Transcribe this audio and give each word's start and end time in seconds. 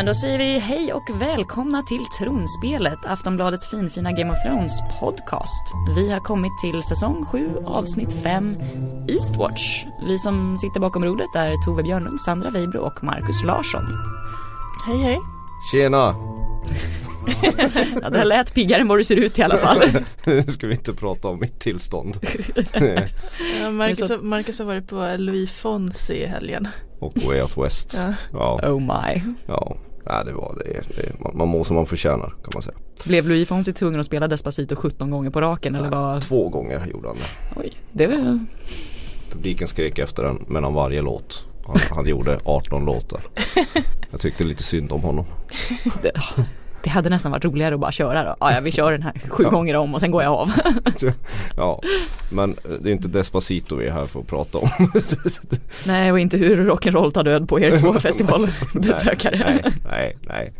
Men 0.00 0.06
då 0.06 0.14
säger 0.14 0.38
vi 0.38 0.58
hej 0.58 0.92
och 0.92 1.10
välkomna 1.20 1.82
till 1.82 2.04
Tronspelet, 2.18 2.98
Aftonbladets 3.06 3.70
finfina 3.70 4.12
Game 4.12 4.32
of 4.32 4.42
Thrones 4.42 4.72
podcast. 5.00 5.74
Vi 5.96 6.12
har 6.12 6.20
kommit 6.20 6.58
till 6.58 6.82
säsong 6.82 7.24
7, 7.26 7.50
avsnitt 7.66 8.12
5, 8.22 8.56
Eastwatch. 9.08 9.84
Vi 10.06 10.18
som 10.18 10.58
sitter 10.58 10.80
bakom 10.80 11.04
rodret 11.04 11.36
är 11.36 11.64
Tove 11.64 11.82
Björnlund, 11.82 12.20
Sandra 12.20 12.50
Weibro 12.50 12.80
och 12.80 13.04
Marcus 13.04 13.42
Larsson. 13.44 13.82
Hej 14.86 14.98
hej. 14.98 15.18
Tjena! 15.72 16.14
Ja, 18.02 18.10
det 18.10 18.18
här 18.18 18.24
lät 18.24 18.54
piggare 18.54 18.80
än 18.80 18.88
vad 18.88 18.98
du 18.98 19.04
ser 19.04 19.16
ut 19.16 19.38
i 19.38 19.42
alla 19.42 19.56
fall. 19.56 19.82
Nu 20.24 20.42
ska 20.42 20.66
vi 20.66 20.74
inte 20.74 20.94
prata 20.94 21.28
om 21.28 21.40
mitt 21.40 21.60
tillstånd. 21.60 22.16
Ja, 23.60 23.70
Marcus, 23.70 24.10
har, 24.10 24.18
Marcus 24.18 24.58
har 24.58 24.66
varit 24.66 24.88
på 24.88 25.14
Louis 25.18 25.52
Fonsi 25.52 26.14
i 26.14 26.26
helgen. 26.26 26.68
Och 26.98 27.12
Way 27.26 27.40
Out 27.42 27.58
West. 27.58 27.94
Ja. 27.96 28.14
Ja, 28.32 28.70
Oh 28.70 28.80
my. 28.80 29.22
ja. 29.46 29.76
Nej, 30.06 30.24
det 30.24 30.32
var 30.32 30.54
det. 30.64 30.80
det 30.96 31.20
man, 31.20 31.36
man 31.36 31.48
mår 31.48 31.64
som 31.64 31.76
man 31.76 31.86
förtjänar 31.86 32.34
kan 32.42 32.50
man 32.54 32.62
säga. 32.62 32.76
Blev 33.04 33.28
Louis 33.28 33.48
Fonsi 33.48 33.72
tvungen 33.72 34.00
att 34.00 34.06
spela 34.06 34.28
Despacito 34.28 34.76
17 34.76 35.10
gånger 35.10 35.30
på 35.30 35.40
raken 35.40 35.74
eller 35.74 35.90
vad? 35.90 36.22
Två 36.22 36.48
gånger 36.48 36.86
gjorde 36.86 37.08
han 37.08 37.16
det. 37.16 37.60
Oj, 37.60 37.72
det 37.92 38.06
var 38.06 38.38
Publiken 39.32 39.68
skrek 39.68 39.98
efter 39.98 40.22
den 40.22 40.44
mellan 40.48 40.74
varje 40.74 41.02
låt. 41.02 41.46
Han, 41.66 41.78
han 41.90 42.06
gjorde 42.06 42.40
18 42.44 42.84
låtar. 42.84 43.20
Jag 44.10 44.20
tyckte 44.20 44.44
lite 44.44 44.62
synd 44.62 44.92
om 44.92 45.00
honom. 45.00 45.24
Det, 46.82 46.90
hade 46.90 47.08
nästan 47.08 47.32
varit 47.32 47.44
roligare 47.44 47.74
att 47.74 47.80
bara 47.80 47.92
köra 47.92 48.24
då. 48.24 48.36
Ja, 48.40 48.54
ja 48.54 48.60
vi 48.60 48.70
kör 48.70 48.92
den 48.92 49.02
här 49.02 49.12
sju 49.28 49.44
gånger 49.50 49.76
om 49.76 49.94
och 49.94 50.00
sen 50.00 50.10
går 50.10 50.22
jag 50.22 50.32
av. 50.32 50.50
Ja, 51.56 51.82
men 52.32 52.56
det 52.80 52.90
är 52.90 52.92
inte 52.92 53.08
Despacito 53.08 53.76
vi 53.76 53.86
är 53.86 53.92
här 53.92 54.04
för 54.04 54.20
att 54.20 54.26
prata 54.26 54.58
om. 54.58 54.68
Nej, 55.86 56.12
och 56.12 56.20
inte 56.20 56.36
hur 56.36 56.56
rock'n'roll 56.56 57.10
tar 57.10 57.24
död 57.24 57.48
på 57.48 57.60
er 57.60 57.78
två 57.80 57.98
festivalbesökare. 57.98 59.38
Nej, 59.38 59.72
nej, 59.88 60.16
nej. 60.28 60.52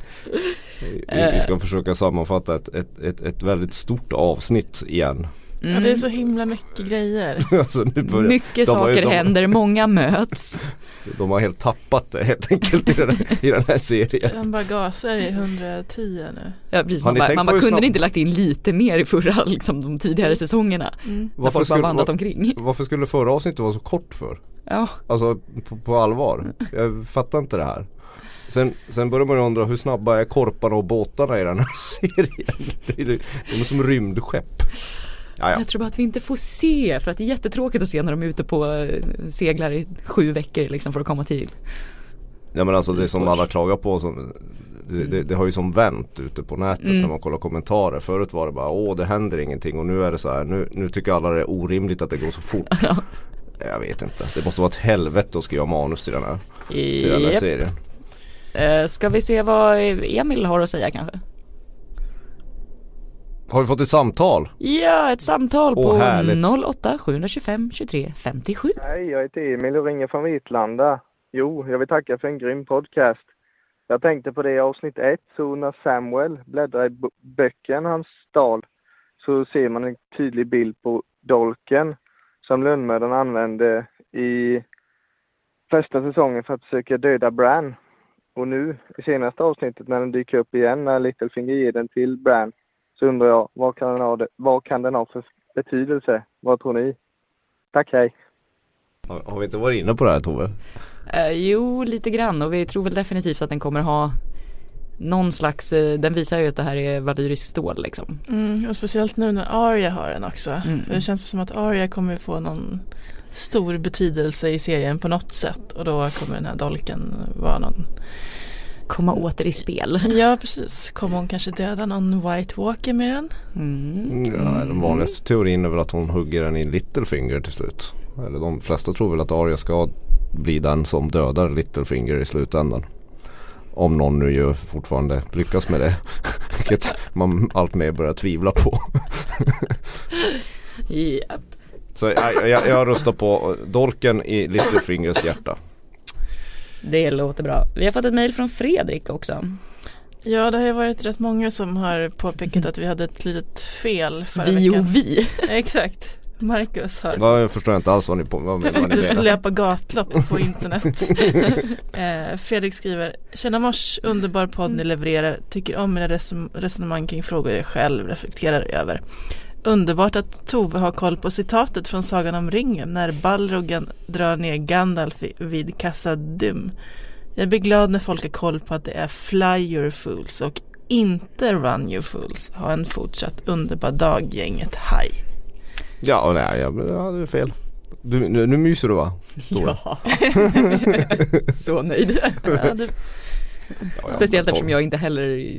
Vi, 0.80 1.30
vi 1.32 1.40
ska 1.40 1.58
försöka 1.58 1.94
sammanfatta 1.94 2.56
ett, 2.56 2.68
ett, 2.68 2.98
ett, 2.98 3.20
ett 3.20 3.42
väldigt 3.42 3.74
stort 3.74 4.12
avsnitt 4.12 4.82
igen. 4.86 5.26
Ja, 5.62 5.80
det 5.80 5.90
är 5.90 5.96
så 5.96 6.08
himla 6.08 6.44
mycket 6.46 6.86
grejer. 6.88 7.44
Alltså, 7.58 7.84
nu 7.94 8.02
börjar, 8.02 8.28
Mycket 8.28 8.66
de 8.66 8.72
har 8.76 8.88
ju- 8.88 8.94
saker 8.94 9.02
de, 9.10 9.16
händer, 9.16 9.46
många 9.46 9.86
möts. 9.86 10.62
De 11.18 11.30
har 11.30 11.40
helt 11.40 11.58
tappat 11.58 12.10
det 12.10 12.24
helt 12.24 12.52
enkelt 12.52 12.88
i 12.88 12.92
den, 12.92 13.16
i 13.40 13.50
den 13.50 13.64
här 13.68 13.78
serien. 13.78 14.30
Han 14.36 14.50
bara 14.50 14.62
gasar 14.62 15.16
i 15.16 15.28
110 15.28 16.24
nu. 16.34 16.52
Ja, 16.70 16.82
precis, 16.82 17.04
Har 17.04 17.12
man 17.12 17.18
bara, 17.18 17.34
man 17.34 17.46
bara 17.46 17.60
kunde 17.60 17.76
snabb- 17.76 17.80
ni 17.80 17.86
inte 17.86 17.98
lagt 17.98 18.16
in 18.16 18.30
lite 18.30 18.72
mer 18.72 18.98
i 18.98 19.04
förra, 19.04 19.44
liksom 19.44 19.80
de 19.82 19.98
tidigare 19.98 20.36
säsongerna? 20.36 20.94
Mm. 21.06 21.30
När 21.36 21.50
folk 21.50 21.68
bara 21.68 21.80
vandrat 21.80 22.08
omkring. 22.08 22.52
varför 22.56 22.84
skulle 22.84 23.06
förra 23.06 23.32
avsnittet 23.32 23.58
vara 23.60 23.72
så 23.72 23.78
kort 23.78 24.14
för? 24.14 24.38
Ja, 24.64 24.88
Alltså 25.06 25.38
på, 25.68 25.76
på 25.76 25.96
allvar. 25.96 26.52
Jag 26.72 27.06
fattar 27.08 27.38
inte 27.38 27.56
det 27.56 27.64
här. 27.64 27.86
Sen, 28.48 28.72
sen 28.88 29.10
börjar 29.10 29.26
man 29.26 29.36
ju 29.36 29.42
undra 29.42 29.64
hur 29.64 29.76
snabba 29.76 30.20
är 30.20 30.24
korparna 30.24 30.76
och 30.76 30.84
båtarna 30.84 31.40
i 31.40 31.44
den 31.44 31.58
här 31.58 31.66
serien? 32.00 32.72
De 32.86 32.92
De 33.04 33.12
är 33.60 33.64
som 33.64 33.82
rymdskepp. 33.82 34.62
Ja, 35.40 35.50
ja. 35.50 35.58
jag 35.58 35.68
tror 35.68 35.78
bara 35.80 35.86
att 35.86 35.98
vi 35.98 36.02
inte 36.02 36.20
får 36.20 36.36
se 36.36 37.00
för 37.00 37.10
att 37.10 37.16
det 37.18 37.24
är 37.24 37.28
jättetråkigt 37.28 37.82
att 37.82 37.88
se 37.88 38.02
när 38.02 38.10
de 38.12 38.22
är 38.22 38.26
ute 38.26 38.44
på 38.44 38.66
eh, 38.66 39.02
seglar 39.28 39.72
i 39.72 39.86
sju 40.04 40.32
veckor 40.32 40.68
liksom 40.68 40.92
för 40.92 41.00
att 41.00 41.06
komma 41.06 41.24
till. 41.24 41.50
ja 42.52 42.64
men 42.64 42.74
alltså 42.74 42.92
det 42.92 43.08
som 43.08 43.28
alla 43.28 43.46
klagar 43.46 43.76
på 43.76 44.00
som, 44.00 44.32
det, 44.90 45.04
det, 45.04 45.22
det 45.22 45.34
har 45.34 45.46
ju 45.46 45.52
som 45.52 45.72
vänt 45.72 46.20
ute 46.20 46.42
på 46.42 46.56
nätet 46.56 46.84
Mm. 46.84 47.00
när 47.00 47.08
man 47.08 47.20
kollar 47.20 47.38
kommentarer. 47.38 48.00
Förut 48.00 48.32
var 48.32 48.46
det 48.46 48.52
bara 48.52 48.68
åh 48.68 48.96
det 48.96 49.04
händer 49.04 49.38
ingenting 49.38 49.78
och 49.78 49.86
nu 49.86 50.04
är 50.04 50.12
det 50.12 50.18
så 50.18 50.32
här 50.32 50.44
nu, 50.44 50.68
nu 50.72 50.88
tycker 50.88 51.12
alla 51.12 51.30
det 51.30 51.40
är 51.40 51.50
orimligt 51.50 52.02
att 52.02 52.10
det 52.10 52.16
går 52.16 52.30
så 52.30 52.40
fort. 52.40 52.66
Jag 53.72 53.80
vet 53.80 54.02
inte. 54.02 54.24
Det 54.34 54.44
måste 54.44 54.60
vara 54.60 54.68
ett 54.68 54.76
helvete 54.76 55.38
att 55.38 55.44
skriva 55.44 55.64
manus 55.66 56.02
till 56.02 56.12
den 56.12 56.22
här, 56.22 56.38
till 56.68 57.08
den 57.10 57.22
här 57.24 57.32
serien. 57.32 57.68
Eh, 58.52 58.86
Ska 58.86 59.08
vi 59.08 59.20
se 59.20 59.42
vad 59.42 59.78
Emil 60.02 60.44
har 60.44 60.60
att 60.60 60.70
säga 60.70 60.90
kanske? 60.90 61.20
Har 63.50 63.60
vi 63.60 63.66
fått 63.66 63.80
ett 63.80 63.88
samtal? 63.88 64.48
Ja, 64.58 65.12
ett 65.12 65.22
samtal 65.22 65.74
Åh, 65.76 65.84
på 65.84 65.96
härligt. 65.96 66.64
08 66.66 66.98
725 66.98 67.70
23 67.70 68.12
57. 68.16 68.68
Hej, 68.76 69.10
jag 69.10 69.22
heter 69.22 69.54
Emil 69.54 69.76
och 69.76 69.84
ringer 69.86 70.06
från 70.06 70.24
Vitlanda. 70.24 71.00
Jo, 71.32 71.66
jag 71.68 71.78
vill 71.78 71.88
tacka 71.88 72.18
för 72.18 72.28
en 72.28 72.38
grym 72.38 72.64
podcast. 72.64 73.24
Jag 73.88 74.02
tänkte 74.02 74.32
på 74.32 74.42
det 74.42 74.50
i 74.52 74.58
avsnitt 74.60 74.98
ett, 74.98 75.20
så 75.36 75.54
när 75.54 75.74
Samuel 75.82 76.38
bläddrar 76.46 76.84
i 76.86 76.90
b- 76.90 77.08
böcken 77.22 77.84
han 77.84 78.04
stal 78.28 78.66
så 79.16 79.44
ser 79.44 79.68
man 79.68 79.84
en 79.84 79.96
tydlig 80.16 80.46
bild 80.48 80.82
på 80.82 81.02
dolken 81.22 81.96
som 82.46 82.62
lönnmördaren 82.62 83.12
använde 83.12 83.86
i 84.12 84.62
första 85.70 86.02
säsongen 86.02 86.44
för 86.44 86.54
att 86.54 86.64
försöka 86.64 86.98
döda 86.98 87.30
Bran. 87.30 87.74
Och 88.36 88.48
nu 88.48 88.76
i 88.98 89.02
senaste 89.02 89.42
avsnittet 89.42 89.88
när 89.88 90.00
den 90.00 90.12
dyker 90.12 90.38
upp 90.38 90.54
igen 90.54 90.84
när 90.84 91.00
Littlefinger 91.00 91.54
ger 91.54 91.72
den 91.72 91.88
till 91.88 92.18
Bran 92.18 92.52
så 93.00 93.06
undrar 93.06 93.26
jag 93.28 93.48
vad 93.54 93.76
kan 93.76 93.92
den 93.92 94.00
ha, 94.00 94.16
det- 94.16 94.28
vad 94.36 94.64
kan 94.64 94.82
den 94.82 94.94
ha 94.94 95.06
för 95.06 95.22
betydelse? 95.54 96.22
Vad 96.40 96.60
tror 96.60 96.72
ni? 96.72 96.94
Tack, 97.72 97.88
hej! 97.92 98.14
Har, 99.08 99.20
har 99.26 99.38
vi 99.38 99.44
inte 99.44 99.56
varit 99.58 99.80
inne 99.80 99.94
på 99.94 100.04
det 100.04 100.10
här 100.10 100.20
Tove? 100.20 100.50
Eh, 101.12 101.28
jo, 101.30 101.84
lite 101.84 102.10
grann 102.10 102.42
och 102.42 102.52
vi 102.54 102.66
tror 102.66 102.82
väl 102.82 102.94
definitivt 102.94 103.42
att 103.42 103.48
den 103.50 103.60
kommer 103.60 103.80
ha 103.80 104.12
någon 104.98 105.32
slags, 105.32 105.72
eh, 105.72 105.98
den 105.98 106.12
visar 106.14 106.38
ju 106.38 106.48
att 106.48 106.56
det 106.56 106.62
här 106.62 106.76
är 106.76 107.00
valyriskt 107.00 107.48
stål 107.50 107.82
liksom. 107.82 108.18
Mm, 108.28 108.68
och 108.68 108.76
speciellt 108.76 109.16
nu 109.16 109.32
när 109.32 109.46
Arya 109.70 109.90
har 109.90 110.08
den 110.10 110.24
också. 110.24 110.50
Mm. 110.50 110.84
För 110.84 110.94
Det 110.94 111.00
känns 111.00 111.28
som 111.30 111.40
att 111.40 111.50
Arya 111.50 111.88
kommer 111.88 112.16
få 112.16 112.40
någon 112.40 112.80
stor 113.32 113.78
betydelse 113.78 114.48
i 114.48 114.58
serien 114.58 114.98
på 114.98 115.08
något 115.08 115.32
sätt. 115.32 115.72
Och 115.72 115.84
då 115.84 116.08
kommer 116.10 116.34
den 116.34 116.46
här 116.46 116.56
dolken 116.56 117.14
vara 117.40 117.58
någon 117.58 117.86
Komma 118.90 119.14
åter 119.14 119.46
i 119.46 119.52
spel. 119.52 120.00
Ja 120.18 120.36
precis, 120.40 120.90
kommer 120.90 121.16
hon 121.16 121.28
kanske 121.28 121.50
döda 121.50 121.86
någon 121.86 122.20
White 122.20 122.54
Walker 122.56 122.92
med 122.92 123.14
den? 123.14 123.28
Mm. 123.56 124.24
Ja, 124.24 124.64
den 124.64 124.80
vanligaste 124.80 125.26
teorin 125.26 125.64
är 125.64 125.68
väl 125.68 125.78
att 125.78 125.90
hon 125.90 126.10
hugger 126.10 126.42
den 126.42 126.56
i 126.56 126.64
Littlefinger 126.64 127.40
till 127.40 127.52
slut. 127.52 127.92
Eller 128.26 128.38
de 128.38 128.60
flesta 128.60 128.92
tror 128.92 129.10
väl 129.10 129.20
att 129.20 129.32
Arya 129.32 129.56
ska 129.56 129.88
bli 130.32 130.58
den 130.58 130.84
som 130.84 131.10
dödar 131.10 131.50
Littlefinger 131.50 132.20
i 132.20 132.24
slutändan. 132.24 132.86
Om 133.74 133.96
någon 133.96 134.18
nu 134.18 134.32
ju 134.32 134.54
fortfarande 134.54 135.22
lyckas 135.32 135.68
med 135.68 135.80
det. 135.80 135.96
Vilket 136.58 136.94
man 137.12 137.50
allt 137.54 137.74
mer 137.74 137.92
börjar 137.92 138.12
tvivla 138.12 138.50
på. 138.50 138.78
Japp. 140.94 141.40
Så 141.94 142.06
jag, 142.06 142.48
jag, 142.48 142.68
jag 142.68 142.88
röstar 142.88 143.12
på 143.12 143.56
Dolken 143.66 144.22
i 144.22 144.48
Littlefingers 144.48 145.24
hjärta. 145.24 145.56
Det 146.80 147.10
låter 147.10 147.42
bra. 147.42 147.64
Vi 147.76 147.84
har 147.84 147.92
fått 147.92 148.04
ett 148.04 148.14
mejl 148.14 148.32
från 148.32 148.48
Fredrik 148.48 149.10
också. 149.10 149.44
Ja 150.22 150.50
det 150.50 150.58
har 150.58 150.64
ju 150.66 150.72
varit 150.72 151.06
rätt 151.06 151.18
många 151.18 151.50
som 151.50 151.76
har 151.76 152.08
påpekat 152.08 152.66
att 152.66 152.78
vi 152.78 152.86
hade 152.86 153.04
ett 153.04 153.24
litet 153.24 153.60
fel 153.60 154.24
förra 154.24 154.44
Vi 154.44 154.68
veckan. 154.68 154.80
och 154.80 154.94
vi. 154.96 155.28
Exakt. 155.48 156.16
Marcus 156.42 157.00
har 157.00 157.16
Ja, 157.20 157.38
jag 157.40 157.50
förstår 157.50 157.76
inte 157.76 157.92
alls 157.92 158.08
vad 158.08 158.18
ni, 158.18 158.24
på, 158.24 158.38
vad, 158.38 158.62
vad 158.62 158.88
ni 158.88 158.96
Du 159.14 159.22
löpa 159.22 159.50
gatlopp 159.50 160.28
på 160.28 160.38
internet. 160.40 160.84
eh, 161.92 162.36
Fredrik 162.38 162.74
skriver 162.74 163.16
Tjena 163.34 163.58
mors, 163.58 163.98
underbar 164.02 164.46
podd 164.46 164.70
ni 164.70 164.84
levererar. 164.84 165.38
Tycker 165.50 165.76
om 165.76 165.94
mina 165.94 166.08
reson- 166.08 166.50
resonemang 166.54 167.06
kring 167.06 167.22
frågor 167.22 167.52
jag 167.52 167.66
själv 167.66 168.08
reflekterar 168.08 168.60
över. 168.62 169.00
Underbart 169.62 170.16
att 170.16 170.46
Tove 170.46 170.78
har 170.78 170.92
koll 170.92 171.16
på 171.16 171.30
citatet 171.30 171.88
från 171.88 172.02
Sagan 172.02 172.34
om 172.34 172.50
ringen 172.50 172.92
när 172.92 173.12
Balrogen 173.12 173.88
drar 174.06 174.36
ner 174.36 174.56
Gandalf 174.56 175.22
vid 175.38 175.78
Kassadum. 175.78 176.70
Jag 177.34 177.48
blir 177.48 177.58
glad 177.58 177.90
när 177.90 177.98
folk 177.98 178.22
har 178.22 178.30
koll 178.30 178.60
på 178.60 178.74
att 178.74 178.84
det 178.84 178.92
är 178.92 179.08
Fly 179.08 179.74
your 179.74 179.90
fools 179.90 180.40
och 180.40 180.60
inte 180.88 181.52
Run 181.52 181.90
your 181.90 182.02
fools. 182.02 182.50
Ha 182.54 182.72
en 182.72 182.84
fortsatt 182.84 183.42
underbar 183.44 183.90
dag 183.90 184.34
gänget. 184.34 184.74
Hej! 184.74 185.10
Ja, 186.00 186.32
nej, 186.34 186.60
jag, 186.60 187.02
hade 187.02 187.26
fel. 187.26 187.52
Du, 188.02 188.28
nu, 188.28 188.46
nu 188.46 188.56
myser 188.56 188.88
du 188.88 188.94
va? 188.94 189.12
Stora. 189.36 189.76
Ja. 189.84 189.98
Så 191.54 191.82
nöjd. 191.82 192.18
Ja, 192.22 192.74
du, 192.74 192.88
Ja, 194.02 194.08
Speciellt 194.16 194.48
eftersom 194.48 194.68
jag 194.68 194.82
inte 194.82 194.96
heller, 194.96 195.56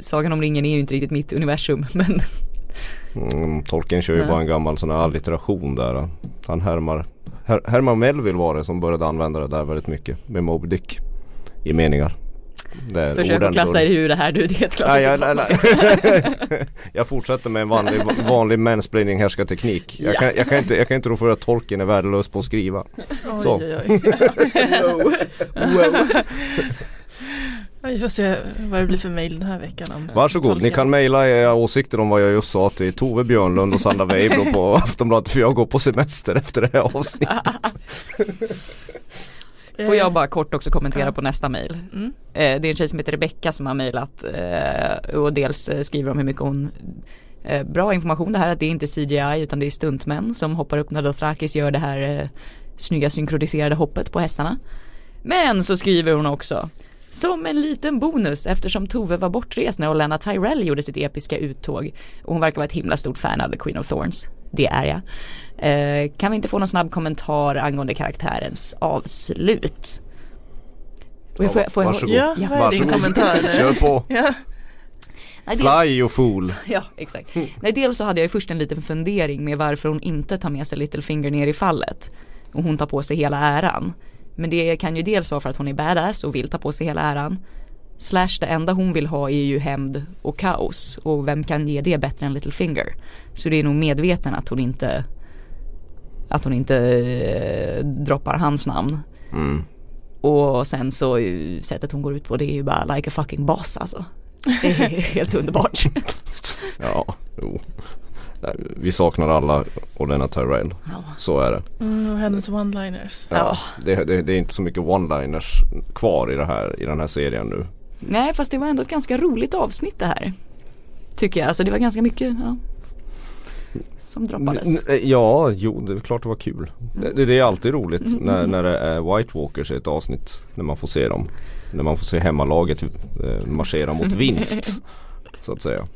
Sagan 0.00 0.32
om 0.32 0.40
ringen 0.40 0.66
är 0.66 0.74
ju 0.74 0.80
inte 0.80 0.94
riktigt 0.94 1.10
mitt 1.10 1.32
universum 1.32 1.86
men 1.94 2.20
Mm, 3.14 3.62
Tolkien 3.62 4.02
kör 4.02 4.14
ju 4.14 4.20
Nej. 4.20 4.28
bara 4.28 4.40
en 4.40 4.46
gammal 4.46 4.78
sån 4.78 4.90
här 4.90 4.98
allitteration 4.98 5.74
där. 5.74 6.08
Han 6.46 6.60
härmar 6.60 7.06
Her 7.44 7.60
Herman 7.66 7.98
Melville 7.98 8.38
var 8.38 8.54
det 8.54 8.64
som 8.64 8.80
började 8.80 9.06
använda 9.06 9.40
det 9.40 9.48
där 9.48 9.64
väldigt 9.64 9.86
mycket 9.86 10.28
med 10.28 10.44
Moby 10.44 10.68
Dick 10.68 10.98
i 11.64 11.72
meningar. 11.72 12.16
Försök 13.14 13.42
att 13.42 13.52
klassa 13.52 13.82
er 13.82 13.90
ur 13.90 14.08
det 14.08 14.14
här 14.14 14.32
du, 14.32 14.46
det 14.46 14.62
är 14.62 14.66
ett 14.66 14.80
Nej, 14.86 15.04
klassiskt 15.04 15.06
jag, 15.06 15.36
nej, 15.36 15.46
nej. 16.52 16.66
jag 16.92 17.06
fortsätter 17.06 17.50
med 17.50 17.62
en 17.62 17.68
vanlig, 17.68 18.00
vanlig 18.28 18.58
mansplaining 18.58 19.20
härskarteknik. 19.20 20.00
Jag, 20.00 20.14
Ja. 20.14 20.20
kan, 20.20 20.30
jag, 20.36 20.46
kan 20.48 20.58
inte, 20.58 20.76
jag 20.76 20.88
kan 20.88 20.94
inte 20.94 21.08
rå 21.08 21.16
för 21.16 21.28
att 21.28 21.40
Tolkien 21.40 21.80
är 21.80 21.84
värdelös 21.84 22.28
på 22.28 22.38
att 22.38 22.44
skriva. 22.44 22.84
Så. 23.38 23.56
Oj, 23.56 23.76
oj, 23.88 24.00
oj. 24.04 25.16
wow. 25.76 25.96
Vi 27.90 27.98
får 27.98 28.08
se 28.08 28.36
vad 28.70 28.80
det 28.80 28.86
blir 28.86 28.98
för 28.98 29.08
mail 29.08 29.38
den 29.40 29.48
här 29.48 29.58
veckan 29.58 29.86
om 29.96 30.10
Varsågod, 30.14 30.48
ni 30.48 30.54
tolken. 30.54 30.70
kan 30.74 30.90
mejla 30.90 31.28
era 31.28 31.54
åsikter 31.54 32.00
om 32.00 32.08
vad 32.08 32.22
jag 32.22 32.30
just 32.32 32.50
sa 32.50 32.70
till 32.70 32.92
Tove 32.92 33.24
Björnlund 33.24 33.74
och 33.74 33.80
Sandra 33.80 34.04
Weibro 34.04 34.52
på 34.52 34.74
Aftonbladet 34.84 35.28
för 35.32 35.40
jag 35.40 35.54
går 35.54 35.66
på 35.66 35.78
semester 35.78 36.34
efter 36.34 36.60
det 36.62 36.70
här 36.72 36.80
avsnittet. 36.96 37.74
Får 39.86 39.94
jag 39.96 40.12
bara 40.12 40.26
kort 40.26 40.54
också 40.54 40.70
kommentera 40.70 41.04
Ja. 41.04 41.12
på 41.12 41.20
nästa 41.22 41.48
mail. 41.48 41.78
Mm. 41.92 42.12
Eh, 42.34 42.60
det 42.60 42.68
är 42.68 42.70
en 42.70 42.76
tjej 42.76 42.88
som 42.88 42.98
heter 42.98 43.12
Rebecka 43.12 43.52
som 43.52 43.66
har 43.66 43.74
mejlat 43.74 44.24
eh, 44.24 45.14
och 45.14 45.32
dels 45.32 45.68
eh, 45.68 45.82
skriver 45.82 46.10
om 46.10 46.18
hur 46.18 46.24
mycket 46.24 46.42
hon 46.42 46.70
eh, 47.44 47.66
Bra 47.66 47.94
information 47.94 48.32
det 48.32 48.38
här 48.38 48.48
att 48.52 48.60
det 48.60 48.66
är 48.66 48.70
inte 48.70 48.86
CGI 48.86 49.40
utan 49.42 49.58
det 49.60 49.66
är 49.66 49.70
stuntmän 49.70 50.34
som 50.34 50.54
hoppar 50.56 50.78
upp 50.78 50.90
när 50.90 51.02
Dothrakis 51.02 51.56
gör 51.56 51.70
det 51.70 51.78
här 51.78 52.20
eh, 52.20 52.28
snygga 52.76 53.10
synkroniserade 53.10 53.74
hoppet 53.74 54.12
på 54.12 54.20
hästarna. 54.20 54.58
Men 55.22 55.64
så 55.64 55.76
skriver 55.76 56.12
hon 56.12 56.26
också 56.26 56.68
som 57.10 57.46
en 57.46 57.60
liten 57.60 57.98
bonus 57.98 58.46
eftersom 58.46 58.86
Tove 58.86 59.16
var 59.16 59.28
bortrest 59.28 59.78
när 59.78 59.90
Olenna 59.90 60.18
Tyrell 60.18 60.66
gjorde 60.66 60.82
sitt 60.82 60.96
episka 60.96 61.38
uttåg 61.38 61.92
och 62.24 62.32
hon 62.32 62.40
verkar 62.40 62.56
vara 62.56 62.64
ett 62.64 62.72
himla 62.72 62.96
stort 62.96 63.18
fan 63.18 63.40
av 63.40 63.50
The 63.50 63.56
Queen 63.58 63.78
of 63.78 63.88
Thorns. 63.88 64.28
Det 64.50 64.66
är 64.66 64.84
jag. 64.84 65.00
Eh, 65.58 66.10
kan 66.16 66.30
vi 66.30 66.36
inte 66.36 66.48
få 66.48 66.58
någon 66.58 66.68
snabb 66.68 66.90
kommentar 66.90 67.56
angående 67.56 67.94
karaktärens 67.94 68.74
avslut? 68.80 70.00
Och 71.38 71.44
jag 71.44 71.52
får, 71.52 71.70
får 71.70 71.82
jag, 71.82 71.92
Varsågod. 71.92 72.14
Ja, 72.14 72.34
din 72.34 72.48
Varsågod. 72.48 72.92
kommentar? 72.92 73.36
Kör 73.56 73.72
på. 73.72 74.04
Ja. 74.14 74.34
Nej, 75.44 75.56
dels, 75.56 75.80
Fly 75.82 75.98
you 75.98 76.08
fool. 76.08 76.52
ja, 76.66 76.82
exakt. 76.96 77.34
Nej, 77.34 77.72
dels 77.72 77.96
så 77.96 78.04
hade 78.04 78.20
jag 78.20 78.30
först 78.30 78.50
en 78.50 78.58
liten 78.58 78.82
fundering 78.82 79.44
med 79.44 79.58
varför 79.58 79.88
hon 79.88 80.00
inte 80.00 80.38
tar 80.38 80.50
med 80.50 80.66
sig 80.66 80.78
Littlefinger 80.78 81.30
ner 81.30 81.46
i 81.46 81.52
fallet. 81.52 82.10
Och 82.52 82.62
hon 82.62 82.78
tar 82.78 82.86
på 82.86 83.02
sig 83.02 83.16
hela 83.16 83.38
äran. 83.38 83.92
Men 84.40 84.50
det 84.50 84.76
kan 84.76 84.96
ju 84.96 85.02
dels 85.02 85.30
vara 85.30 85.40
för 85.40 85.50
att 85.50 85.56
hon 85.56 85.68
är 85.68 85.74
badass 85.74 86.24
och 86.24 86.34
vill 86.34 86.48
ta 86.48 86.58
på 86.58 86.72
sig 86.72 86.86
hela 86.86 87.00
äran. 87.00 87.38
Slash 87.98 88.38
det 88.40 88.46
enda 88.46 88.72
hon 88.72 88.92
vill 88.92 89.06
ha 89.06 89.30
är 89.30 89.42
ju 89.42 89.58
hämnd 89.58 90.06
och 90.22 90.38
kaos. 90.38 90.98
Och 91.02 91.28
vem 91.28 91.44
kan 91.44 91.68
ge 91.68 91.80
det 91.80 91.98
bättre 91.98 92.26
än 92.26 92.32
Littlefinger? 92.32 92.94
Så 93.34 93.48
det 93.48 93.56
är 93.56 93.64
nog 93.64 93.74
medveten 93.74 94.34
att 94.34 94.48
hon 94.48 94.58
inte 94.58 95.04
att 96.28 96.44
hon 96.44 96.52
inte 96.52 96.76
eh, 96.76 97.84
droppar 97.84 98.34
hans 98.34 98.66
namn. 98.66 98.98
Mm. 99.32 99.64
Och 100.20 100.66
sen 100.66 100.92
så 100.92 101.18
ju 101.18 101.62
sättet 101.62 101.92
hon 101.92 102.02
går 102.02 102.16
ut 102.16 102.24
på 102.24 102.36
det 102.36 102.44
är 102.44 102.54
ju 102.54 102.62
bara 102.62 102.84
like 102.84 103.10
a 103.10 103.12
fucking 103.12 103.46
boss 103.46 103.76
alltså. 103.76 104.04
Det 104.62 104.68
är 104.68 105.00
helt 105.14 105.34
underbart. 105.34 105.84
Ja, 106.78 107.14
jo. 107.42 107.60
Nej, 108.42 108.54
Vi 108.76 108.92
saknar 108.92 109.28
alla 109.28 109.64
Olenna 109.96 110.28
Tyrell. 110.28 110.74
Ja. 110.84 111.04
Så 111.18 111.40
är 111.40 111.50
det. 111.50 111.84
Mm, 111.84 112.12
och 112.12 112.18
hennes 112.18 112.48
one-liners. 112.48 113.26
Ja. 113.30 113.58
Det, 113.84 114.04
det, 114.04 114.22
det 114.22 114.32
är 114.32 114.36
inte 114.38 114.54
så 114.54 114.62
mycket 114.62 114.82
one-liners 114.82 115.44
kvar 115.94 116.32
i, 116.32 116.36
det 116.36 116.44
här, 116.44 116.82
i 116.82 116.84
den 116.84 117.00
här 117.00 117.06
serien 117.06 117.46
nu. 117.46 117.66
Nej 118.00 118.34
fast 118.34 118.50
det 118.50 118.58
var 118.58 118.66
ändå 118.66 118.82
ett 118.82 118.88
ganska 118.88 119.16
roligt 119.16 119.54
avsnitt 119.54 119.98
det 119.98 120.06
här. 120.06 120.32
Tycker 121.16 121.40
jag, 121.40 121.48
alltså 121.48 121.64
det 121.64 121.70
var 121.70 121.78
ganska 121.78 122.02
mycket 122.02 122.36
ja, 122.44 122.56
som 124.00 124.26
droppades. 124.26 124.68
Ja, 125.02 125.50
jo 125.50 125.80
det 125.80 125.92
är 125.92 126.00
klart 126.00 126.22
det 126.22 126.28
var 126.28 126.36
kul. 126.36 126.70
Det, 126.94 127.10
det, 127.16 127.24
det 127.24 127.38
är 127.38 127.42
alltid 127.42 127.72
roligt 127.72 128.06
Mm. 128.06 128.18
när, 128.24 128.46
när 128.46 128.62
det 128.62 128.78
är 128.78 129.16
White 129.16 129.38
Walkers 129.38 129.70
i 129.70 129.74
ett 129.76 129.86
avsnitt. 129.86 130.40
När 130.54 130.64
man 130.64 130.76
får 130.76 130.88
se 130.88 131.08
dem. 131.08 131.28
När 131.72 131.82
man 131.84 131.96
får 131.96 132.04
se 132.04 132.18
hemmalaget 132.18 132.82
eh, 132.82 133.46
marschera 133.46 133.92
mot 133.92 134.06
vinst. 134.12 134.82
så 135.42 135.52
att 135.52 135.62
säga. 135.62 135.86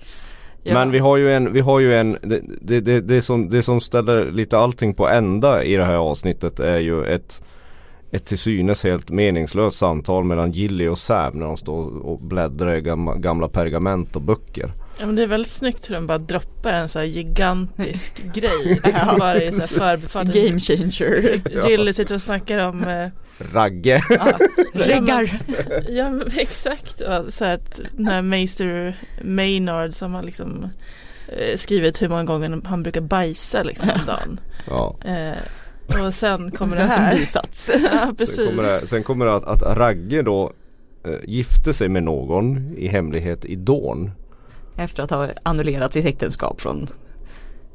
Ja. 0.66 0.74
Men 0.74 0.90
vi 0.90 0.98
har 0.98 1.16
ju 1.16 1.32
en, 1.32 1.52
vi 1.52 1.60
har 1.60 1.80
ju 1.80 1.94
en 1.94 2.18
det, 2.22 2.40
det, 2.60 2.80
det, 2.80 3.00
det, 3.00 3.22
som, 3.22 3.50
det 3.50 3.62
som 3.62 3.80
ställer 3.80 4.30
lite 4.30 4.58
allting 4.58 4.94
på 4.94 5.08
ända 5.08 5.64
i 5.64 5.76
det 5.76 5.84
här 5.84 5.94
avsnittet 5.94 6.60
är 6.60 6.78
ju 6.78 7.04
ett 7.04 7.42
ett 8.10 8.24
till 8.24 8.38
synes 8.38 8.84
helt 8.84 9.10
meningslöst 9.10 9.78
samtal 9.78 10.24
mellan 10.24 10.52
Gilly 10.52 10.88
och 10.88 10.98
Sam 10.98 11.38
när 11.38 11.46
de 11.46 11.56
står 11.56 12.06
och 12.06 12.20
bläddrar 12.20 12.74
i 12.74 12.80
gamla, 12.80 13.14
gamla 13.14 13.48
pergament 13.48 14.16
och 14.16 14.22
böcker. 14.22 14.70
Ja 14.98 15.06
men 15.06 15.16
det 15.16 15.22
är 15.22 15.26
väldigt 15.26 15.50
snyggt 15.52 15.90
hur 15.90 15.94
de 15.94 16.06
bara 16.06 16.18
droppar 16.18 16.72
en 16.72 16.88
så 16.88 16.98
här 16.98 17.06
gigantisk 17.06 18.22
grej. 18.34 18.80
Bara 19.18 19.42
i 19.42 19.52
så 19.52 19.60
här 19.60 19.66
förbifarten. 19.66 20.32
Game 20.46 20.60
changer. 20.60 21.40
Gilly 21.68 21.92
sitter 21.92 22.14
och 22.14 22.22
snackar 22.22 22.58
om 22.68 22.84
eh, 22.84 23.08
Ragge! 23.52 24.00
Reggar. 24.74 25.40
Ja 25.88 26.10
men 26.10 26.28
exakt. 26.36 27.00
Ja, 27.00 27.24
Så 27.30 27.44
här 27.44 27.54
att 27.54 27.80
den 27.92 28.06
här 28.06 28.22
Meister 28.22 28.96
Maynard 29.22 29.92
som 29.94 30.14
har 30.14 30.22
liksom 30.22 30.68
eh, 31.28 31.56
skrivit 31.56 32.02
hur 32.02 32.08
många 32.08 32.24
gånger 32.24 32.60
han 32.64 32.82
brukar 32.82 33.00
bajsa 33.00 33.62
liksom 33.62 33.90
om 33.90 34.06
dagen. 34.06 34.40
ja. 34.68 34.96
Eh, 35.04 36.04
och 36.06 36.14
sen 36.14 36.50
kommer 36.50 36.72
det 36.72 36.76
Sen 36.76 36.90
som 36.90 37.02
här. 37.02 37.16
bisats. 37.18 37.70
Ja 37.92 37.98
Sen 38.06 38.16
precis. 38.16 38.46
kommer 38.48 38.62
det, 38.62 38.86
sen 38.86 39.02
kommer 39.02 39.26
det 39.26 39.34
att, 39.34 39.62
att 39.62 39.76
Ragge 39.78 40.22
då 40.22 40.52
eh, 41.04 41.14
gifte 41.24 41.72
sig 41.72 41.88
med 41.88 42.02
någon 42.02 42.74
i 42.76 42.88
hemlighet 42.88 43.44
i 43.44 43.56
Dawn. 43.56 44.10
Efter 44.76 45.02
att 45.02 45.10
ha 45.10 45.28
annullerat 45.42 45.92
sitt 45.92 46.06
äktenskap 46.06 46.60
från 46.60 46.86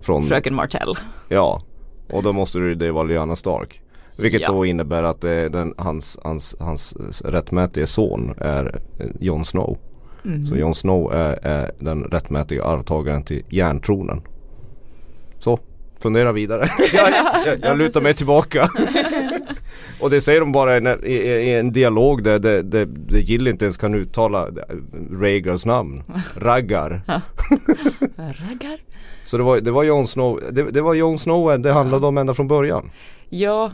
Från, 0.01 0.28
fröken 0.28 0.56
Martell. 0.56 0.94
Ja, 1.30 1.63
och 2.10 2.24
då 2.24 2.34
måste 2.34 2.60
det, 2.60 2.92
vara 2.92 3.04
Lyanna 3.04 3.36
Stark. 3.36 3.81
Vilket 4.16 4.42
Ja. 4.42 4.51
då 4.51 4.66
innebär 4.66 5.04
att 5.04 5.24
eh, 5.24 5.44
den, 5.44 5.74
hans, 5.78 6.19
hans, 6.24 6.56
hans 6.60 6.96
rättmätige 7.25 7.88
son 7.88 8.34
är 8.38 8.80
eh, 9.00 9.07
Jon 9.19 9.46
Snow. 9.46 9.78
Mm. 10.25 10.46
Så 10.46 10.56
Jon 10.56 10.75
Snow 10.75 11.13
är, 11.13 11.40
är 11.44 11.72
den 11.80 12.04
rättmätiga 12.04 12.63
arvtagaren 12.63 13.24
till 13.24 13.44
järntronen. 13.50 14.22
Så, 15.40 15.60
fundera 16.01 16.31
vidare. 16.31 16.68
jag, 16.94 17.12
jag, 17.46 17.60
jag 17.62 17.78
lutar 17.78 18.01
mig 18.01 18.13
tillbaka. 18.13 18.69
och 20.00 20.10
det 20.10 20.22
säger 20.22 20.40
de 20.40 20.51
bara 20.51 20.78
i, 20.78 20.81
i, 21.04 21.16
i 21.16 21.54
en 21.54 21.72
dialog 21.72 22.24
där, 22.24 22.40
där, 22.40 22.63
där, 22.63 22.86
där 22.86 23.18
Jill 23.18 23.48
inte 23.48 23.66
ens 23.66 23.78
kan 23.78 23.96
uttala 23.96 24.48
Rhaegars 25.12 25.66
namn. 25.66 26.04
Raggar. 26.36 27.01
Raggar. 28.18 28.80
Så 29.24 29.38
det 29.38 29.44
var, 29.44 29.60
det 29.60 29.72
var 29.72 29.84
Jon 29.84 30.07
Snow, 30.07 30.42
det, 30.51 30.63
det 30.63 30.81
var 30.81 30.94
Jon 30.94 31.19
Snow 31.19 31.62
det 31.62 31.72
handlade 31.72 32.07
om 32.07 32.18
ända 32.18 32.34
från 32.34 32.48
början. 32.48 32.92
Ja, 33.30 33.72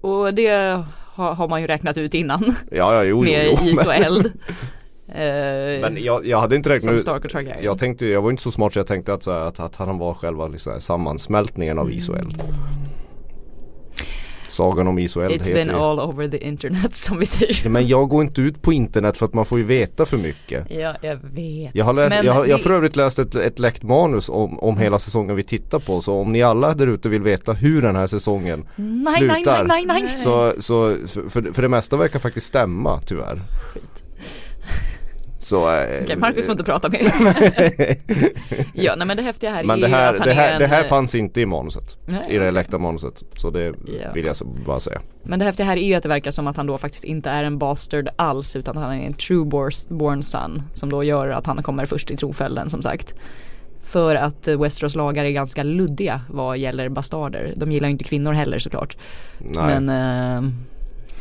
och 0.00 0.34
det 0.34 0.82
har, 1.16 1.34
har 1.34 1.48
man 1.48 1.60
ju 1.60 1.66
räknat 1.66 1.98
ut 1.98 2.14
innan. 2.14 2.56
Ja, 2.70 2.94
ja, 2.94 3.04
jo, 3.04 3.08
jo, 3.08 3.22
med 3.22 3.46
jo. 3.46 3.68
is 3.68 3.86
och 3.86 3.94
eld. 3.94 4.32
Eh, 5.08 5.80
Men 5.80 5.96
jag, 5.98 6.26
jag 6.26 6.38
hade 6.40 6.56
inte 6.56 6.68
räknat 6.70 6.94
ut. 6.94 7.06
Jag 7.62 7.78
tänkte, 7.78 8.06
jag 8.06 8.22
var 8.22 8.30
inte 8.30 8.42
så 8.42 8.50
smart 8.50 8.72
så 8.72 8.78
jag 8.78 8.86
tänkte 8.86 9.14
att, 9.14 9.26
här, 9.26 9.32
att, 9.40 9.60
att 9.60 9.76
han 9.76 9.98
var 9.98 10.14
själva 10.14 10.48
liksom, 10.48 10.80
sammansmältningen 10.80 11.78
av 11.78 11.92
is 11.92 12.08
och 12.08 12.18
eld. 12.18 12.42
Sagan 14.48 14.88
om 14.88 14.98
is 14.98 15.16
och 15.16 15.24
eld 15.24 15.32
It's 15.34 15.38
heter 15.38 15.54
been 15.54 15.68
ju- 15.68 15.74
all 15.74 16.00
over 16.00 16.28
the 16.28 16.36
internet 16.46 16.96
som 16.96 17.18
vi 17.18 17.26
säger. 17.26 17.68
Men 17.68 17.86
jag 17.86 18.08
går 18.08 18.24
inte 18.24 18.40
ut 18.40 18.62
på 18.62 18.72
internet 18.72 19.16
för 19.16 19.26
att 19.26 19.34
man 19.34 19.44
får 19.44 19.58
ju 19.58 19.64
veta 19.64 20.06
för 20.06 20.16
mycket. 20.16 20.66
Ja, 20.70 20.94
jag 21.02 21.16
vet. 21.16 21.70
Jag 21.74 21.84
har, 21.84 21.92
läst, 21.92 22.10
Men 22.10 22.26
jag 22.26 22.32
har, 22.32 22.44
jag 22.46 22.52
har 22.52 22.58
det- 22.58 22.62
för 22.62 22.70
övrigt 22.70 22.96
läst 22.96 23.18
ett, 23.18 23.34
ett 23.34 23.58
läckt 23.58 23.82
manus 23.82 24.28
om, 24.28 24.58
om 24.58 24.78
hela 24.78 24.98
säsongen 24.98 25.36
vi 25.36 25.44
tittar 25.44 25.78
på 25.78 26.00
så 26.00 26.14
om 26.20 26.32
ni 26.32 26.42
alla 26.42 26.74
där 26.74 26.86
ute 26.86 27.08
vill 27.08 27.22
veta 27.22 27.52
hur 27.52 27.82
den 27.82 27.96
här 27.96 28.06
säsongen 28.06 28.60
Nej, 28.76 28.86
nej, 28.86 29.04
nej, 29.28 29.34
slutar 29.42 29.64
nej, 29.64 29.84
nej. 29.86 30.16
så, 30.16 30.52
så 30.58 30.96
för, 31.08 31.52
för 31.52 31.62
det 31.62 31.68
mesta 31.68 31.96
verkar 31.96 32.18
faktiskt 32.18 32.46
stämma 32.46 33.00
tyvärr. 33.06 33.40
Så, 35.46 35.56
eh, 35.56 36.02
Okej, 36.02 36.16
Marcus 36.16 36.44
får 36.46 36.52
inte 36.52 36.64
prata 36.64 36.88
mer. 36.88 37.00
ja, 38.74 38.94
nej 38.96 39.06
men 39.06 39.16
det 39.16 39.22
häftiga 39.22 39.50
här 39.50 39.64
Men 39.64 39.78
är 39.84 39.88
det 39.88 39.94
här, 39.96 40.12
att 40.14 40.18
han 40.18 40.28
det 40.28 40.32
är 40.34 40.36
här, 40.36 40.52
en, 40.52 40.58
det 40.60 40.66
här 40.66 40.82
eh, 40.82 40.88
fanns 40.88 41.14
inte 41.14 41.40
i 41.40 41.46
manuset. 41.46 41.96
nej, 42.06 42.20
I 42.28 42.38
det 42.38 42.50
läckta 42.50 42.78
manuset. 42.78 43.22
Så 43.36 43.50
det 43.50 43.64
Ja. 43.64 44.10
vill 44.14 44.24
jag 44.26 44.36
bara 44.66 44.80
säga. 44.80 45.00
Men 45.22 45.38
det 45.38 45.44
häftiga 45.44 45.66
här 45.66 45.76
är 45.76 45.84
ju 45.86 45.94
att 45.94 46.02
det 46.02 46.08
verkar 46.08 46.30
som 46.30 46.46
att 46.46 46.56
han 46.56 46.66
då 46.66 46.78
faktiskt 46.78 47.04
inte 47.04 47.30
är 47.30 47.44
en 47.44 47.58
bastard 47.58 48.08
alls 48.16 48.56
utan 48.56 48.76
han 48.76 48.92
är 48.92 49.06
en 49.06 49.12
true 49.12 49.44
bors- 49.44 49.86
born 49.88 50.22
son 50.22 50.62
som 50.72 50.90
då 50.90 51.04
gör 51.04 51.28
att 51.28 51.46
han 51.46 51.62
kommer 51.62 51.84
först 51.84 52.10
i 52.10 52.16
tronföljden 52.16 52.70
som 52.70 52.82
sagt. 52.82 53.14
För 53.82 54.14
att 54.16 54.48
eh, 54.48 54.60
Westeros 54.60 54.94
lagar 54.94 55.24
är 55.24 55.30
ganska 55.30 55.62
luddiga 55.62 56.20
vad 56.30 56.58
gäller 56.58 56.88
bastarder. 56.88 57.52
De 57.56 57.72
gillar 57.72 57.88
ju 57.88 57.92
inte 57.92 58.04
kvinnor 58.04 58.32
heller 58.32 58.58
såklart. 58.58 58.96
Nej. 59.38 59.80
Men 59.80 59.88
eh, 60.44 60.50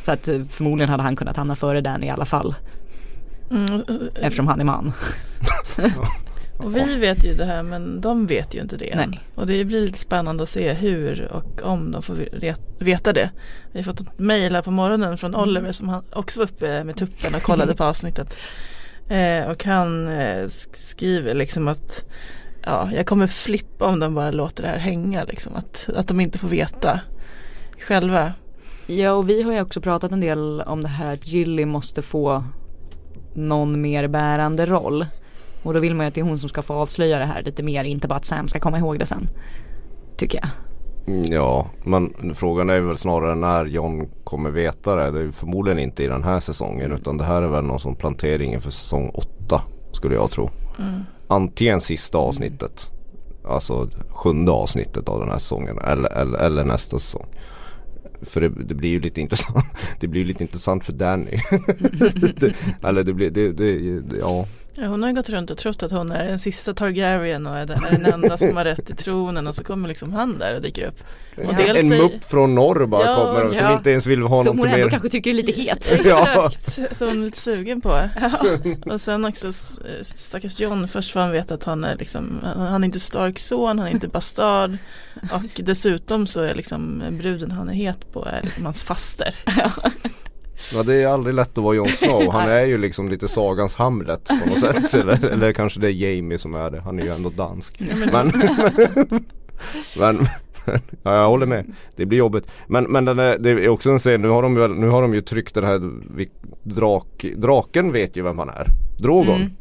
så 0.03 0.11
att 0.11 0.29
förmodligen 0.49 0.89
hade 0.89 1.03
han 1.03 1.15
kunnat 1.15 1.37
hamna 1.37 1.55
före 1.55 1.81
den 1.81 2.03
i 2.03 2.09
alla 2.09 2.25
fall 2.25 2.55
Mm, 3.51 3.81
eftersom 4.15 4.47
han 4.47 4.59
är 4.59 4.63
man. 4.65 4.93
och 6.57 6.75
vi 6.75 6.95
vet 6.95 7.23
ju 7.25 7.33
det 7.33 7.45
här 7.45 7.63
men 7.63 8.01
de 8.01 8.25
vet 8.27 8.55
ju 8.55 8.61
inte 8.61 8.77
det 8.77 8.91
än. 8.91 9.09
Nej. 9.09 9.19
Och 9.35 9.47
det 9.47 9.65
blir 9.65 9.81
lite 9.81 9.99
spännande 9.99 10.43
att 10.43 10.49
se 10.49 10.73
hur 10.73 11.31
och 11.31 11.61
om 11.63 11.91
de 11.91 12.01
får 12.03 12.13
ve- 12.39 12.55
veta 12.79 13.13
det. 13.13 13.29
Vi 13.71 13.79
har 13.79 13.83
fått 13.83 13.99
ett 13.99 14.19
mejl 14.19 14.55
här 14.55 14.61
på 14.61 14.71
morgonen 14.71 15.17
från 15.17 15.35
Oliver 15.35 15.71
som 15.71 15.89
han 15.89 16.03
också 16.13 16.39
var 16.39 16.45
uppe 16.45 16.83
med 16.83 16.95
tuppen 16.97 17.35
och 17.35 17.41
kollade 17.41 17.75
på 17.75 17.83
avsnittet. 17.83 18.35
Eh, 19.09 19.49
och 19.49 19.63
han 19.65 20.07
eh, 20.07 20.43
sk- 20.43 20.75
skriver 20.75 21.33
liksom 21.33 21.67
att 21.67 22.05
ja, 22.63 22.89
jag 22.95 23.05
kommer 23.05 23.27
flippa 23.27 23.85
om 23.85 23.99
de 23.99 24.15
bara 24.15 24.31
låter 24.31 24.63
det 24.63 24.69
här 24.69 24.77
hänga 24.77 25.23
liksom. 25.23 25.55
Att, 25.55 25.89
att 25.95 26.07
de 26.07 26.19
inte 26.19 26.37
får 26.37 26.47
veta 26.47 26.99
själva. 27.79 28.33
Ja 28.87 29.11
och 29.11 29.29
vi 29.29 29.41
har 29.41 29.53
ju 29.53 29.61
också 29.61 29.81
pratat 29.81 30.11
en 30.11 30.19
del 30.19 30.61
om 30.61 30.81
det 30.81 30.87
här 30.87 31.13
att 31.13 31.27
Gilly 31.27 31.65
måste 31.65 32.01
få 32.01 32.43
någon 33.35 33.81
mer 33.81 34.07
bärande 34.07 34.65
roll. 34.65 35.05
Och 35.63 35.73
då 35.73 35.79
vill 35.79 35.95
man 35.95 36.05
ju 36.05 36.07
att 36.07 36.15
det 36.15 36.21
är 36.21 36.25
hon 36.25 36.39
som 36.39 36.49
ska 36.49 36.61
få 36.61 36.73
avslöja 36.73 37.19
det 37.19 37.25
här 37.25 37.43
lite 37.43 37.63
mer, 37.63 37.83
inte 37.83 38.07
bara 38.07 38.15
att 38.15 38.25
Sam 38.25 38.47
ska 38.47 38.59
komma 38.59 38.77
ihåg 38.77 38.99
det 38.99 39.05
sen. 39.05 39.27
Tycker 40.17 40.39
jag. 40.39 40.49
Mm, 41.07 41.23
Ja, 41.29 41.67
men 41.83 42.33
frågan 42.35 42.69
är 42.69 42.79
väl 42.79 42.97
snarare 42.97 43.35
när 43.35 43.65
John 43.65 44.09
kommer 44.23 44.49
veta 44.49 44.95
det. 44.95 45.11
Det 45.11 45.19
är 45.19 45.31
förmodligen 45.31 45.79
inte 45.79 46.03
i 46.03 46.07
den 46.07 46.23
här 46.23 46.39
säsongen 46.39 46.91
utan 46.91 47.17
det 47.17 47.23
här 47.23 47.41
är 47.41 47.47
väl 47.47 47.63
någon 47.63 47.79
sån 47.79 47.95
plantering 47.95 48.53
inför 48.53 48.71
säsong 48.71 49.09
8 49.09 49.61
skulle 49.91 50.15
jag 50.15 50.31
tro. 50.31 50.49
Mm. 50.79 51.03
Antingen 51.27 51.81
sista 51.81 52.17
avsnittet, 52.17 52.91
alltså 53.47 53.89
sjunde 54.09 54.51
avsnittet 54.51 55.09
av 55.09 55.19
den 55.19 55.29
här 55.29 55.37
säsongen 55.37 55.77
eller, 55.77 56.13
eller, 56.13 56.39
eller 56.39 56.63
nästa 56.63 56.99
säsong 56.99 57.25
för 58.21 58.41
det, 58.41 58.49
det, 58.49 58.75
blir 58.75 58.89
ju 58.89 58.99
lite 58.99 59.21
intressant 59.21 59.65
Det 59.99 60.07
blir 60.07 60.21
ju 60.21 60.27
lite 60.27 60.43
intressant 60.43 60.85
för 60.85 60.93
Danny. 60.93 61.31
Det, 62.39 62.55
Eller 62.83 63.03
det 63.03 63.13
blir, 63.13 63.29
det, 63.29 63.51
det, 63.51 64.17
ja. 64.19 64.47
Ja, 64.77 64.87
hon 64.87 65.01
har 65.01 65.09
ju 65.09 65.15
gått 65.15 65.29
runt 65.29 65.51
och 65.51 65.57
trott 65.57 65.83
att 65.83 65.91
hon 65.91 66.11
är 66.11 66.27
den 66.27 66.39
sista 66.39 66.73
Targaryen 66.73 67.47
och 67.47 67.57
är 67.57 67.65
den, 67.65 67.83
är 67.83 67.91
den 67.91 68.05
enda 68.05 68.37
som 68.37 68.57
har 68.57 68.63
rätt 68.63 68.85
till 68.85 68.95
tronen 68.95 69.47
och 69.47 69.55
så 69.55 69.63
kommer 69.63 69.87
liksom 69.89 70.13
han 70.13 70.37
där 70.39 70.55
och 70.55 70.61
dyker 70.61 70.87
upp. 70.87 71.03
Och 71.37 71.43
En 71.43 71.55
dels 71.55 71.87
säger- 71.87 72.03
mupp 72.03 72.23
från 72.23 72.55
norr 72.55 72.85
bara 72.85 73.05
Ja, 73.05 73.15
kommer 73.15 73.53
som 73.53 73.65
ja. 73.65 73.73
inte 73.77 73.91
ens 73.91 74.05
vill 74.07 74.21
ha 74.21 74.43
Som 74.43 74.55
något 74.55 74.65
hon 74.65 74.73
ändå 74.73 74.85
mer 74.85 74.89
kanske 74.91 75.09
tycker 75.09 75.29
är 75.29 75.33
lite 75.33 75.51
het. 75.61 75.93
Ja. 76.05 76.47
Exakt, 76.51 76.97
som 76.97 77.07
hon 77.07 77.19
är 77.21 77.25
lite 77.25 77.37
sugen 77.39 77.81
på. 77.81 78.09
Och 78.85 79.01
sen 79.01 79.25
också 79.25 79.51
stackars 80.01 80.59
John 80.59 80.87
först 80.87 81.11
får 81.11 81.19
han 81.19 81.31
veta 81.31 81.53
att 81.53 81.63
han 81.63 81.83
är 81.83 81.95
liksom, 81.97 82.39
han 82.55 82.83
är 82.83 82.85
inte 82.85 82.99
Starks 82.99 83.47
son, 83.47 83.79
han 83.79 83.87
är 83.87 83.91
inte 83.91 84.07
bastard. 84.07 84.77
Och 85.31 85.61
dessutom 85.63 86.27
så 86.27 86.41
är 86.41 86.53
liksom 86.55 87.03
bruden 87.11 87.51
han 87.51 87.69
är 87.69 87.73
het 87.73 88.13
på 88.13 88.25
är 88.25 88.39
liksom 88.43 88.65
hans 88.65 88.83
faster. 88.83 89.35
Ja 90.73 90.83
det 90.83 91.01
är 91.03 91.07
aldrig 91.07 91.35
lätt 91.35 91.57
att 91.57 91.63
vara 91.63 91.75
Jon 91.75 91.87
Snow. 91.87 92.31
Han 92.31 92.49
är 92.49 92.65
ju 92.65 92.77
liksom 92.77 93.09
lite 93.09 93.27
sagans 93.27 93.75
Hamlet 93.75 94.23
på 94.27 94.49
något 94.49 94.59
sätt. 94.59 94.93
Eller, 94.93 95.25
eller 95.25 95.53
kanske 95.53 95.79
det 95.79 95.87
är 95.87 95.91
Jamie 95.91 96.37
som 96.37 96.53
är 96.55 96.69
det. 96.71 96.81
Han 96.81 96.99
är 96.99 97.03
ju 97.03 97.09
ändå 97.09 97.29
dansk. 97.29 97.75
Ja, 97.81 97.95
men 97.95 98.31
Men, 99.97 100.17
men 100.17 100.27
ja, 101.03 101.15
jag 101.15 101.27
håller 101.29 101.45
med. 101.45 101.65
Det 101.95 102.05
blir 102.05 102.17
jobbigt. 102.19 102.47
Men, 102.67 102.83
men 102.83 103.05
den 103.05 103.19
är, 103.19 103.37
det 103.37 103.49
är 103.51 103.69
också 103.69 103.91
en 103.91 103.99
scen, 103.99 104.21
nu 104.21 104.27
har 104.27 104.41
de, 104.41 104.55
väl- 104.55 104.73
nu 104.75 104.87
har 104.87 105.01
de 105.01 105.13
ju 105.13 105.21
tryckt 105.21 105.53
den 105.55 105.63
här 105.63 105.81
drak, 106.63 107.25
Draken 107.35 107.91
vet 107.91 108.17
ju 108.17 108.21
vem 108.23 108.39
han 108.39 108.49
är. 108.49 108.67
Drogon. 108.99 109.35
Mm. 109.35 109.51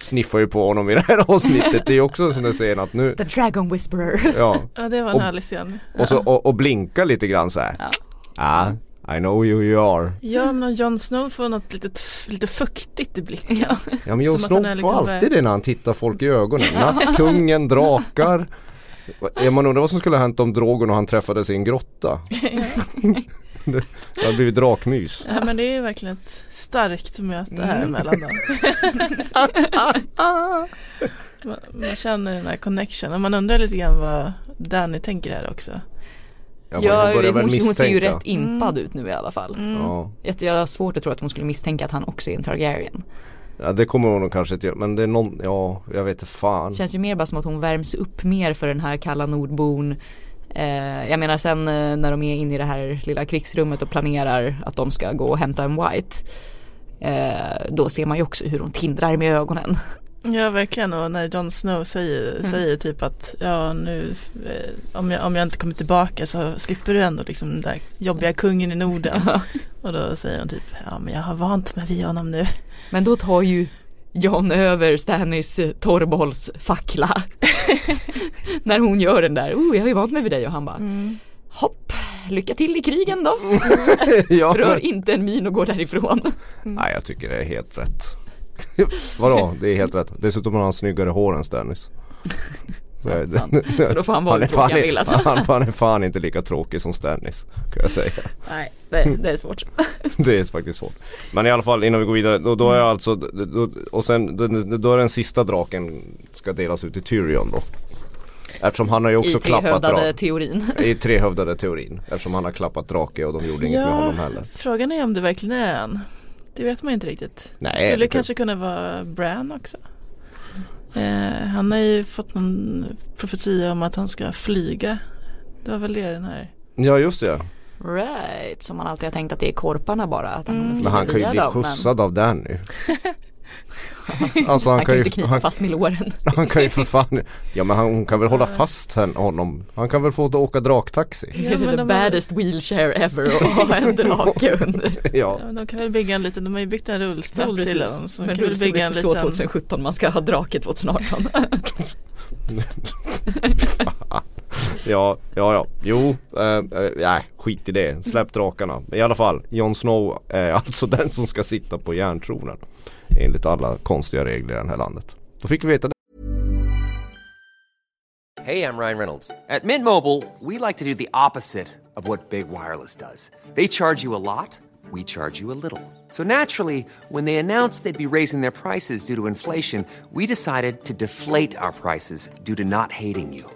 Sniffar 0.00 0.38
ju 0.38 0.46
på 0.46 0.66
honom 0.66 0.90
i 0.90 0.94
det 0.94 1.00
här 1.08 1.30
avsnittet. 1.30 1.82
Det 1.86 1.94
är 1.94 2.00
också 2.00 2.24
en 2.24 2.32
sån 2.34 2.42
där 2.42 2.52
scen 2.52 2.78
att 2.78 2.92
nu, 2.92 3.14
The 3.16 3.24
Dragon 3.24 3.68
Whisperer. 3.68 4.20
ja. 4.38 4.56
Ja 4.74 4.88
det 4.88 5.02
var 5.02 5.10
en 5.10 5.16
Och- 5.16 5.22
härlig 5.22 5.42
scen. 5.42 5.78
Och, 5.98 6.08
så, 6.08 6.18
och, 6.18 6.46
och 6.46 6.54
blinka 6.54 7.04
lite 7.04 7.26
grann 7.26 7.50
så 7.50 7.60
här. 7.60 7.76
Ja. 7.78 7.90
Ah, 8.36 8.66
I 9.08 9.18
know 9.18 9.34
who 9.36 9.62
you 9.62 9.96
are. 9.96 10.12
Ja 10.20 10.52
men 10.52 10.74
Jon 10.74 10.98
Snow 10.98 11.30
får 11.30 11.48
något 11.48 11.72
litet, 11.72 12.00
lite 12.26 12.46
fuktigt 12.46 13.18
i 13.18 13.22
blicken. 13.22 13.56
Ja. 13.56 13.76
Ja 14.04 14.16
men 14.16 14.26
Jon 14.26 14.38
Snow 14.38 14.62
får 14.64 14.74
liksom 14.74 14.94
alltid 14.94 15.30
det 15.30 15.42
när 15.42 15.50
han 15.50 15.60
tittar 15.60 15.92
folk 15.92 16.22
i 16.22 16.26
ögonen. 16.26 16.66
Nattkungen, 16.80 17.68
drakar. 17.68 18.46
Man 19.50 19.66
undrar 19.66 19.80
vad 19.80 19.90
som 19.90 19.98
skulle 19.98 20.16
ha 20.16 20.20
hänt 20.22 20.40
om 20.40 20.52
Drogon 20.52 20.90
och 20.90 20.96
han 20.96 21.06
träffades 21.06 21.50
i 21.50 21.54
en 21.54 21.64
grotta. 21.64 22.20
Det 24.14 24.22
hade 24.24 24.36
blivit 24.36 24.54
drakmys. 24.54 25.26
Ja 25.28 25.44
men 25.44 25.56
det 25.56 25.62
är 25.76 25.80
verkligen 25.82 26.12
ett 26.24 26.44
starkt 26.50 27.18
möte 27.18 27.62
här 27.62 27.76
Mm. 27.76 27.90
mellan 27.90 28.20
dem. 28.20 28.30
man, 31.44 31.56
man 31.74 31.96
känner 31.96 32.34
den 32.34 32.46
här 32.46 32.56
connection 32.56 33.12
och 33.12 33.20
man 33.20 33.34
undrar 33.34 33.58
lite 33.58 33.76
grann 33.76 33.98
vad 34.00 34.32
Danny 34.58 34.98
tänker 35.00 35.30
här 35.30 35.50
också. 35.50 35.72
Ja, 36.70 36.80
Ja, 36.82 37.12
hon, 37.32 37.42
hon 37.42 37.50
ser 37.50 37.86
ju 37.86 38.00
rätt 38.00 38.20
impad 38.24 38.78
ut 38.78 38.94
nu 38.94 39.08
i 39.08 39.12
alla 39.12 39.30
fall. 39.30 39.54
Mm. 39.54 39.82
Ja. 39.82 40.10
Jag, 40.38 40.54
har 40.54 40.66
svårt 40.66 40.96
att 40.96 41.02
tro 41.02 41.12
att 41.12 41.20
hon 41.20 41.30
skulle 41.30 41.46
misstänka 41.46 41.84
att 41.84 41.90
han 41.90 42.04
också 42.04 42.30
är 42.30 42.34
en 42.34 42.42
Targaryen. 42.42 43.02
ja 43.56 43.72
det 43.72 43.86
kommer 43.86 44.08
hon 44.08 44.20
nog 44.20 44.32
kanske 44.32 44.54
inte 44.54 44.66
göra. 44.66 44.76
Men 44.76 44.96
det 44.96 45.02
är 45.02 45.06
någon, 45.06 45.40
ja 45.44 45.82
jag 45.94 46.04
vet 46.04 46.14
inte 46.14 46.26
fan. 46.26 46.70
Det 46.70 46.76
känns 46.76 46.94
ju 46.94 46.98
mer 46.98 47.14
bara 47.14 47.26
som 47.26 47.38
att 47.38 47.44
hon 47.44 47.60
värms 47.60 47.94
upp 47.94 48.24
mer 48.24 48.52
för 48.52 48.66
den 48.66 48.80
här 48.80 48.96
kalla 48.96 49.26
nordbon. 49.26 49.94
Eh, 50.48 51.10
jag 51.10 51.20
menar 51.20 51.36
sen 51.36 51.68
eh, 51.68 51.96
när 51.96 52.10
de 52.10 52.22
är 52.22 52.34
inne 52.34 52.54
i 52.54 52.58
det 52.58 52.64
här 52.64 53.00
lilla 53.04 53.24
krigsrummet 53.24 53.82
och 53.82 53.90
planerar 53.90 54.62
att 54.66 54.76
de 54.76 54.90
ska 54.90 55.12
gå 55.12 55.24
och 55.24 55.38
hämta 55.38 55.64
en 55.64 55.76
White. 55.76 56.16
Eh, 57.00 57.66
då 57.70 57.88
ser 57.88 58.06
man 58.06 58.16
ju 58.16 58.22
också 58.22 58.44
hur 58.44 58.58
hon 58.58 58.70
tindrar 58.70 59.16
med 59.16 59.36
ögonen. 59.36 59.78
Ja 60.34 60.50
verkligen 60.50 60.92
och 60.92 61.10
när 61.10 61.28
Jon 61.34 61.50
Snow 61.50 61.84
säger, 61.84 62.30
Mm. 62.36 62.50
säger 62.50 62.76
typ 62.76 63.02
att 63.02 63.34
ja 63.40 63.72
nu 63.72 64.14
eh, 64.46 64.98
om, 64.98 65.10
jag, 65.10 65.26
om 65.26 65.36
jag 65.36 65.42
inte 65.46 65.56
kommer 65.58 65.74
tillbaka 65.74 66.26
så 66.26 66.52
slipper 66.58 66.94
du 66.94 67.02
ändå 67.02 67.22
liksom 67.26 67.48
den 67.50 67.60
där 67.60 67.80
jobbiga 67.98 68.32
kungen 68.32 68.72
i 68.72 68.74
Norden. 68.74 69.22
Och 69.82 69.92
då 69.92 70.16
säger 70.16 70.38
hon 70.38 70.48
typ 70.48 70.62
ja 70.90 70.98
men 70.98 71.14
jag 71.14 71.20
har 71.20 71.34
vant 71.34 71.76
mig 71.76 71.86
vid 71.86 72.04
honom 72.04 72.30
nu. 72.30 72.44
Men 72.90 73.04
då 73.04 73.16
tar 73.16 73.42
ju 73.42 73.66
John 74.12 74.52
över 74.52 74.96
Stannis 74.96 75.58
eh, 75.58 75.70
torrbollsfackla. 75.70 77.22
När 78.62 78.78
hon 78.78 79.00
gör 79.00 79.22
den 79.22 79.34
där, 79.34 79.54
oh 79.54 79.76
jag 79.76 79.82
har 79.82 79.88
ju 79.88 79.94
vant 79.94 80.12
mig 80.12 80.22
vid 80.22 80.32
dig 80.32 80.46
och 80.46 80.52
han 80.52 80.64
bara 80.64 80.80
hopp, 81.48 81.92
lycka 82.30 82.54
till 82.54 82.76
i 82.76 82.82
krigen 82.82 83.24
då. 83.24 83.38
ja. 84.28 84.54
Rör 84.58 84.84
inte 84.84 85.12
en 85.12 85.24
min 85.24 85.46
och 85.46 85.52
går 85.52 85.66
därifrån. 85.66 86.20
Nej 86.62 86.92
jag 86.94 87.04
tycker 87.04 87.28
det 87.28 87.36
är 87.36 87.44
helt 87.44 87.78
rätt. 87.78 88.02
Vadå? 89.18 89.54
Det 89.60 89.68
är 89.68 89.74
helt 89.74 89.94
rätt. 89.94 90.12
Dessutom 90.18 90.54
har 90.54 90.62
han 90.62 90.72
snyggare 90.72 91.10
hår 91.10 91.36
än 91.36 91.44
Stannis. 91.44 91.90
Så, 93.02 93.26
Sant. 93.26 93.54
Så 93.88 93.94
då 93.94 94.02
får 94.02 94.12
han 94.12 94.24
vara 94.24 94.38
han, 94.38 94.48
tråkig 94.48 94.54
fan, 94.54 94.70
han 94.72 94.80
vill 94.80 94.98
alltså. 94.98 95.20
han, 95.24 95.38
han 95.38 95.62
är 95.62 95.72
fan 95.72 96.04
inte 96.04 96.18
lika 96.18 96.42
tråkig 96.42 96.80
som 96.80 96.92
Stannis. 96.92 97.46
Kan 97.72 97.82
jag 97.82 97.90
säga. 97.90 98.10
Nej, 98.50 98.72
det, 98.88 99.16
det 99.22 99.30
är 99.30 99.36
svårt. 99.36 99.64
Det 100.16 100.38
är 100.40 100.44
faktiskt 100.44 100.78
svårt. 100.78 100.92
Men 101.32 101.46
i 101.46 101.50
alla 101.50 101.62
fall 101.62 101.84
innan 101.84 102.00
vi 102.00 102.06
går 102.06 102.12
vidare. 102.14 102.38
Då, 102.38 102.54
då 102.54 102.72
är 102.72 102.80
alltså 102.80 103.14
då, 103.14 103.70
Och 103.92 104.04
sen 104.04 104.36
då, 104.36 104.46
då 104.76 104.92
är 104.94 104.98
den 104.98 105.08
sista 105.08 105.44
draken 105.44 106.02
ska 106.34 106.52
delas 106.52 106.84
ut 106.84 106.92
till 106.92 107.02
Tyrion 107.02 107.50
då. 107.50 107.58
Eftersom 108.60 108.88
han 108.88 109.04
har 109.04 109.10
ju 109.10 109.16
också 109.16 109.38
I 109.38 109.40
klappat 109.40 109.62
trehövdade 109.62 109.94
drake. 110.02 110.18
teorin. 110.18 110.64
I 110.78 110.94
trehövdade 110.94 111.56
teorin. 111.56 112.00
Eftersom 112.08 112.34
han 112.34 112.44
har 112.44 112.52
klappat 112.52 112.88
drake 112.88 113.24
och 113.24 113.32
de 113.32 113.48
gjorde 113.48 113.66
inget 113.66 113.80
med 113.80 113.92
honom 113.94 114.18
heller. 114.18 114.42
frågan 114.54 114.92
är 114.92 115.04
om 115.04 115.14
det 115.14 115.20
verkligen 115.20 115.56
är 115.56 115.82
en. 115.82 116.00
Det 116.56 116.64
vet 116.64 116.82
man 116.82 116.92
inte 116.92 117.06
riktigt. 117.06 117.52
Nej, 117.58 117.72
det 117.72 117.78
skulle 117.90 118.04
det- 118.04 118.08
kanske 118.08 118.34
kunna 118.34 118.54
vara 118.54 119.04
Bran 119.04 119.52
också. 119.52 119.76
Eh, 120.94 121.46
han 121.46 121.72
har 121.72 121.78
ju 121.78 122.04
fått 122.04 122.34
någon 122.34 122.84
profetia 123.16 123.72
om 123.72 123.82
att 123.82 123.94
han 123.94 124.08
ska 124.08 124.32
flyga. 124.32 124.98
Det 125.64 125.70
var 125.70 125.78
väl 125.78 125.92
det 125.92 126.10
den 126.12 126.24
här. 126.24 126.52
Ja 126.74 126.98
just 126.98 127.20
det. 127.20 127.40
Right, 127.84 128.62
som 128.62 128.76
man 128.76 128.86
alltid 128.86 129.04
har 129.04 129.10
tänkt 129.12 129.32
att 129.32 129.40
det 129.40 129.48
är 129.48 129.52
korparna 129.52 130.06
bara. 130.06 130.28
Att 130.30 130.48
han, 130.48 130.56
kommer 130.56 130.70
Mm. 130.70 130.82
Men 130.82 130.92
han 130.92 131.06
kan 131.06 131.18
ju 131.20 131.30
bli 131.30 131.38
dem, 131.38 131.52
men 131.54 131.62
skjutsad 131.64 132.00
av 132.00 132.12
Danny. 132.12 132.56
Alltså 134.48 134.70
han, 134.70 134.78
Han 134.78 134.78
kan 134.78 134.84
kan 134.86 134.94
ju 134.94 134.98
inte 135.00 135.10
knipa 135.10 135.28
han, 135.28 135.40
fast 135.40 135.60
med 135.60 135.70
låren. 135.70 136.12
han 136.36 136.46
kan 136.46 136.62
ju 136.62 136.68
för 136.68 136.84
fan 136.84 137.20
Ja 137.52 137.64
men 137.64 137.76
han 137.76 137.86
hon 137.86 138.06
kan 138.06 138.20
väl 138.20 138.28
hålla 138.28 138.46
fast 138.46 138.92
honom 138.92 139.64
Han 139.74 139.88
kan 139.88 140.02
väl 140.02 140.12
få 140.12 140.24
åka 140.24 140.60
draktaxi 140.60 141.26
Ja, 141.34 141.50
Det 141.50 141.58
men 141.58 141.68
är 141.68 141.76
the 141.76 141.84
baddest 141.84 142.32
wheelchair 142.32 143.02
ever 143.02 143.24
och 143.24 143.48
ha 143.50 143.74
en 143.76 143.96
drake 143.96 144.56
under. 144.60 144.92
Ja 145.12 145.40
Ja, 145.44 145.52
de 145.52 145.66
kan 145.66 145.78
väl 145.78 145.90
bygga 145.90 146.14
en 146.14 146.22
liten, 146.22 146.44
de 146.44 146.52
har 146.52 146.60
ju 146.60 146.66
byggt 146.66 146.88
en 146.88 147.00
rullstol 147.00 147.64
till 147.64 147.82
honom. 147.82 148.08
Så 148.08 148.22
Men 148.22 148.36
rullstol 148.36 148.66
bygga 148.66 148.80
är 148.80 148.86
en 148.86 148.90
inte 148.90 149.00
så 149.00 149.08
liten 149.08 149.22
2017, 149.22 149.82
man 149.82 149.92
ska 149.92 150.08
ha 150.08 150.20
drake 150.20 150.60
2018. 150.60 151.28
Ja, 154.88 155.16
ja, 155.34 155.54
ja. 155.54 155.66
Jo, 155.82 156.16
eh, 156.36 156.56
eh, 156.56 156.90
nej, 156.96 157.22
skit 157.36 157.68
i 157.68 157.72
det. 157.72 158.06
Släpp 158.06 158.32
drakarna. 158.32 158.82
I 158.92 159.00
alla 159.00 159.14
fall, 159.14 159.42
Jon 159.48 159.74
Snow 159.74 160.22
är 160.28 160.52
alltså 160.66 160.86
den 160.86 161.10
som 161.10 161.26
ska 161.26 161.42
sitta 161.42 161.78
på 161.78 161.94
järntronen. 161.94 162.56
Enligt 163.16 163.46
alla 163.46 163.76
konstiga 163.82 164.24
regler 164.24 164.54
i 164.54 164.62
det 164.62 164.68
här 164.68 164.76
landet. 164.76 165.16
Då 165.40 165.48
fick 165.48 165.64
vi 165.64 165.68
veta 165.68 165.88
det. 165.88 165.92
Hej, 168.42 168.58
jag 168.58 168.74
Ryan 168.80 168.98
Reynolds. 168.98 169.28
På 169.28 169.66
Mint 169.66 169.84
Mobile, 169.84 170.22
we 170.40 170.66
like 170.66 170.78
to 170.78 170.84
do 170.84 170.94
the 170.94 171.08
opposite 171.26 171.66
of 171.94 172.08
what 172.08 172.30
Big 172.30 172.46
Wireless 172.46 172.96
does. 172.96 173.30
They 173.54 173.68
charge 173.68 174.04
you 174.04 174.14
a 174.16 174.18
lot, 174.18 174.58
we 174.92 175.04
charge 175.04 175.42
you 175.42 175.52
a 175.52 175.58
little. 175.62 175.80
So 176.10 176.22
naturally, 176.22 176.86
when 177.08 177.24
they 177.24 177.36
announced 177.36 177.82
they'd 177.82 178.10
be 178.10 178.16
raising 178.18 178.42
their 178.42 178.52
prices 178.52 179.04
due 179.04 179.16
to 179.16 179.26
inflation, 179.26 179.84
we 180.12 180.26
decided 180.26 180.84
to 180.84 180.94
deflate 180.94 181.56
our 181.58 181.72
prices 181.72 182.30
due 182.44 182.54
to 182.54 182.64
not 182.64 182.92
hating 182.92 183.32
you. 183.32 183.55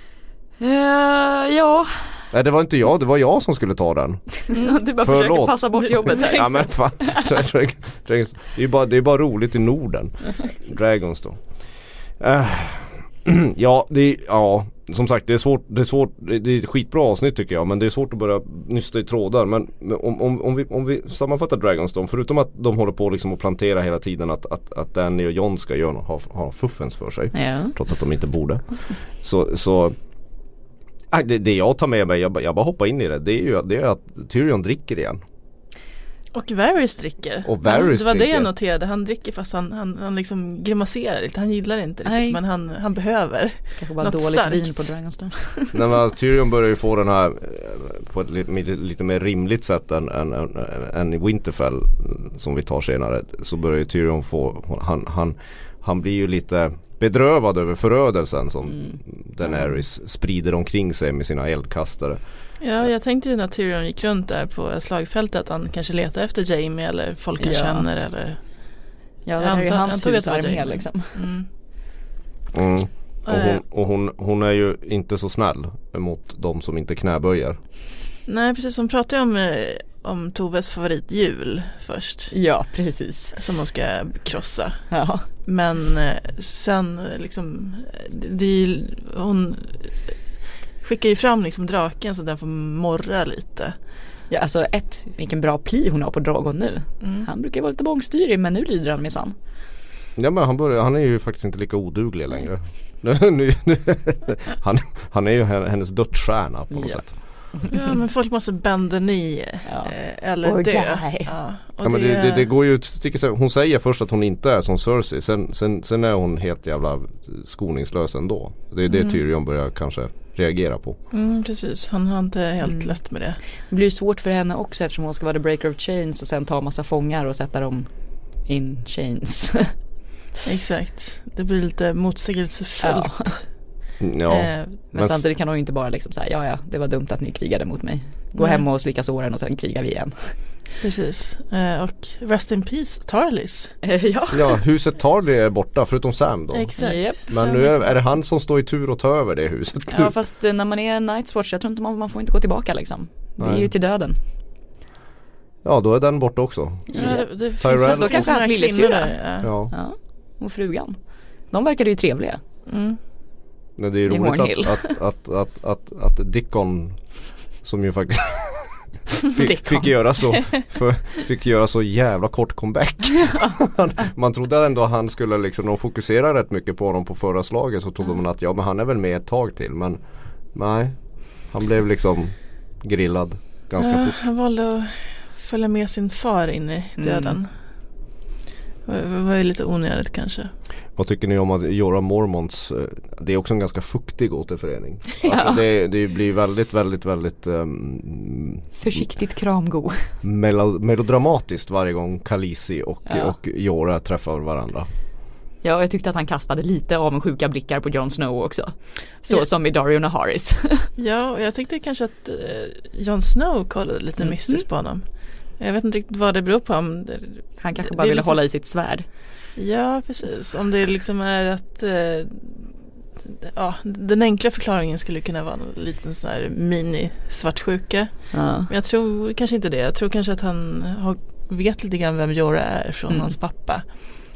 Eh, 0.61 1.55
ja, 1.57 1.85
Nej 2.33 2.43
det 2.43 2.51
var 2.51 2.61
inte 2.61 2.77
jag, 2.77 2.99
det 2.99 3.05
var 3.05 3.17
jag 3.17 3.41
som 3.41 3.55
skulle 3.55 3.75
ta 3.75 3.93
den. 3.93 4.17
du 4.81 4.93
bara 4.93 5.05
försöker 5.05 5.27
Förlåt. 5.27 5.49
passa 5.49 5.69
bort 5.69 5.89
jobbet. 5.89 6.19
Ja 6.33 6.49
men 6.49 6.63
fan. 6.63 6.91
Dragons, 8.07 8.33
det, 8.55 8.63
är 8.63 8.67
bara, 8.67 8.85
det 8.85 8.97
är 8.97 9.01
bara 9.01 9.17
roligt 9.17 9.55
i 9.55 9.59
Norden. 9.59 10.11
Dragonstone. 10.77 11.35
Eh, 12.19 12.45
ja, 13.55 13.87
det 13.89 14.17
ja, 14.27 14.65
som 14.93 15.07
sagt 15.07 15.27
det 15.27 15.33
är 15.33 15.37
svårt, 15.37 15.63
det 15.67 15.81
är 15.81 15.85
svårt, 15.85 16.13
det 16.17 16.51
är 16.51 16.57
ett 16.57 16.65
skitbra 16.65 17.01
avsnitt 17.01 17.35
tycker 17.35 17.55
jag 17.55 17.67
men 17.67 17.79
det 17.79 17.85
är 17.85 17.89
svårt 17.89 18.13
att 18.13 18.19
börja 18.19 18.41
nysta 18.67 18.99
i 18.99 19.03
trådar. 19.03 19.45
Men, 19.45 19.67
om, 20.01 20.21
om, 20.21 20.41
om, 20.41 20.55
vi, 20.55 20.65
om 20.69 20.85
vi 20.85 21.01
sammanfattar 21.07 21.57
Dragonstone, 21.57 22.07
förutom 22.07 22.37
att 22.37 22.49
de 22.53 22.77
håller 22.77 22.91
på 22.91 23.09
liksom 23.09 23.33
att 23.33 23.39
plantera 23.39 23.81
hela 23.81 23.99
tiden 23.99 24.29
att, 24.29 24.45
att, 24.45 24.73
att 24.73 24.93
Danny 24.93 25.27
och 25.27 25.31
John 25.31 25.57
ska 25.57 25.75
göra, 25.75 25.93
ha, 25.93 26.19
ha 26.29 26.51
fuffens 26.51 26.95
för 26.95 27.09
sig. 27.09 27.31
Ja. 27.33 27.59
Trots 27.77 27.91
att 27.91 27.99
de 27.99 28.13
inte 28.13 28.27
borde. 28.27 28.59
Så, 29.21 29.57
så 29.57 29.91
Det, 31.25 31.37
det 31.37 31.55
jag 31.55 31.77
tar 31.77 31.87
med 31.87 32.07
mig, 32.07 32.19
jag, 32.19 32.31
bara- 32.31 32.43
jag 32.43 32.55
bara 32.55 32.65
hoppar 32.65 32.85
in 32.85 33.01
i 33.01 33.07
det, 33.07 33.19
det 33.19 33.31
är 33.31 33.43
ju 33.43 33.61
det 33.61 33.75
är 33.75 33.85
att 33.85 34.29
Tyrion 34.29 34.61
dricker 34.61 34.99
igen. 34.99 35.19
Och 36.33 36.51
Varys 36.51 36.97
dricker. 36.97 37.43
Och 37.47 37.63
Varys 37.63 37.99
det 37.99 38.05
var 38.05 38.13
det 38.13 38.19
dricker. 38.19 38.33
jag 38.33 38.43
noterade. 38.43 38.85
Han 38.85 39.05
dricker 39.05 39.31
fast 39.31 39.53
han, 39.53 39.71
han, 39.71 39.97
han 40.01 40.15
liksom 40.15 40.63
grimaserar 40.63 41.21
lite. 41.21 41.39
Han 41.39 41.51
gillar 41.51 41.77
det 41.77 41.83
inte 41.83 42.03
riktigt 42.03 42.11
Nej. 42.13 42.31
men 42.33 42.43
han, 42.43 42.69
han 42.69 42.93
behöver. 42.93 43.51
Kanske 43.79 43.95
bara 43.95 44.03
Något 44.03 44.13
dåligt 44.13 44.27
starkt. 44.39 44.55
vin 44.55 44.73
på 44.73 44.81
Dragonstone. 44.81 45.31
Nej, 45.73 45.87
men 45.87 46.11
Tyrion 46.11 46.49
börjar 46.49 46.69
ju 46.69 46.75
få 46.75 46.95
den 46.95 47.07
här 47.07 47.27
eh, 47.29 47.33
på 48.13 48.21
ett 48.21 48.29
lite, 48.29 48.71
lite 48.75 49.03
mer 49.03 49.19
rimligt 49.19 49.63
sätt 49.63 49.91
än, 49.91 50.09
än, 50.09 50.33
än, 50.33 50.57
än 50.93 51.13
i 51.13 51.17
Winterfell 51.17 51.79
som 52.37 52.55
vi 52.55 52.61
tar 52.63 52.81
senare. 52.81 53.23
Så 53.41 53.57
börjar 53.57 53.79
ju 53.79 53.85
Tyrion 53.85 54.23
få, 54.23 54.63
han, 54.81 55.05
han, 55.07 55.35
han 55.81 56.01
blir 56.01 56.13
ju 56.13 56.27
lite 56.27 56.71
bedrövad 57.01 57.57
över 57.57 57.75
förödelsen 57.75 58.49
som 58.49 58.65
Mm. 58.65 58.99
Daenerys 59.37 60.09
sprider 60.09 60.53
omkring 60.53 60.93
sig 60.93 61.11
med 61.11 61.25
sina 61.25 61.49
eldkastare. 61.49 62.17
Ja, 62.61 62.89
jag 62.89 63.01
tänkte 63.01 63.29
ju 63.29 63.35
när 63.35 63.47
Tyrion 63.47 63.85
gick 63.85 64.03
runt 64.03 64.27
där 64.27 64.45
på 64.45 64.81
slagfältet 64.81 65.41
att 65.41 65.49
han 65.49 65.69
kanske 65.69 65.93
letar 65.93 66.21
efter 66.23 66.51
Jamie 66.51 66.87
eller 66.87 67.15
folk 67.15 67.43
han 67.45 67.53
Ja. 67.53 67.59
känner 67.59 67.97
eller 67.97 68.35
Ja, 69.23 69.39
det 69.39 69.45
är 69.45 69.63
ju 69.63 69.69
hans 69.69 70.07
husarmé 70.07 70.65
liksom. 70.65 71.01
mm. 71.15 71.45
Mm. 72.57 72.73
Och, 73.25 73.33
hon, 73.41 73.59
och 73.69 73.87
hon, 73.87 74.11
hon 74.17 74.43
är 74.43 74.51
ju 74.51 74.75
inte 74.83 75.17
så 75.17 75.29
snäll 75.29 75.67
mot 75.93 76.35
de 76.39 76.61
som 76.61 76.77
inte 76.77 76.95
knäböjer. 76.95 77.57
Nej 78.25 78.55
precis, 78.55 78.77
hon 78.77 78.87
pratade 78.87 79.15
ju 79.15 79.21
om, 79.21 79.35
eh, 79.37 79.55
om 80.01 80.31
Toves 80.31 80.71
favoritjul 80.71 81.61
först. 81.85 82.29
Ja, 82.33 82.65
precis. 82.75 83.35
Som 83.39 83.55
hon 83.57 83.65
ska 83.65 83.81
krossa. 84.23 84.73
Ja. 84.89 85.19
Men 85.45 85.97
eh, 85.97 86.17
sen 86.39 87.01
liksom, 87.19 87.75
det, 88.29 88.45
är 88.45 88.65
ju, 88.67 88.85
hon 89.17 89.55
skickar 90.83 91.09
ju 91.09 91.15
fram 91.15 91.43
liksom 91.43 91.65
draken 91.65 92.15
så 92.15 92.21
den 92.21 92.37
får 92.37 92.47
morra 92.47 93.25
lite. 93.25 93.73
ja, 94.29 94.39
alltså 94.39 94.63
ett, 94.63 95.07
vilken 95.17 95.41
bra 95.41 95.57
pli 95.57 95.89
hon 95.89 96.01
har 96.03 96.11
på 96.11 96.19
Dragon 96.19 96.55
nu. 96.55 96.81
Mm. 97.03 97.25
Han 97.27 97.41
brukar 97.41 97.61
vara 97.61 97.71
lite 97.71 97.83
bångstyrig 97.83 98.39
men 98.39 98.53
nu 98.53 98.63
lyder 98.63 98.91
han 98.91 99.01
minsann. 99.01 99.33
Ja 100.15 100.31
men 100.31 100.43
han, 100.43 100.57
börjar, 100.57 100.83
han 100.83 100.95
är 100.95 100.99
ju 100.99 101.19
faktiskt 101.19 101.45
inte 101.45 101.59
lika 101.59 101.77
oduglig 101.77 102.27
längre. 102.29 102.59
Han, 104.61 104.77
han 105.11 105.27
är 105.27 105.31
ju 105.31 105.43
hennes 105.43 105.89
dödsstjärna 105.89 106.65
på 106.65 106.73
något 106.73 106.91
Ja. 106.91 106.97
sätt. 106.97 107.13
Ja 107.71 107.93
men 107.93 108.09
folk 108.09 108.31
måste 108.31 108.51
bända 108.51 108.99
ni 108.99 109.45
Ja. 109.71 109.85
eh, 109.91 110.31
eller 110.31 110.51
Or 110.51 110.63
dö. 110.63 110.71
die. 110.71 111.17
Ja, 111.25 111.53
Ja, 111.77 111.89
men 111.89 112.01
det, 112.01 112.07
det, 112.07 112.33
det 112.35 112.45
går 112.45 112.65
ju 112.65 112.79
Hon 113.37 113.49
säger 113.49 113.79
först 113.79 114.01
att 114.01 114.11
hon 114.11 114.23
inte 114.23 114.51
är 114.51 114.61
som 114.61 114.77
Cersei 114.77 115.21
sen, 115.21 115.53
sen, 115.53 115.83
sen 115.83 116.03
är 116.03 116.13
hon 116.13 116.37
helt 116.37 116.65
jävla 116.67 116.99
skoningslös 117.45 118.15
ändå. 118.15 118.51
Det 118.75 118.83
är 118.83 118.89
det 118.89 118.99
Mm. 118.99 119.11
Tyrion 119.11 119.45
börjar 119.45 119.69
kanske 119.69 120.07
reagera 120.33 120.77
på. 120.77 120.95
Mm, 121.13 121.43
precis, 121.43 121.87
han 121.87 122.07
har 122.07 122.19
inte 122.19 122.39
helt 122.41 122.73
Mm. 122.73 122.87
lätt 122.87 123.11
med 123.11 123.21
det. 123.21 123.35
Det 123.69 123.75
blir 123.75 123.85
ju 123.85 123.91
svårt 123.91 124.21
för 124.21 124.29
henne 124.29 124.55
också 124.55 124.83
eftersom 124.83 125.05
hon 125.05 125.13
ska 125.13 125.25
vara 125.25 125.33
the 125.33 125.39
breaker 125.39 125.69
of 125.69 125.77
chains 125.77 126.21
och 126.21 126.27
sen 126.27 126.45
ta 126.45 126.61
massa 126.61 126.83
fångar 126.83 127.25
och 127.25 127.35
sätta 127.35 127.59
dem 127.59 127.85
in 128.47 128.79
chains. 128.85 129.51
Exakt, 130.49 131.21
det 131.35 131.43
blir 131.43 131.61
lite 131.61 131.93
motsägelsefullt. 131.93 132.93
Mm, 133.19 133.31
Ja. 134.19 134.39
Eh, 134.39 134.45
Men, 134.45 134.77
Men 134.91 135.07
samtidigt 135.07 135.37
kan 135.37 135.47
hon 135.47 135.57
ju 135.57 135.59
inte 135.59 135.71
bara 135.71 135.89
liksom 135.89 136.11
säga 136.11 136.27
ja 136.31 136.45
ja 136.45 136.57
det 136.69 136.77
var 136.77 136.87
dumt 136.87 137.07
att 137.09 137.21
ni 137.21 137.31
krigade 137.31 137.65
mot 137.65 137.81
mig. 137.83 138.03
Gå 138.31 138.43
Nej. 138.43 138.51
hem 138.51 138.67
och 138.67 138.81
slicka 138.81 139.03
såren 139.03 139.33
och 139.33 139.39
sen 139.39 139.55
krigar 139.55 139.81
vi 139.81 139.91
igen. 139.91 140.11
precis, 140.81 141.37
eh, 141.51 141.83
och 141.83 142.07
Rest 142.19 142.51
in 142.51 142.61
Peace, 142.61 143.01
Tarlis. 143.05 143.75
ja. 144.01 144.27
ja 144.39 144.55
huset 144.55 144.99
Tarly 144.99 145.33
är 145.33 145.49
borta 145.49 145.85
förutom 145.85 146.13
Sam 146.13 146.47
då. 146.47 146.53
Exakt. 146.53 146.95
Japp. 146.95 147.15
Men 147.27 147.49
nu 147.49 147.67
är, 147.67 147.79
är 147.79 147.95
det 147.95 148.01
han 148.01 148.23
som 148.23 148.39
står 148.39 148.59
i 148.59 148.63
tur 148.63 148.91
att 148.91 148.99
ta 148.99 149.15
över 149.15 149.35
det 149.35 149.47
huset 149.47 149.87
nu. 149.87 150.03
ja 150.03 150.11
fast 150.11 150.43
eh, 150.43 150.53
när 150.53 150.65
man 150.65 150.79
är 150.79 150.99
Night's 150.99 151.35
Watch 151.35 151.51
jag 151.51 151.61
tror 151.61 151.71
inte 151.71 151.81
man, 151.81 151.97
man 151.97 152.09
får 152.09 152.21
inte 152.21 152.31
gå 152.31 152.39
tillbaka 152.39 152.73
liksom. 152.73 153.07
Det 153.35 153.45
är 153.45 153.57
ju 153.57 153.67
till 153.67 153.81
döden. 153.81 154.13
Ja 155.63 155.81
då 155.81 155.95
är 155.95 155.99
den 155.99 156.19
borta 156.19 156.41
också. 156.41 156.77
Ja, 156.85 157.01
det, 157.01 157.35
det 157.35 157.51
finns 157.51 157.99
Då 157.99 158.07
kanske 158.07 158.31
hans 158.31 158.47
lillasyrra. 158.47 159.09
Ja. 159.43 159.69
Ja. 159.71 159.93
Och 160.39 160.51
frugan. 160.51 160.95
De 161.49 161.63
verkade 161.63 161.89
ju 161.89 161.95
trevliga. 161.95 162.39
Mm. 162.73 162.97
Men 163.75 163.93
det 163.93 163.99
är 163.99 164.09
roligt 164.09 164.67
att, 164.67 164.85
att, 164.85 165.01
att, 165.01 165.29
att, 165.29 165.63
att, 165.63 165.93
att 166.03 166.31
Dickon 166.31 166.93
som 167.61 167.83
ju 167.83 167.91
faktiskt 167.91 168.21
fick, 169.37 169.67
fick, 169.67 169.85
göra 169.85 170.13
så, 170.13 170.33
för, 170.69 170.91
fick 171.27 171.45
göra 171.45 171.67
så 171.67 171.81
jävla 171.81 172.27
kort 172.27 172.53
comeback. 172.53 172.95
Man 174.15 174.33
trodde 174.33 174.65
ändå 174.65 174.83
att 174.83 174.89
han 174.91 175.09
skulle 175.09 175.37
liksom, 175.37 175.65
de 175.65 175.77
fokuserade 175.77 176.39
rätt 176.39 176.51
mycket 176.51 176.77
på 176.77 176.85
honom 176.87 177.05
på 177.05 177.15
förra 177.15 177.43
slaget 177.43 177.83
så 177.83 177.91
trodde 177.91 178.13
man 178.13 178.27
att 178.27 178.41
ja 178.41 178.53
men 178.53 178.65
han 178.65 178.79
är 178.79 178.85
väl 178.85 178.97
med 178.97 179.17
ett 179.17 179.27
tag 179.27 179.55
till 179.55 179.71
men 179.71 179.97
nej. 180.53 180.89
Han 181.51 181.65
blev 181.65 181.87
liksom 181.87 182.27
grillad 182.83 183.37
ganska 183.69 183.91
Ja, 183.91 184.05
fort. 184.05 184.15
han 184.21 184.37
valde 184.37 184.75
att 184.75 184.83
följa 185.35 185.67
med 185.67 185.89
sin 185.89 186.09
far 186.09 186.47
in 186.47 186.69
i 186.69 186.83
döden. 186.95 187.47
Det 188.85 189.21
var 189.25 189.35
ju 189.35 189.43
lite 189.43 189.65
onödigt 189.65 190.09
kanske. 190.11 190.49
Vad 190.95 191.07
tycker 191.07 191.27
ni 191.27 191.37
om 191.37 191.51
att 191.51 191.73
Jorah 191.73 192.01
Mormonts, 192.01 192.71
eh, 192.71 192.77
det 193.21 193.33
är 193.33 193.37
också 193.37 193.53
en 193.53 193.59
ganska 193.59 193.81
fuktig 193.81 194.33
återförening. 194.33 194.99
Alltså 195.31 195.61
det, 195.61 195.87
det 195.87 196.07
blir 196.07 196.33
väldigt, 196.33 196.73
väldigt, 196.73 197.05
väldigt 197.05 197.47
um, 197.47 198.61
Försiktigt 198.71 199.35
kramgo. 199.35 199.91
melo, 200.21 200.79
melodramatiskt 200.79 201.69
varje 201.71 201.93
gång 201.93 202.19
Khaleesi 202.19 202.83
och, 202.85 203.01
Ja. 203.15 203.23
och 203.23 203.47
Jorah 203.55 203.99
träffar 203.99 204.39
varandra. 204.39 204.85
Ja, 205.63 205.79
jag 205.81 205.91
tyckte 205.91 206.09
att 206.09 206.15
han 206.15 206.25
kastade 206.25 206.63
lite 206.63 206.97
avundsjuka 206.97 207.49
blickar 207.49 207.79
på 207.79 207.89
Jon 207.89 208.11
Snow 208.11 208.43
också. 208.43 208.71
Så 209.21 209.37
Ja. 209.37 209.45
som 209.45 209.65
i 209.65 209.71
Dario 209.71 209.99
Naharis. 209.99 210.49
Ja, 210.95 211.31
och 211.31 211.41
jag 211.41 211.53
tyckte 211.53 211.79
kanske 211.79 212.03
att 212.05 212.29
eh, 212.29 212.35
Jon 213.01 213.21
Snow 213.21 213.63
kollade 213.69 213.99
lite 213.99 214.23
Mhm. 214.23 214.29
mystiskt 214.29 214.69
på 214.69 214.75
honom. 214.75 215.01
Jag 215.65 215.73
vet 215.73 215.83
inte 215.83 215.97
riktigt 215.97 216.17
vad 216.17 216.33
det 216.33 216.41
beror 216.41 216.59
på. 216.59 216.73
Om 216.73 217.05
det, 217.05 217.19
Han 217.57 217.73
kanske 217.73 217.93
Det- 217.93 217.97
bara 217.97 218.03
det 218.03 218.09
ville 218.09 218.21
lite- 218.21 218.29
hålla 218.29 218.43
i 218.43 218.49
sitt 218.49 218.65
svärd. 218.65 219.03
ja, 219.55 220.01
precis. 220.07 220.55
Om 220.55 220.71
det 220.71 220.85
liksom 220.85 221.21
är 221.21 221.45
att 221.45 221.83
eh, 221.83 222.27
ja, 223.55 223.73
den 223.83 224.21
enkla 224.21 224.51
förklaringen 224.51 224.99
skulle 224.99 225.21
kunna 225.21 225.43
vara 225.43 225.53
en 225.53 225.83
liten 225.83 226.13
sån 226.13 226.29
här 226.31 226.49
mini-svartsjuka. 226.57 228.07
Ja. 228.33 228.57
Men 228.57 228.75
jag 228.75 228.83
tror 228.83 229.33
kanske 229.33 229.55
inte 229.55 229.69
det. 229.69 229.77
Jag 229.77 229.95
tror 229.95 230.09
kanske 230.09 230.33
att 230.33 230.41
han 230.41 230.81
har, 230.81 231.17
vet 231.49 231.83
lite 231.83 231.97
grann 231.97 232.17
vem 232.17 232.31
Jorah 232.33 232.63
är 232.87 232.91
från 232.91 233.09
Mm. 233.11 233.21
hans 233.21 233.37
pappa. 233.37 233.81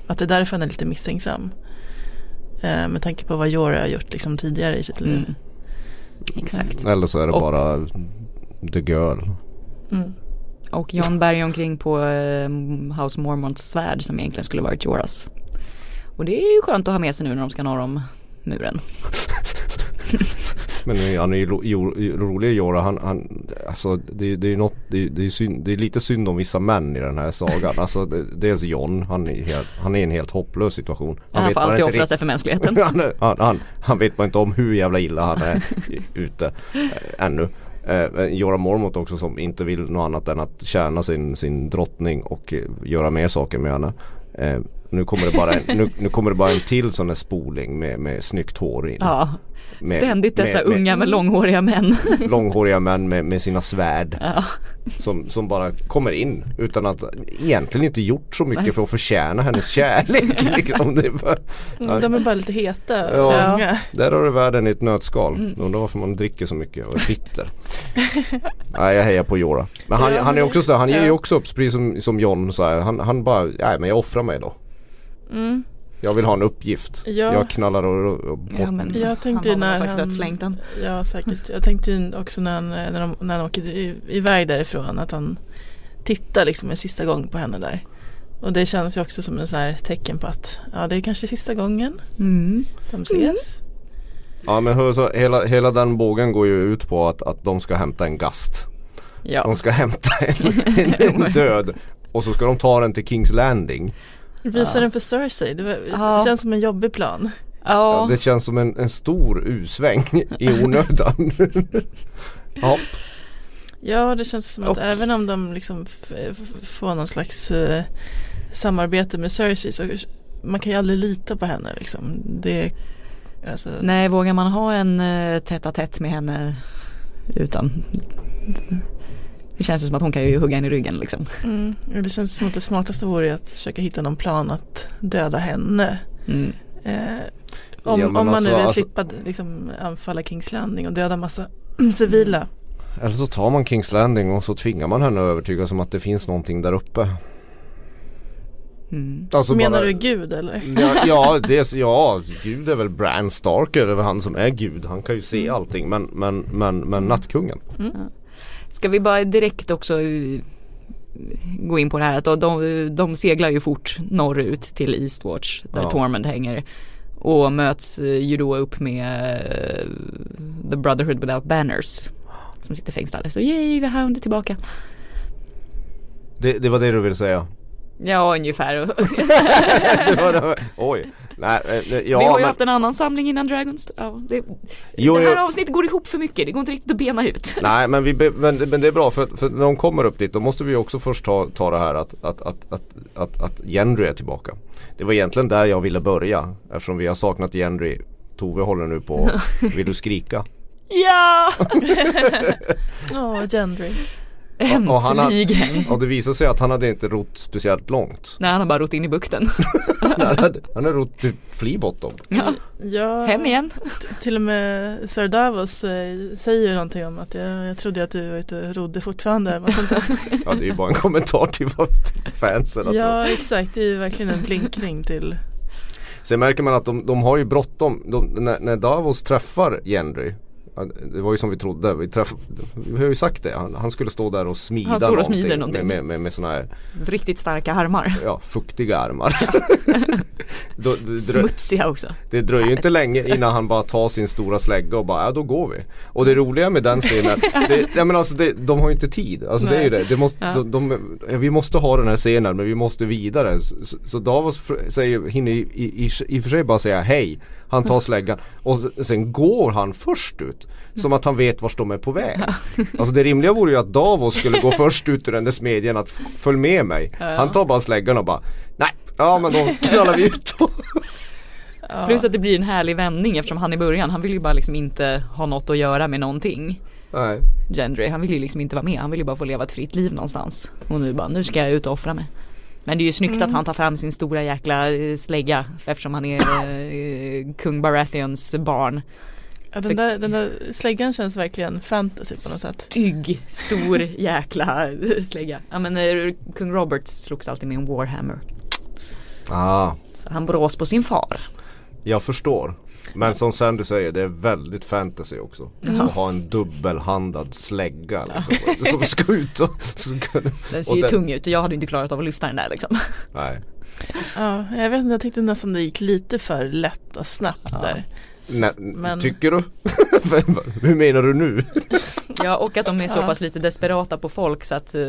Att 0.08 0.18
det 0.18 0.26
är 0.26 0.30
därför 0.30 0.52
han 0.52 0.62
är 0.62 0.68
lite 0.68 0.86
misstänksam. 0.86 1.52
Eh, 2.62 2.88
med 2.88 3.02
tanke 3.02 3.26
på 3.26 3.36
vad 3.38 3.50
Jorah 3.50 3.80
har 3.80 3.88
gjort 3.88 4.12
liksom 4.14 4.38
tidigare 4.38 4.78
i 4.78 4.84
sitt 4.84 5.02
liv. 5.02 5.14
Mm. 5.18 5.36
Exakt. 6.36 6.86
Eller 6.86 7.08
så 7.08 7.20
är 7.20 7.28
det 7.28 7.34
Och- 7.34 7.42
bara 7.42 7.88
The 8.74 8.80
Girl. 8.80 9.20
Mm. 9.92 10.14
Och 10.76 10.94
John 10.94 11.20
bär 11.20 11.34
ju 11.34 11.44
omkring 11.44 11.78
på 11.78 12.00
eh, 12.00 12.50
House 13.02 13.20
Mormonts 13.20 13.70
svärd 13.70 14.04
som 14.04 14.20
egentligen 14.20 14.44
skulle 14.44 14.62
varit 14.62 14.86
Joras. 14.86 15.30
Och 16.18 16.26
det 16.26 16.38
är 16.38 16.56
ju 16.56 16.62
skönt 16.62 16.88
att 16.88 16.94
ha 16.94 17.00
med 17.00 17.16
sig 17.16 17.28
nu 17.28 17.36
när 17.36 17.42
de 17.42 17.50
ska 17.50 17.64
norra 17.64 17.84
om 17.84 18.02
muren. 18.44 18.78
Men 20.86 21.18
han 21.20 21.34
är 21.34 21.38
ju 21.38 21.46
rolig 22.18 22.54
Jorah. 22.54 22.84
Han, 22.84 23.00
han, 23.02 23.48
alltså 23.68 23.96
det, 23.96 24.36
det 24.36 24.48
är 24.48 24.50
ju 24.50 24.58
något, 24.58 24.76
det, 24.88 25.10
det, 25.10 25.26
är 25.26 25.30
synd, 25.30 25.66
det 25.66 25.74
är 25.74 25.78
lite 25.78 26.00
synd 26.00 26.30
om 26.30 26.36
vissa 26.36 26.60
män 26.60 26.96
i 26.96 27.00
den 27.00 27.18
här 27.18 27.32
sagan. 27.32 27.74
Alltså 27.78 28.06
det, 28.06 28.26
dels 28.36 28.62
John, 28.62 29.02
han 29.02 29.28
är, 29.28 29.44
helt, 29.44 29.68
han 29.80 29.96
är 29.96 30.00
i 30.00 30.04
en 30.04 30.12
helt 30.12 30.32
hopplös 30.32 30.74
situation. 30.74 31.20
Han, 31.32 31.46
vet 31.46 31.54
får 31.54 31.62
alltid 31.62 31.80
inte 31.80 31.92
offra 31.92 32.06
sig 32.06 32.18
för 32.18 32.26
mänskligheten. 32.26 32.78
han, 32.84 33.02
han, 33.20 33.38
han, 33.40 33.60
han 33.80 33.98
vet 33.98 34.18
bara 34.18 34.26
inte 34.26 34.38
om 34.38 34.54
hur 34.54 34.74
jävla 34.74 35.00
illa 35.00 35.26
han 35.26 35.42
är 35.42 35.64
ute 36.14 36.46
eh, 36.74 37.26
ännu. 37.26 37.50
Eh, 37.88 38.04
eh, 38.04 38.26
Jorah 38.26 38.58
Mormont 38.58 38.98
också 38.98 39.18
som 39.18 39.40
inte 39.40 39.64
vill 39.64 39.80
något 39.80 40.06
annat 40.06 40.28
än 40.28 40.40
att 40.40 40.66
tjäna 40.66 41.04
sin, 41.04 41.36
sin 41.36 41.70
drottning 41.70 42.24
och 42.24 42.54
eh, 42.54 42.64
göra 42.84 43.10
mer 43.10 43.28
saker 43.28 43.58
med 43.58 43.72
henne. 43.72 43.94
Eh, 44.34 44.60
nu, 44.96 45.06
kommer 45.06 45.26
det 45.26 45.38
bara 45.38 45.54
en, 45.54 45.78
nu, 45.78 45.90
nu 45.98 46.10
kommer 46.10 46.32
det 46.32 46.36
bara 46.36 46.52
en 46.52 46.60
till 46.60 46.92
sån 46.92 47.08
här 47.08 47.16
spoling 47.16 47.80
med, 47.80 48.00
med 48.00 48.24
snyggt 48.24 48.58
hår 48.58 48.90
in. 48.90 48.98
Ja, 49.00 49.30
Med- 49.80 49.98
ständigt 49.98 50.36
dessa 50.36 50.58
med- 50.58 50.68
med- 50.68 50.78
unga 50.78 50.96
med 50.96 51.10
långhåriga 51.10 51.62
män. 51.62 51.96
Långhåriga 52.30 52.80
män 52.80 53.10
med, 53.10 53.26
med 53.26 53.42
sina 53.42 53.62
svärd 53.62 54.18
Ja. 54.22 54.44
som, 54.98 55.30
som 55.30 55.48
bara 55.48 55.72
kommer 55.72 56.12
in 56.12 56.44
utan 56.58 56.86
att 56.86 57.04
egentligen 57.40 57.86
inte 57.86 58.02
gjort 58.02 58.36
så 58.36 58.46
mycket 58.46 58.76
för 58.76 58.84
att 58.84 58.90
förtjäna 58.90 59.42
hennes 59.42 59.68
kärlek. 59.68 60.44
liksom. 60.58 60.96
det 60.96 61.06
är 61.08 61.12
bara, 61.12 62.00
De 62.00 62.14
är 62.14 62.20
bara 62.20 62.36
lite 62.36 62.54
heta 62.54 63.18
Ja. 63.18 63.54
unga. 63.54 63.78
där 63.92 64.12
har 64.12 64.24
du 64.24 64.32
världen 64.32 64.68
i 64.68 64.70
ett 64.70 64.82
nötskal. 64.82 65.36
Mm. 65.36 65.54
Undrar 65.58 65.80
varför 65.80 66.00
man 66.00 66.16
dricker 66.16 66.46
så 66.46 66.56
mycket 66.56 66.88
och 66.88 66.96
är 66.96 67.08
bitter. 67.08 67.48
Nej 68.80 68.96
jag 68.96 69.04
hejar 69.04 69.24
på 69.24 69.38
Jorah. 69.38 69.66
Men 69.88 69.98
han, 70.00 70.14
Ja, 70.14 70.22
han 70.22 70.38
är 70.38 70.42
också 70.42 70.62
sådär, 70.62 70.80
han 70.80 70.90
ger 70.90 71.02
ju 71.02 71.08
ja. 71.08 71.14
också 71.14 71.36
upp 71.36 71.44
precis 71.56 71.72
som, 71.72 72.02
som 72.02 72.20
John 72.20 72.52
så 72.54 72.64
här. 72.64 72.80
Han, 72.80 73.00
han 73.00 73.24
bara, 73.24 73.44
nej 73.44 73.80
men 73.80 73.90
jag 73.90 73.98
offrar 73.98 74.24
mig 74.24 74.40
då. 74.40 74.54
Mm. 75.32 75.64
Jag 76.02 76.14
vill 76.14 76.26
ha 76.26 76.34
en 76.34 76.42
uppgift. 76.42 77.04
Ja. 77.06 77.12
Jag 77.34 77.50
knallar 77.50 77.84
och, 77.84 78.20
och 78.20 78.38
bort. 78.38 78.60
Ja, 78.60 78.72
men 78.72 78.94
Jag 79.00 79.22
tänkte 79.22 79.50
han 79.50 79.62
har 79.62 79.68
när 79.68 79.68
någon 79.68 79.78
slags 79.78 79.92
han- 79.94 80.00
dödslängtan. 80.08 80.58
Ja 80.84 81.04
säkert. 81.04 81.50
Jag 81.50 81.64
tänkte 81.64 82.12
också 82.18 82.42
när 82.42 82.54
han, 82.56 82.70
när, 82.70 83.00
de, 83.00 83.16
när 83.20 83.38
han 83.38 83.46
åker 83.46 83.62
i- 83.62 83.96
iväg 84.08 84.48
därifrån 84.48 85.00
att 85.00 85.12
han 85.12 85.40
tittar 86.04 86.46
liksom 86.46 86.70
en 86.70 86.76
sista 86.78 87.06
gång 87.06 87.28
på 87.28 87.38
henne 87.38 87.60
där. 87.60 87.84
Och 88.42 88.54
det 88.54 88.66
känns 88.66 88.98
ju 88.98 89.02
också 89.02 89.22
som 89.22 89.40
en 89.40 89.48
sån 89.48 89.60
här 89.60 89.74
tecken 89.74 90.18
på 90.18 90.28
att 90.28 90.60
ja 90.74 90.88
det 90.88 90.96
är 90.96 91.02
kanske 91.02 91.28
sista 91.28 91.54
gången 91.54 92.02
Mm. 92.20 92.66
de 92.92 93.02
ses. 93.02 93.60
Ja 94.46 94.60
men 94.60 94.74
hör, 94.74 94.94
så 94.94 95.10
hela, 95.14 95.46
hela 95.46 95.72
den 95.72 95.98
bågen 95.98 96.32
går 96.32 96.48
ju 96.48 96.74
ut 96.74 96.88
på 96.88 97.08
att, 97.08 97.22
att 97.22 97.44
de 97.44 97.60
ska 97.62 97.76
hämta 97.76 98.06
en 98.06 98.18
gast. 98.18 98.66
Ja. 99.24 99.44
De 99.44 99.56
ska 99.56 99.70
hämta 99.72 100.10
en, 100.22 100.54
en, 101.00 101.24
en 101.24 101.32
död 101.34 101.74
och 102.12 102.24
så 102.24 102.34
ska 102.34 102.46
de 102.46 102.58
ta 102.58 102.80
den 102.80 102.94
till 102.94 103.06
Kings 103.08 103.32
Landing. 103.32 103.94
Visa 104.46 104.78
Ja. 104.78 104.82
den 104.82 104.92
för 104.92 105.00
Cersei, 105.00 105.54
det, 105.54 105.64
var, 105.64 105.78
Ja. 105.92 106.18
det 106.18 106.24
känns 106.24 106.42
som 106.42 106.54
en 106.54 106.60
jobbig 106.60 106.94
plan. 106.94 107.30
Ja, 107.64 108.02
Ja, 108.02 108.08
det 108.10 108.18
känns 108.18 108.46
som 108.46 108.58
en, 108.58 108.78
en 108.78 108.90
stor 108.90 109.48
U-sväng 109.48 110.04
i 110.40 110.64
onödan. 110.64 111.32
ja, 112.62 112.78
Ja 113.82 114.16
det 114.16 114.26
känns 114.26 114.54
som 114.54 114.64
att 114.64 114.70
Och- 114.78 114.84
även 114.84 115.12
om 115.12 115.26
de 115.26 115.54
liksom 115.54 115.86
får 116.64 116.96
någon 116.96 117.08
slags 117.08 117.52
eh, 117.52 117.84
samarbete 118.52 119.18
med 119.18 119.32
Cersei 119.32 119.72
så 119.72 119.84
man 120.44 120.60
kan 120.60 120.72
ju 120.72 120.78
aldrig 120.78 121.00
lita 121.00 121.36
på 121.36 121.46
henne 121.46 121.74
liksom. 121.78 122.22
Det, 122.42 122.72
alltså, 123.52 123.70
nej 123.82 124.08
vågar 124.08 124.34
man 124.34 124.52
ha 124.52 124.74
en 124.74 125.00
uh, 125.00 125.40
tätt 125.40 125.74
tätt 125.76 126.00
med 126.00 126.12
henne 126.12 126.56
utan 127.36 127.84
Det 129.58 129.64
känns 129.64 129.84
ju 129.84 129.88
som 129.88 129.96
att 129.96 130.02
hon 130.02 130.12
kan 130.12 130.24
ju 130.24 130.38
hugga 130.40 130.58
en 130.58 130.66
i 130.66 130.70
ryggen 130.70 130.98
liksom. 130.98 131.26
mm, 131.44 131.76
det 132.04 132.10
känns 132.10 132.36
som 132.36 132.48
att 132.48 132.54
det 132.54 132.62
smartaste 132.62 133.06
vore 133.06 133.34
att 133.34 133.50
försöka 133.50 133.82
hitta 133.82 134.02
någon 134.02 134.16
plan 134.16 134.52
att 134.52 134.88
döda 135.00 135.38
henne. 135.38 136.00
Mm. 136.28 136.54
Eh, 136.84 136.94
om, 137.84 138.00
Ja, 138.00 138.08
om 138.08 138.14
man 138.14 138.30
alltså- 138.30 138.50
nu 138.50 138.56
vill 138.56 138.62
alltså- 138.66 138.74
slippa 138.82 139.06
liksom, 139.26 139.72
anfalla 139.82 140.24
Kings 140.24 140.52
Landing 140.52 140.88
och 140.88 140.94
döda 140.94 141.18
massa 141.18 141.48
civila. 141.96 142.48
eller 143.02 143.16
så 143.16 143.28
tar 143.28 143.50
man 143.50 143.66
Kings 143.66 143.92
Landing 143.92 144.32
och 144.32 144.44
så 144.44 144.56
tvingar 144.56 144.88
man 144.88 145.02
henne 145.02 145.22
att 145.22 145.26
övertygas 145.30 145.72
om 145.72 145.80
att 145.80 145.92
det 145.92 146.00
finns 146.00 146.28
någonting 146.28 146.62
där 146.62 146.74
uppe. 146.74 147.08
Mm. 148.92 149.28
Alltså 149.34 149.56
Menar 149.56 149.72
bara- 149.80 149.86
du 149.86 149.94
Gud 149.94 150.34
eller? 150.34 150.62
Ja, 150.78 150.94
ja, 151.08 151.40
det, 151.48 151.58
är- 151.74 151.78
ja, 151.78 152.22
Gud 152.44 152.70
är 152.70 152.76
väl 152.76 152.90
Bran 152.90 153.32
Starker, 153.32 153.86
det 153.86 153.92
är 153.92 153.96
väl 153.96 154.06
han 154.06 154.22
som 154.22 154.36
är 154.36 154.50
Gud. 154.50 154.86
Han 154.86 155.02
kan 155.02 155.16
ju 155.16 155.22
se 155.22 155.50
allting 155.50 155.90
men, 155.90 156.10
men, 156.14 156.40
men, 156.40 156.80
men 156.80 157.04
nattkungen. 157.04 157.60
Ska 158.76 158.90
vi 158.90 159.00
bara 159.00 159.24
direkt 159.24 159.72
också 159.72 160.02
eh, 160.02 160.42
gå 161.60 161.80
in 161.80 161.90
på 161.90 161.98
det 162.00 162.04
här 162.04 162.18
att 162.18 162.42
de, 162.42 162.96
de, 162.96 163.16
seglar 163.16 163.50
ju 163.50 163.60
fort 163.60 163.98
norrut 164.12 164.62
till 164.62 165.04
Eastwatch 165.04 165.64
där 165.64 165.82
Ja. 165.82 165.90
Tormund 165.90 166.26
hänger 166.26 166.64
och 167.16 167.52
möts 167.52 168.00
eh, 168.00 168.18
ju 168.18 168.38
då 168.38 168.56
upp 168.56 168.80
med 168.80 169.36
eh, 169.36 169.86
The 170.70 170.78
Brotherhood 170.78 171.22
Without 171.22 171.44
Banners 171.44 172.10
som 172.62 172.76
sitter 172.76 172.92
fängslade. 172.92 173.30
Så 173.30 173.40
yay, 173.40 173.80
vi 173.80 173.88
har 173.88 174.02
Hound 174.02 174.22
tillbaka. 174.22 174.56
Det, 176.38 176.60
det 176.60 176.70
var 176.70 176.80
det 176.80 176.92
du 176.92 177.00
ville 177.00 177.16
säga? 177.16 177.48
Ja, 177.98 178.36
ungefär. 178.36 178.76
det 180.16 180.22
var, 180.22 180.34
det 180.34 180.42
var, 180.42 180.60
oj. 180.76 181.12
Nej, 181.38 181.62
eh, 181.66 181.98
ja, 181.98 182.20
vi 182.20 182.26
har 182.26 182.32
ju 182.32 182.36
men, 182.36 182.44
haft 182.44 182.62
en 182.62 182.70
annan 182.70 182.94
samling 182.94 183.30
innan 183.30 183.48
Dragons. 183.48 183.92
Ja, 183.96 184.22
det, 184.30 184.44
Jo, 184.98 185.18
det 185.18 185.22
här 185.22 185.36
jo. 185.36 185.44
avsnittet 185.44 185.74
går 185.74 185.86
ihop 185.86 186.08
för 186.08 186.18
mycket, 186.18 186.46
det 186.46 186.52
går 186.52 186.60
inte 186.60 186.72
riktigt 186.72 186.92
att 186.92 186.98
bena 186.98 187.28
ut. 187.28 187.58
Nej 187.62 187.88
men, 187.88 188.04
vi, 188.04 188.14
men, 188.14 188.56
men 188.56 188.82
det 188.82 188.88
är 188.88 188.92
bra 188.92 189.12
för, 189.12 189.28
för 189.38 189.50
när 189.50 189.64
de 189.64 189.76
kommer 189.76 190.04
upp 190.04 190.20
dit 190.20 190.34
då 190.34 190.40
måste 190.40 190.64
vi 190.64 190.76
också 190.76 191.00
först 191.00 191.26
ta, 191.26 191.50
ta 191.54 191.72
det 191.72 191.80
här 191.80 191.96
att, 191.96 192.16
att, 192.22 192.42
att, 192.42 192.58
att, 192.70 192.84
att, 193.16 193.42
att 193.42 193.62
Gendry 193.66 194.08
är 194.08 194.14
tillbaka. 194.14 194.56
Det 194.98 195.04
var 195.04 195.14
egentligen 195.14 195.48
där 195.48 195.66
jag 195.66 195.82
ville 195.82 196.00
börja 196.00 196.56
eftersom 196.74 196.98
vi 196.98 197.08
har 197.08 197.16
saknat 197.16 197.54
Gendry. 197.54 198.02
Tove 198.38 198.62
håller 198.62 198.88
nu 198.88 199.02
på, 199.02 199.32
vill 199.76 199.86
du 199.86 199.94
skrika? 199.94 200.46
Ja! 200.88 201.52
Åh, 203.14 203.48
Gendry. 203.48 203.92
Och 204.90 205.02
han 205.02 205.18
har- 205.18 205.32
Äntligen! 205.32 205.86
Och 205.90 206.00
det 206.00 206.06
visade 206.06 206.36
sig 206.36 206.48
att 206.48 206.60
han 206.60 206.72
hade 206.72 206.90
inte 206.90 207.08
rott 207.08 207.30
speciellt 207.38 207.90
långt. 207.90 208.36
Nej, 208.40 208.52
han 208.52 208.62
har 208.62 208.68
bara 208.68 208.80
rott 208.80 208.94
in 208.94 209.06
i 209.06 209.10
bukten. 209.10 209.50
Han 210.02 210.38
hade, 210.38 210.60
han 210.74 210.86
hade 210.86 210.98
rott 210.98 211.18
typ 211.20 211.36
Fleabottom. 211.50 212.12
Ja, 212.30 212.54
Ja, 212.84 213.26
hem 213.26 213.46
igen. 213.46 213.72
Till 214.22 214.36
och 214.36 214.42
med 214.42 214.98
Sir 215.10 215.28
Davos 215.28 215.84
eh, 215.84 216.16
säger 216.38 216.68
ju 216.70 216.74
någonting 216.74 217.06
om 217.06 217.20
att 217.20 217.34
jag, 217.34 217.66
jag 217.68 217.78
trodde 217.78 218.04
att 218.04 218.12
du 218.12 218.30
var 218.30 218.38
ute 218.38 218.68
och 218.70 218.76
rodde 218.76 219.02
fortfarande. 219.02 219.62
Ja 220.46 220.54
det 220.54 220.58
är 220.64 220.66
ju 220.66 220.74
bara 220.74 220.88
en 220.90 220.94
kommentar 220.96 221.46
till 221.46 221.68
vad 221.78 221.88
fansen 222.40 222.86
har 222.88 222.94
ja 222.94 223.24
trott. 223.24 223.40
exakt, 223.40 223.70
det 223.74 223.82
är 223.82 223.86
ju 223.86 223.98
verkligen 223.98 224.34
en 224.34 224.42
blinkning 224.44 225.04
till 225.04 225.36
Sen 226.24 226.40
märker 226.40 226.64
man 226.64 226.74
att 226.74 226.86
de, 226.86 227.06
de 227.06 227.24
har 227.24 227.38
ju 227.38 227.46
bråttom. 227.46 228.04
När, 228.36 228.60
när 228.60 228.76
Davos 228.78 229.24
träffar 229.24 229.82
Gendry 229.86 230.34
det 231.14 231.22
var 231.22 231.32
ju 231.32 231.38
som 231.38 231.50
vi 231.50 231.58
trodde. 231.58 231.94
Vi, 231.94 232.08
träff, 232.08 232.34
vi 232.74 232.98
har 233.04 233.10
ju 233.10 233.16
sagt 233.16 233.44
det. 233.44 233.54
Han, 233.56 233.76
han 233.76 233.92
skulle 233.92 234.10
stå 234.10 234.30
där 234.30 234.48
och 234.48 234.58
smida 234.58 234.90
Han 234.90 235.00
står 235.00 235.10
och 235.10 235.16
någonting, 235.16 235.42
smider 235.42 235.58
någonting. 235.58 235.88
Med, 235.88 235.98
med, 235.98 236.06
med, 236.06 236.20
med 236.22 236.34
sådana 236.34 236.54
här 236.54 236.68
Riktigt 237.06 237.38
starka 237.38 237.74
armar. 237.74 238.16
ja, 238.24 238.40
fuktiga 238.44 238.98
armar. 238.98 239.36
då, 240.76 240.96
det, 240.96 241.06
drö, 241.06 241.20
Smutsiga 241.20 241.88
också. 241.90 242.08
det 242.30 242.42
dröjer 242.42 242.68
ju 242.68 242.72
inte 242.74 242.90
länge 242.90 243.36
innan 243.36 243.54
han 243.54 243.68
bara 243.68 243.84
tar 243.84 244.10
sin 244.10 244.28
stora 244.28 244.60
slägga 244.60 244.98
och 244.98 245.06
bara 245.06 245.24
ja 245.26 245.32
då 245.32 245.44
går 245.44 245.68
vi. 245.70 245.78
Och 246.06 246.26
det 246.26 246.36
roliga 246.36 246.70
med 246.70 246.84
den 246.84 247.02
scenen, 247.02 247.40
det, 247.68 247.86
ja, 247.96 248.06
men 248.06 248.16
alltså 248.16 248.36
det, 248.36 248.52
de 248.52 248.80
har 248.80 248.90
ju 248.90 248.94
inte 248.94 249.08
tid. 249.08 249.44
Alltså 249.44 249.68
det 249.68 249.76
är 249.78 249.84
ju 249.84 249.90
det. 249.90 250.10
det 250.10 250.18
måste, 250.18 250.46
Ja. 250.46 250.54
de, 250.64 250.72
de, 250.72 251.38
vi 251.38 251.50
måste 251.50 251.78
ha 251.78 251.98
den 251.98 252.08
här 252.08 252.18
scenen 252.18 252.58
men 252.58 252.66
vi 252.66 252.76
måste 252.76 253.06
vidare. 253.06 253.60
Så, 253.60 253.76
så- 254.06 254.20
Davos 254.20 254.62
säger, 254.90 255.30
hinner 255.30 255.52
i, 255.52 255.68
i, 255.74 256.06
i, 256.06 256.10
i 256.28 256.40
och 256.40 256.44
för 256.44 256.50
sig 256.50 256.64
bara 256.64 256.80
säga 256.80 257.02
hej. 257.02 257.40
Han 257.68 257.84
tar 257.84 258.00
släggan 258.00 258.38
och 258.64 258.80
sen 259.06 259.32
går 259.32 259.72
han 259.72 259.94
först 259.94 260.42
ut. 260.42 260.65
Som 260.96 261.14
att 261.14 261.26
han 261.26 261.38
vet 261.38 261.62
vart 261.62 261.78
de 261.78 261.92
är 261.92 261.98
på 261.98 262.12
väg. 262.12 262.40
Alltså 263.00 263.14
det 263.14 263.24
rimliga 263.24 263.54
vore 263.54 263.72
ju 263.72 263.78
att 263.78 263.94
Davos 263.94 264.36
skulle 264.36 264.60
gå 264.60 264.72
först 264.72 265.10
ut 265.10 265.28
ur 265.28 265.32
den 265.32 265.44
där 265.44 265.52
smedjan 265.52 265.98
att 265.98 266.10
följ 266.38 266.58
med 266.58 266.86
mig. 266.86 267.12
Han 267.20 267.52
tar 267.52 267.66
bara 267.66 267.80
släggan 267.80 268.18
och 268.18 268.26
bara 268.26 268.42
nej, 268.78 268.90
ja 269.18 269.40
men 269.40 269.54
då 269.54 269.88
knallar 269.90 270.18
vi 270.18 270.26
ut 270.26 270.56
Plus 272.08 272.24
att 272.24 272.32
det 272.32 272.40
blir 272.40 272.56
en 272.56 272.64
härlig 272.64 272.96
vändning 272.96 273.38
eftersom 273.38 273.58
han 273.58 273.74
i 273.74 273.78
början, 273.78 274.10
han 274.10 274.22
vill 274.22 274.34
ju 274.34 274.40
bara 274.40 274.54
liksom 274.54 274.76
inte 274.76 275.24
ha 275.36 275.46
något 275.46 275.70
att 275.70 275.78
göra 275.78 276.08
med 276.08 276.20
någonting. 276.20 276.82
Nej. 277.12 277.40
Gendry, 277.70 278.08
han 278.08 278.22
vill 278.22 278.32
ju 278.32 278.40
liksom 278.40 278.62
inte 278.62 278.76
vara 278.76 278.84
med, 278.84 279.00
han 279.00 279.12
vill 279.12 279.20
ju 279.20 279.24
bara 279.24 279.36
få 279.36 279.46
leva 279.46 279.64
ett 279.64 279.72
fritt 279.72 279.96
liv 279.96 280.14
någonstans. 280.14 280.72
Och 280.88 281.02
nu 281.02 281.14
bara, 281.14 281.28
nu 281.28 281.44
ska 281.44 281.60
jag 281.60 281.72
ut 281.72 281.86
och 281.86 281.94
offra 281.94 282.14
mig. 282.14 282.26
Men 282.84 282.98
det 282.98 283.04
är 283.04 283.06
ju 283.06 283.12
snyggt 283.12 283.42
att 283.42 283.52
han 283.52 283.66
tar 283.66 283.74
fram 283.74 283.98
sin 283.98 284.12
stora 284.12 284.44
jäkla 284.44 284.92
eh, 284.94 285.18
slägga 285.18 285.66
eftersom 285.86 286.14
han 286.14 286.26
är 286.26 286.40
eh, 286.40 287.54
kung 287.58 287.82
Baratheons 287.82 288.56
barn. 288.56 289.02
Ja, 289.76 289.82
den, 289.82 289.96
där, 289.96 290.18
den 290.20 290.32
där 290.32 290.50
släggan 290.72 291.14
känns 291.14 291.36
verkligen 291.36 291.82
fantasy 291.82 292.36
på 292.36 292.50
något 292.50 292.60
sätt. 292.60 292.82
Stygg, 292.82 293.42
stor 293.50 294.02
jäkla 294.02 294.90
slägga. 295.28 295.62
Ja 295.72 295.80
men 295.80 295.98
eh, 295.98 296.34
kung 296.56 296.72
Robert 296.72 297.08
slogs 297.08 297.48
alltid 297.48 297.68
med 297.70 297.78
en 297.78 297.86
Warhammer. 297.86 298.40
Ah, 299.50 299.92
Så 300.14 300.30
han 300.34 300.46
brås 300.46 300.76
på 300.76 300.86
sin 300.86 301.04
far. 301.04 301.42
jag 302.04 302.24
förstår. 302.24 302.80
Men 303.16 303.36
som 303.36 303.54
sen 303.54 303.78
du 303.78 303.84
säger, 303.84 304.12
det 304.12 304.22
är 304.22 304.28
väldigt 304.28 304.86
fantasy 304.86 305.40
också. 305.40 305.72
Att 306.00 306.12
ha 306.12 306.30
en 306.30 306.50
dubbelhandad 306.50 307.54
slägga 307.54 308.26
liksom, 308.70 308.86
som 308.86 309.02
ska 309.04 309.34
ut 309.34 309.60
och... 309.60 309.82
Så 309.84 310.20
ska, 310.20 310.42
Den 310.72 310.84
ser 310.84 310.96
ju 310.96 311.02
den- 311.02 311.10
tung 311.10 311.32
ut 311.32 311.42
och 311.42 311.48
jag 311.48 311.62
hade 311.62 311.76
inte 311.76 311.88
klarat 311.88 312.12
av 312.12 312.20
att 312.20 312.26
lyfta 312.26 312.48
den 312.48 312.56
där 312.56 312.70
liksom. 312.70 312.98
Nej. 313.34 313.62
Ja, 314.38 314.66
jag 314.78 314.90
vet 314.90 315.00
inte, 315.00 315.12
jag 315.12 315.22
tyckte 315.22 315.42
nästan 315.42 315.74
det 315.74 315.82
gick 315.82 316.02
lite 316.02 316.40
för 316.40 316.66
lätt 316.66 317.18
och 317.18 317.28
snabbt 317.28 317.68
Ja. 317.72 317.82
där. 317.82 318.06
Nej, 318.48 318.72
Men- 318.78 319.20
Tycker 319.20 319.52
du? 319.52 319.64
Hur 320.82 320.96
menar 320.96 321.22
du 321.22 321.34
nu? 321.34 321.64
Ja 322.44 322.58
och 322.58 322.78
att 322.78 322.86
de 322.86 323.02
är 323.02 323.08
så 323.08 323.22
pass 323.22 323.42
lite 323.42 323.60
desperata 323.60 324.18
på 324.18 324.30
folk 324.30 324.66
så 324.66 324.76
att 324.76 324.96
eh, 324.96 325.02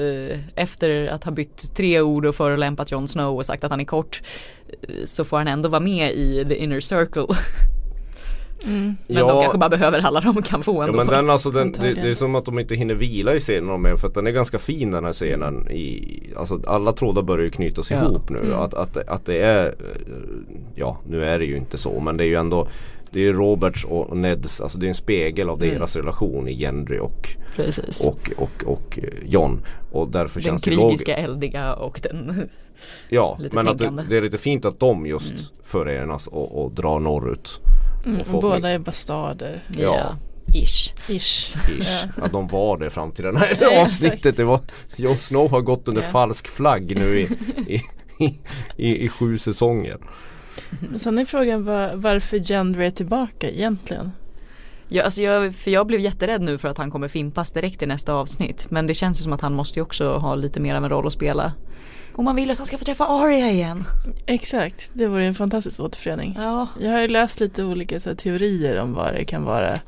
efter 0.55 1.07
att 1.09 1.25
ha 1.25 1.33
bytt 1.33 1.75
tre 1.77 2.01
ord 2.01 2.27
och 2.27 2.35
förolämpat 2.35 2.91
Jon 2.91 3.09
Snow 3.09 3.37
och 3.37 3.47
sagt 3.47 3.65
att 3.65 3.71
han 3.71 3.81
är 3.81 3.85
kort 3.85 4.23
eh, 4.83 5.05
så 5.05 5.25
får 5.25 5.39
han 5.39 5.49
ändå 5.49 5.69
vara 5.69 5.81
med 5.81 6.13
i 6.15 6.45
the 6.49 6.55
inner 6.57 6.81
circle. 6.81 7.27
Mm. 8.65 8.97
Men 9.07 9.17
de 9.27 9.41
kanske 9.43 9.59
bara 9.59 9.69
behöver 9.71 9.99
alla 9.99 10.21
de 10.21 10.43
kan 10.43 10.63
få 10.63 10.75
Ja 10.83 10.85
ändå. 10.87 10.97
men 10.97 11.07
den 11.07 11.31
alltså 11.31 11.51
den, 11.51 11.73
det, 11.73 11.95
det 11.95 12.09
är 12.11 12.15
som 12.15 12.35
att 12.35 12.45
de 12.45 12.59
inte 12.59 12.75
hinner 12.75 12.95
vila 12.95 13.35
i 13.35 13.41
scenen 13.41 13.67
de 13.69 13.87
är 13.87 13.97
för 13.97 14.09
att 14.09 14.15
den 14.15 14.27
är 14.27 14.31
ganska 14.31 14.59
fin 14.59 14.91
den 14.91 15.05
här 15.05 15.13
scenen 15.13 15.71
i, 15.71 16.23
Alltså 16.37 16.61
alla 16.67 16.93
trådar 16.93 17.23
börjar 17.23 17.45
ju 17.45 17.51
knytas 17.51 17.91
Ja. 17.91 17.97
ihop 18.05 18.31
nu 18.31 18.39
Mm. 18.39 18.53
att, 18.59 18.75
att, 18.75 18.97
att 18.97 19.27
det 19.27 19.39
är 19.43 19.75
Ja 20.75 20.99
nu 21.09 21.25
är 21.25 21.39
det 21.39 21.45
ju 21.45 21.57
inte 21.57 21.79
så 21.79 22.01
men 22.01 22.17
det 22.17 22.25
är 22.25 22.29
ju 22.29 22.35
ändå 22.35 22.69
Det 23.11 23.19
är 23.21 23.25
ju 23.25 23.33
Roberts 23.33 23.85
och 23.85 24.17
Neds, 24.17 24.61
alltså 24.61 24.79
det 24.79 24.87
är 24.87 24.89
en 24.89 24.95
spegel 24.95 25.49
av 25.51 25.63
Mm. 25.63 25.75
deras 25.75 25.97
relation 25.97 26.49
i 26.49 26.53
Gendry 26.55 26.99
och, 26.99 27.29
Precis. 27.57 28.07
och, 28.07 28.31
och, 28.37 28.65
och 28.73 28.99
John 29.25 29.61
Och 29.93 30.09
därför 30.11 30.41
den 30.41 30.45
känns 30.45 30.63
det 30.63 30.71
log- 30.71 30.89
krigiska, 30.91 31.17
eldiga 31.17 31.75
och 31.75 32.01
den 32.03 32.49
Ja 33.09 33.37
lite 33.41 33.55
men 33.55 33.69
att 33.69 33.79
det, 33.79 33.85
tänkande. 33.85 34.03
det 34.11 34.17
är 34.17 34.23
lite 34.23 34.39
fint 34.39 34.65
att 34.65 34.81
de 34.81 35.07
just 35.07 35.31
Mm. 35.31 35.43
förenas 35.65 36.27
och, 36.27 36.65
och 36.65 36.73
drar 36.73 37.01
norrut 37.01 37.61
Mm, 38.07 38.23
båda 38.33 38.69
är 38.71 38.79
bastarder. 38.79 39.63
Ja. 39.79 40.17
Ish. 40.55 40.93
Ish. 41.11 41.55
Ish. 41.79 42.05
Ja. 42.05 42.09
Ja 42.23 42.29
de 42.33 42.49
var 42.49 42.79
det 42.79 42.91
fram 42.91 43.13
till 43.13 43.25
det 43.33 43.39
här 43.39 43.59
Ja, 43.61 43.83
avsnittet. 43.83 44.37
Det 44.37 44.45
var 44.45 44.61
Jon 44.97 45.17
Snow 45.17 45.51
har 45.51 45.61
gått 45.61 45.89
under 45.89 46.03
Ja. 46.03 46.09
falsk 46.09 46.49
flagg 46.49 46.97
nu 46.97 47.19
i, 47.21 47.23
i, 47.75 47.83
i, 48.25 48.39
i, 48.77 49.05
i 49.05 49.09
sju 49.09 49.39
säsonger. 49.39 49.97
Men 50.91 50.99
sen 50.99 51.19
är 51.19 51.25
frågan 51.25 51.65
var, 51.65 51.93
varför 51.95 52.39
Gendry 52.39 52.87
är 52.87 52.91
tillbaka 52.91 53.51
egentligen. 53.51 54.11
Ja, 54.89 55.03
alltså 55.05 55.23
jag, 55.23 55.55
för 55.55 55.71
jag 55.71 55.87
blev 55.87 56.01
jätterädd 56.01 56.41
nu 56.43 56.59
för 56.59 56.69
att 56.69 56.79
han 56.79 56.91
kommer 56.91 57.09
fimpas 57.09 57.53
direkt 57.53 57.83
i 57.83 57.87
nästa 57.87 58.15
avsnitt. 58.15 58.67
Men 58.71 58.87
det 58.87 58.95
känns 58.95 59.21
ju 59.21 59.23
som 59.23 59.33
att 59.33 59.41
han 59.41 59.53
måste 59.55 59.79
ju 59.79 59.83
också 59.83 60.17
ha 60.17 60.35
lite 60.35 60.61
mer 60.61 60.75
av 60.75 60.85
en 60.85 60.91
roll 60.91 61.07
att 61.07 61.13
spela. 61.13 61.53
Och 62.17 62.25
man 62.25 62.37
vill 62.37 62.51
att 62.51 62.59
han 62.59 62.67
ska 62.67 62.79
få 62.79 62.85
träffa 62.85 63.07
Arya 63.07 63.51
igen. 63.51 63.85
Exakt, 64.27 64.91
det 64.93 65.07
vore 65.07 65.25
en 65.25 65.35
fantastisk 65.35 65.81
återförening. 65.81 66.35
Ja. 66.39 66.67
Jag 66.81 66.91
har 66.93 67.01
ju 67.01 67.09
läst 67.09 67.41
lite 67.41 67.65
olika 67.65 68.01
så 68.01 68.09
här, 68.09 68.17
teorier 68.17 68.81
om 68.81 68.95
vad 68.95 69.15
det 69.15 69.25
kan 69.25 69.45
vara 69.45 69.81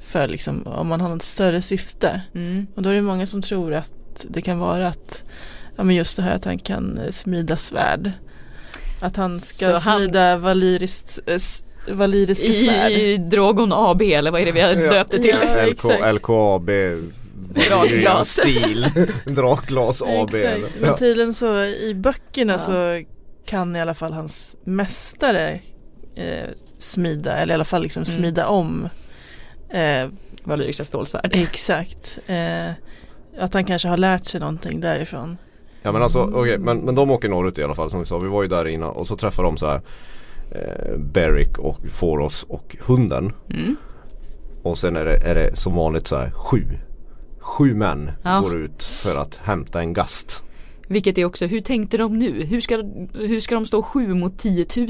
för 0.00 0.28
liksom 0.28 0.66
om 0.66 0.88
man 0.88 1.00
har 1.00 1.08
något 1.08 1.22
större 1.22 1.62
syfte. 1.62 2.22
Mm. 2.34 2.66
Och 2.74 2.82
då 2.82 2.90
är 2.90 2.94
det 2.94 3.02
många 3.02 3.26
som 3.26 3.42
tror 3.42 3.74
att 3.74 3.92
det 4.28 4.40
kan 4.42 4.58
vara 4.58 4.88
att 4.88 5.24
ja 5.76 5.84
men 5.84 5.96
just 5.96 6.16
det 6.16 6.22
här 6.22 6.34
att 6.34 6.44
han 6.44 6.58
kan 6.58 6.98
eh, 6.98 7.10
smida 7.10 7.56
svärd. 7.56 8.12
Att 9.00 9.16
han 9.16 9.38
ska 9.40 9.66
Så 9.66 9.72
han- 9.90 10.00
smida 10.00 10.36
valyriskt, 10.36 11.18
eh, 11.26 11.94
valyriska 11.94 12.52
svärd. 12.52 12.92
I 12.92 13.16
Drogon 13.16 13.72
AB 13.72 14.02
eller 14.02 14.30
vad 14.30 14.40
är 14.40 14.46
det 14.46 14.52
vi 14.52 14.60
har 14.60 14.74
döpt 14.74 15.10
det 15.10 15.18
till? 15.18 15.36
Ja, 15.42 15.66
LK. 15.66 15.84
LKAB 16.14 16.70
Drakglas. 17.48 18.28
stil 18.28 18.86
Drakglas 19.26 20.02
AB 20.02 20.34
Exakt, 20.34 20.80
men 20.80 20.96
tydligen 20.96 21.34
så 21.34 21.62
i 21.64 21.94
böckerna 21.94 22.58
så 22.58 23.02
kan 23.46 23.76
i 23.76 23.80
alla 23.80 23.94
fall 23.94 24.12
hans 24.12 24.56
mästare 24.64 25.60
eh, 26.16 26.50
smida 26.78 27.32
eller 27.36 27.52
i 27.52 27.54
alla 27.54 27.64
fall 27.64 27.82
liksom 27.82 28.00
Mm. 28.08 28.20
smida 28.20 28.48
om 28.48 28.88
eh, 29.70 30.08
Valyriska 30.44 30.84
stålsvärd. 30.84 31.30
Exakt. 31.32 32.18
Eh, 32.26 32.70
att 33.38 33.54
han 33.54 33.64
kanske 33.64 33.88
har 33.88 33.96
lärt 33.96 34.24
sig 34.24 34.40
någonting 34.40 34.80
därifrån. 34.80 35.36
Ja 35.82 35.92
men 35.92 36.02
alltså 36.02 36.20
okej 36.34 36.58
men, 36.58 36.78
men 36.78 36.94
de 36.94 37.10
åker 37.10 37.28
norrut 37.28 37.58
i 37.58 37.62
alla 37.62 37.74
fall 37.74 37.90
som 37.90 38.00
vi 38.00 38.06
sa. 38.06 38.18
Vi 38.18 38.28
var 38.28 38.42
ju 38.42 38.48
där 38.48 38.68
innan 38.68 38.90
och 38.90 39.06
så 39.06 39.16
träffar 39.16 39.42
de 39.42 39.56
så 39.56 39.66
här 39.66 39.80
eh, 40.50 40.96
Beric 40.98 41.58
och 41.58 41.78
Foros 41.90 42.42
och 42.48 42.76
hunden. 42.80 43.32
Mm. 43.50 43.76
Och 44.62 44.78
sen 44.78 44.96
är 44.96 45.04
det, 45.04 45.16
är 45.16 45.34
det 45.34 45.56
som 45.56 45.74
vanligt 45.74 46.06
så 46.06 46.16
här 46.16 46.30
sju. 46.30 46.62
Sju 47.44 47.74
män 47.74 48.10
Ja. 48.22 48.40
går 48.40 48.54
ut 48.56 48.82
för 48.82 49.16
att 49.16 49.36
hämta 49.36 49.80
en 49.80 49.92
gast. 49.92 50.42
Vilket 50.88 51.18
är 51.18 51.24
också, 51.24 51.46
hur 51.46 51.60
tänkte 51.60 51.96
de 51.96 52.18
nu? 52.18 52.42
Hur 52.44 52.60
ska, 52.60 52.76
hur 53.14 53.40
ska 53.40 53.54
de 53.54 53.66
stå 53.66 53.82
sju 53.82 54.14
mot 54.14 54.38
10 54.38 54.66
000? 54.76 54.88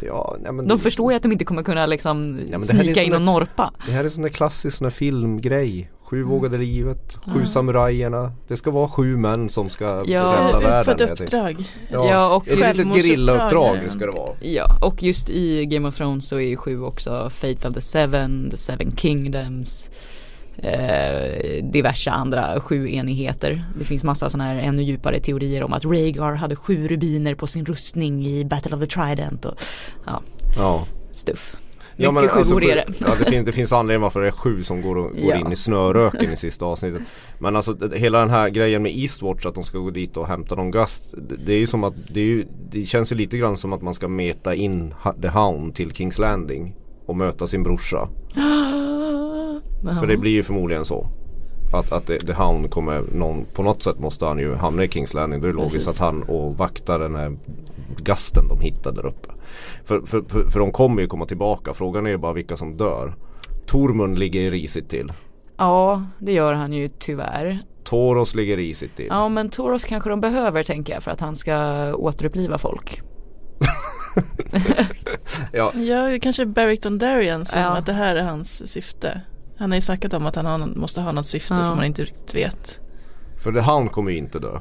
Ja, 0.00 0.36
nej, 0.40 0.52
men 0.52 0.68
De 0.68 0.78
förstår 0.78 1.12
ju 1.12 1.16
att 1.16 1.22
de 1.22 1.32
inte 1.32 1.44
kommer 1.44 1.62
kunna 1.62 1.86
liksom 1.86 2.40
Ja, 2.48 2.58
det 2.58 2.64
snika 2.66 3.02
in 3.02 3.14
och 3.14 3.22
norpa. 3.22 3.72
Det 3.86 3.92
här 3.92 4.04
är 4.04 4.08
sån 4.08 4.22
där 4.22 4.28
klassisk 4.30 4.76
sån 4.76 4.84
där 4.84 4.90
filmgrej. 4.90 5.90
Sju 6.02 6.16
Mm. 6.16 6.28
vågade 6.28 6.58
livet, 6.58 7.16
sju 7.26 7.46
samurajerna. 7.46 8.32
Det 8.48 8.56
ska 8.56 8.70
vara 8.70 8.88
sju 8.88 9.16
män 9.16 9.48
som 9.48 9.68
ska 9.70 9.84
Ja. 10.06 10.22
rädda 10.52 10.60
världen. 10.60 11.10
ett 11.10 11.20
uppdrag. 11.20 11.64
Ja, 11.90 12.36
och 12.36 12.48
ett 12.48 12.76
litet 12.76 12.94
gerillauppdrag 12.94 13.76
är 13.76 13.82
det. 13.82 13.90
ska 13.90 14.06
det 14.06 14.12
vara. 14.12 14.34
Ja, 14.40 14.78
och 14.82 15.02
just 15.02 15.30
i 15.30 15.66
Game 15.66 15.88
of 15.88 15.96
Thrones 15.96 16.28
så 16.28 16.36
är 16.36 16.48
ju 16.48 16.56
sju 16.56 16.82
också 16.82 17.30
Fate 17.30 17.68
of 17.68 17.74
the 17.74 17.80
Seven, 17.80 18.50
The 18.50 18.56
Seven 18.56 18.96
Kingdoms, 18.96 19.90
eh, 20.62 21.64
diverse 21.64 22.10
andra 22.10 22.60
sju 22.60 22.90
enigheter. 22.90 23.64
Det 23.78 23.84
finns 23.84 24.04
massa 24.04 24.30
sådana 24.30 24.50
här 24.50 24.56
ännu 24.60 24.82
djupare 24.82 25.20
teorier 25.20 25.62
om 25.62 25.72
att 25.72 25.84
Rhaegar 25.84 26.34
hade 26.34 26.56
sju 26.56 26.88
rubiner 26.88 27.34
på 27.34 27.46
sin 27.46 27.64
rustning 27.66 28.26
i 28.26 28.44
Battle 28.44 28.76
of 28.76 28.80
the 28.82 28.86
Trident 28.86 29.44
och 29.44 29.54
ja, 30.06 30.22
Ja. 30.56 30.86
stuff. 31.12 31.56
Ja, 31.96 32.10
men 32.10 32.30
alltså, 32.30 32.58
det. 32.58 32.84
Ja 32.98 33.14
det, 33.18 33.24
finns, 33.24 33.46
det 33.46 33.52
finns 33.52 33.72
anledning 33.72 34.02
varför 34.02 34.20
det 34.20 34.26
är 34.26 34.30
sju 34.30 34.62
som 34.62 34.82
går, 34.82 34.96
och, 34.96 35.10
går 35.10 35.30
Ja. 35.30 35.36
in 35.36 35.52
i 35.52 35.56
snöröken 35.56 36.32
i 36.32 36.36
sista 36.36 36.64
avsnittet. 36.64 37.02
Men 37.38 37.56
alltså 37.56 37.76
hela 37.94 38.18
den 38.18 38.30
här 38.30 38.48
grejen 38.48 38.82
med 38.82 38.92
Eastwatch 38.96 39.46
att 39.46 39.54
de 39.54 39.64
ska 39.64 39.78
gå 39.78 39.90
dit 39.90 40.16
och 40.16 40.26
hämta 40.28 40.54
någon 40.54 40.70
gast. 40.70 41.14
Det, 41.28 41.36
det 41.46 41.52
är 41.52 41.58
ju 41.58 41.66
som 41.66 41.84
att 41.84 41.94
det, 42.14 42.20
är 42.20 42.24
ju, 42.24 42.46
det 42.70 42.86
känns 42.86 43.12
ju 43.12 43.16
lite 43.16 43.38
grann 43.38 43.56
som 43.56 43.72
att 43.72 43.82
man 43.82 43.94
ska 43.94 44.08
meta 44.08 44.54
in 44.54 44.94
The 45.22 45.28
Hound 45.28 45.74
till 45.74 45.92
Kings 45.92 46.18
Landing. 46.18 46.76
Och 47.06 47.16
möta 47.16 47.46
sin 47.46 47.62
brorsa. 47.62 48.08
För 50.00 50.06
det 50.06 50.16
blir 50.16 50.30
ju 50.32 50.42
förmodligen 50.42 50.84
så. 50.84 51.08
Att, 51.72 51.92
att 51.92 52.06
The 52.06 52.32
Hound 52.32 52.70
kommer 52.70 53.02
någon, 53.14 53.44
på 53.54 53.62
något 53.62 53.82
sätt 53.82 53.98
måste 53.98 54.26
han 54.26 54.38
ju 54.38 54.54
hamna 54.54 54.84
i 54.84 54.88
Kings 54.88 55.14
Landing. 55.14 55.40
Då 55.40 55.46
är 55.46 55.50
det 55.50 55.56
logiskt 55.56 55.74
Precis. 55.74 56.00
att 56.00 56.06
han 56.06 56.22
och 56.22 56.58
vaktar 56.58 56.98
den 56.98 57.14
här 57.14 57.36
gasten 57.96 58.48
de 58.48 58.60
hittade 58.60 58.96
där 59.02 59.06
uppe. 59.08 59.28
För, 59.84 60.00
för, 60.00 60.22
för, 60.28 60.50
för 60.50 60.60
de 60.60 60.72
kommer 60.72 61.02
ju 61.02 61.08
komma 61.08 61.26
tillbaka. 61.26 61.74
Frågan 61.74 62.06
är 62.06 62.10
ju 62.10 62.16
bara 62.16 62.32
vilka 62.32 62.56
som 62.56 62.76
dör. 62.76 63.14
Tormund 63.66 64.18
ligger 64.18 64.50
risigt 64.50 64.88
till. 64.88 65.12
Ja, 65.56 66.02
det 66.18 66.32
gör 66.32 66.52
han 66.52 66.72
ju 66.72 66.88
tyvärr. 66.98 67.58
Toros 67.84 68.34
ligger 68.34 68.56
risigt 68.56 68.96
till. 68.96 69.06
Ja, 69.08 69.28
men 69.28 69.48
Toros 69.50 69.84
kanske 69.84 70.10
de 70.10 70.20
behöver 70.20 70.62
tänker 70.62 70.92
jag 70.92 71.02
för 71.02 71.10
att 71.10 71.20
han 71.20 71.36
ska 71.36 71.56
återuppliva 71.94 72.58
folk. 72.58 73.00
Ja, 75.52 75.72
Ja, 75.74 76.18
kanske 76.22 76.46
Beric 76.46 76.80
Dondarrion 76.80 77.44
som 77.44 77.60
Ja. 77.60 77.66
att 77.76 77.86
det 77.86 77.92
här 77.92 78.16
är 78.16 78.22
hans 78.22 78.72
syfte. 78.72 79.20
Han 79.60 79.70
har 79.70 79.76
ju 79.76 79.80
snackat 79.80 80.14
om 80.14 80.26
att 80.26 80.36
han 80.36 80.46
har, 80.46 80.58
måste 80.58 81.00
ha 81.00 81.12
något 81.12 81.26
syfte 81.26 81.54
Ja. 81.54 81.62
som 81.62 81.76
man 81.76 81.84
inte 81.84 82.02
riktigt 82.02 82.34
vet. 82.34 82.80
för 83.42 83.52
The 83.52 83.60
Hound 83.60 83.92
kommer 83.92 84.10
ju 84.10 84.16
inte 84.16 84.38
dö. 84.38 84.60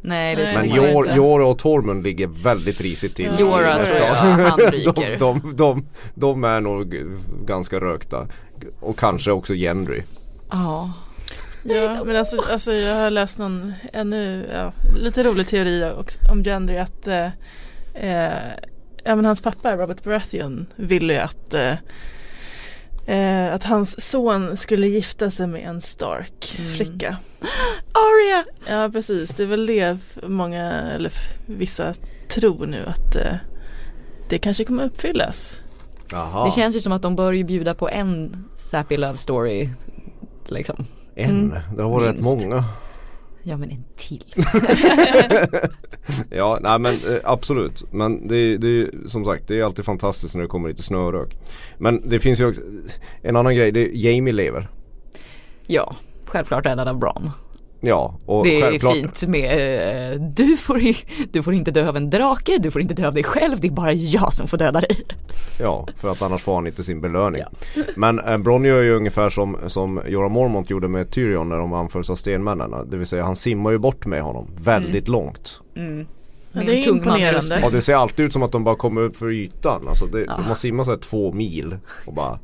Nej, 0.00 0.36
det 0.36 0.42
Nej, 0.42 0.52
tror 0.52 0.62
Men 0.62 0.70
jag 0.74 0.92
Jor, 0.92 1.04
inte. 1.04 1.16
Jorah 1.16 1.48
och 1.48 1.58
Tormund 1.58 2.02
ligger 2.02 2.26
väldigt 2.26 2.80
risigt 2.80 3.16
till. 3.16 3.30
Ja, 3.38 3.60
nästa 3.60 3.98
tror 3.98 4.40
jag 4.40 4.48
han 4.50 4.58
ryker. 4.72 4.92
de, 5.18 5.40
de, 5.40 5.56
de, 5.56 5.86
de 6.14 6.44
är 6.44 6.60
nog 6.60 6.94
ganska 7.44 7.80
rökta. 7.80 8.26
Och 8.80 8.98
kanske 8.98 9.30
också 9.32 9.54
Gendry. 9.54 10.02
Ja. 10.50 10.92
Ja, 11.62 12.04
men 12.04 12.16
alltså, 12.16 12.36
alltså 12.52 12.72
jag 12.72 12.94
har 13.02 13.10
läst 13.10 13.38
någon 13.38 13.72
ännu, 13.92 14.48
ja, 14.54 14.72
lite 14.98 15.22
rolig 15.22 15.46
teori 15.48 15.92
också, 15.98 16.18
om 16.30 16.44
Gendry 16.44 16.78
att 16.78 17.06
eh, 17.06 17.26
eh, 17.94 18.32
ja, 19.04 19.16
men 19.16 19.24
hans 19.24 19.40
pappa 19.40 19.76
Robert 19.76 20.02
Baratheon 20.04 20.66
ville 20.76 21.12
ju 21.12 21.18
att 21.18 21.54
eh, 21.54 21.72
eh, 23.08 23.54
att 23.54 23.64
hans 23.64 24.10
son 24.10 24.56
skulle 24.56 24.86
gifta 24.86 25.30
sig 25.30 25.46
med 25.46 25.68
en 25.68 25.80
Stark 25.80 26.56
Mm. 26.58 26.70
flicka. 26.72 27.16
Arya! 27.92 28.44
Ja 28.68 28.90
precis, 28.92 29.30
det 29.30 29.42
är 29.42 29.46
väl 29.46 29.66
det 29.66 29.96
många 30.22 30.62
eller 30.72 31.12
vissa 31.46 31.94
tror 32.28 32.66
nu 32.66 32.84
att 32.86 33.16
eh, 33.16 33.34
det 34.28 34.38
kanske 34.38 34.64
kommer 34.64 34.84
uppfyllas. 34.84 35.60
Jaha. 36.12 36.44
Det 36.44 36.50
känns 36.50 36.76
ju 36.76 36.80
som 36.80 36.92
att 36.92 37.02
de 37.02 37.16
bör 37.16 37.32
ju 37.32 37.44
bjuda 37.44 37.74
på 37.74 37.88
en 37.88 38.44
sappy 38.58 38.96
love 38.96 39.18
story. 39.18 39.68
Liksom. 40.48 40.86
En? 41.14 41.30
Mm. 41.30 41.58
Det 41.76 41.82
har 41.82 41.90
varit 41.90 42.08
rätt 42.08 42.14
Minst. 42.24 42.46
många. 42.46 42.64
Ja 43.42 43.56
men 43.56 43.70
en 43.70 43.84
till. 43.96 44.24
Ja, 46.30 46.58
nej 46.62 46.78
men 46.78 46.94
eh, 46.94 47.20
absolut. 47.24 47.84
Men 47.90 48.28
det, 48.28 48.56
det 48.56 48.90
som 49.06 49.24
sagt 49.24 49.48
det 49.48 49.60
är 49.60 49.64
alltid 49.64 49.84
fantastiskt 49.84 50.34
när 50.34 50.42
det 50.42 50.48
kommer 50.48 50.68
lite 50.68 50.82
snörök. 50.82 51.36
Men 51.78 52.08
det 52.08 52.20
finns 52.20 52.40
ju 52.40 52.48
också 52.48 52.60
en 53.22 53.36
annan 53.36 53.54
grej. 53.54 53.72
Det 53.72 53.80
är 53.80 53.90
Jamie 53.94 54.32
lever. 54.32 54.68
Ja, 55.66 55.96
självklart 56.24 56.66
räddad 56.66 56.88
av 56.88 56.98
Bron. 56.98 57.30
Ja, 57.80 58.14
och 58.26 58.44
Det 58.44 58.56
är 58.56 58.62
självklart. 58.62 58.94
fint 58.94 59.26
med 59.26 60.12
eh, 60.12 60.20
du, 60.20 60.56
får, 60.56 60.80
du 61.32 61.42
får 61.42 61.54
inte 61.54 61.70
dö 61.70 61.88
av 61.88 61.96
en 61.96 62.10
drake, 62.10 62.58
du 62.58 62.70
får 62.70 62.82
inte 62.82 62.94
dö 62.94 63.06
av 63.06 63.14
dig 63.14 63.24
själv, 63.24 63.60
det 63.60 63.66
är 63.66 63.72
bara 63.72 63.92
jag 63.92 64.32
som 64.32 64.48
får 64.48 64.58
döda 64.58 64.80
dig. 64.80 64.96
Ja, 65.60 65.86
för 65.96 66.08
att 66.08 66.22
annars 66.22 66.42
får 66.42 66.54
han 66.54 66.66
inte 66.66 66.82
sin 66.82 67.00
belöning. 67.00 67.42
Men 67.96 68.18
eh, 68.18 68.36
Bronn 68.38 68.64
gör 68.64 68.82
ju 68.82 68.92
ungefär 68.96 69.28
som, 69.28 69.56
som 69.66 70.00
Jorah 70.08 70.30
Mormont 70.30 70.70
gjorde 70.70 70.88
med 70.88 71.10
Tyrion 71.10 71.48
när 71.48 71.56
de 71.56 71.72
anfölls 71.72 72.10
av 72.10 72.14
stenmännen. 72.16 72.90
Det 72.90 72.96
vill 72.96 73.06
säga 73.06 73.22
han 73.24 73.36
simmar 73.36 73.70
ju 73.70 73.78
bort 73.78 74.06
med 74.06 74.22
honom 74.22 74.46
väldigt 74.56 75.08
långt. 75.08 75.60
Ja, 76.52 76.60
det 76.66 76.72
är 76.84 76.88
imponerande. 76.88 77.60
Ja 77.62 77.70
det 77.70 77.80
ser 77.82 77.94
alltid 77.94 78.26
ut 78.26 78.32
som 78.32 78.42
att 78.42 78.52
de 78.52 78.64
bara 78.64 78.76
kommer 78.76 79.00
upp 79.00 79.16
för 79.16 79.30
ytan. 79.32 79.88
Alltså 79.88 80.06
det, 80.06 80.24
Ja. 80.24 80.38
man 80.46 80.56
simmar 80.56 80.84
så 80.84 80.90
här 80.90 80.98
två 80.98 81.32
mil 81.32 81.76
och 82.04 82.12
bara 82.14 82.38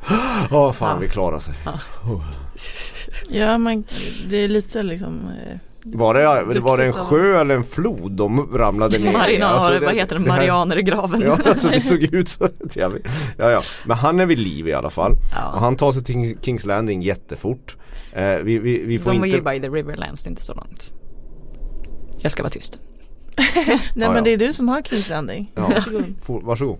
Ja 0.51 0.73
fan 0.73 0.89
Ja. 0.95 0.97
vi 1.01 1.09
klarar 1.09 1.39
sig. 1.39 1.55
Ja 3.29 3.59
men 3.59 3.85
det 4.29 4.37
är 4.37 4.49
lite 4.49 4.83
liksom 4.83 5.21
eh, 5.47 5.59
Var 5.83 6.15
det, 6.55 6.61
var 6.61 6.77
det 6.79 6.85
en 6.85 6.93
sjö 6.93 7.41
eller 7.41 7.55
en 7.55 7.65
flod 7.65 8.13
de 8.13 8.57
ramlade 8.59 8.99
ner 8.99 9.11
i? 9.11 9.13
Marina, 9.13 9.47
Alltså, 9.47 9.73
det- 9.73 9.81
vad 9.87 9.95
heter 9.95 10.19
det, 10.19 10.27
Marianer 10.29 10.79
i 10.79 10.83
graven. 10.83 11.21
Ja 11.23 11.39
alltså 11.47 11.69
det 11.69 11.81
såg 11.81 12.03
ut 12.03 12.29
så. 12.29 12.49
Ja, 12.75 12.89
vi- 12.89 13.03
ja, 13.39 13.51
ja. 13.51 13.61
Men 13.87 13.97
han 13.97 14.21
är 14.21 14.27
vid 14.27 14.39
liv 14.39 14.69
i 14.69 14.73
alla 14.73 14.91
fall. 14.91 15.13
Och 15.13 15.19
Ja. 15.33 15.57
han 15.59 15.77
tar 15.77 15.93
sig 15.93 16.05
till 16.05 16.37
Kings 16.43 16.65
Landing 16.67 17.03
jättefort. 17.03 17.77
Eh, 18.13 18.35
vi, 18.43 18.59
vi, 18.59 18.85
vi 18.85 18.99
får 18.99 19.11
De 19.13 19.19
var 19.19 19.27
inte... 19.27 19.39
ju 19.39 19.43
by 19.43 19.61
the 19.61 19.69
Riverlands, 19.69 20.23
det 20.25 20.29
är 20.29 20.31
inte 20.31 20.43
så 20.45 20.55
långt. 20.55 20.93
Jag 22.19 22.33
ska 22.33 22.43
vara 22.43 22.51
tyst. 22.51 22.79
Nej 23.67 23.81
Ja, 23.95 24.13
men 24.13 24.25
det 24.25 24.31
är 24.31 24.37
du 24.37 24.53
som 24.53 24.69
har 24.69 24.83
Kings 24.83 25.11
Landing. 25.11 25.53
Ja. 25.55 25.71
Varsågod. 26.27 26.79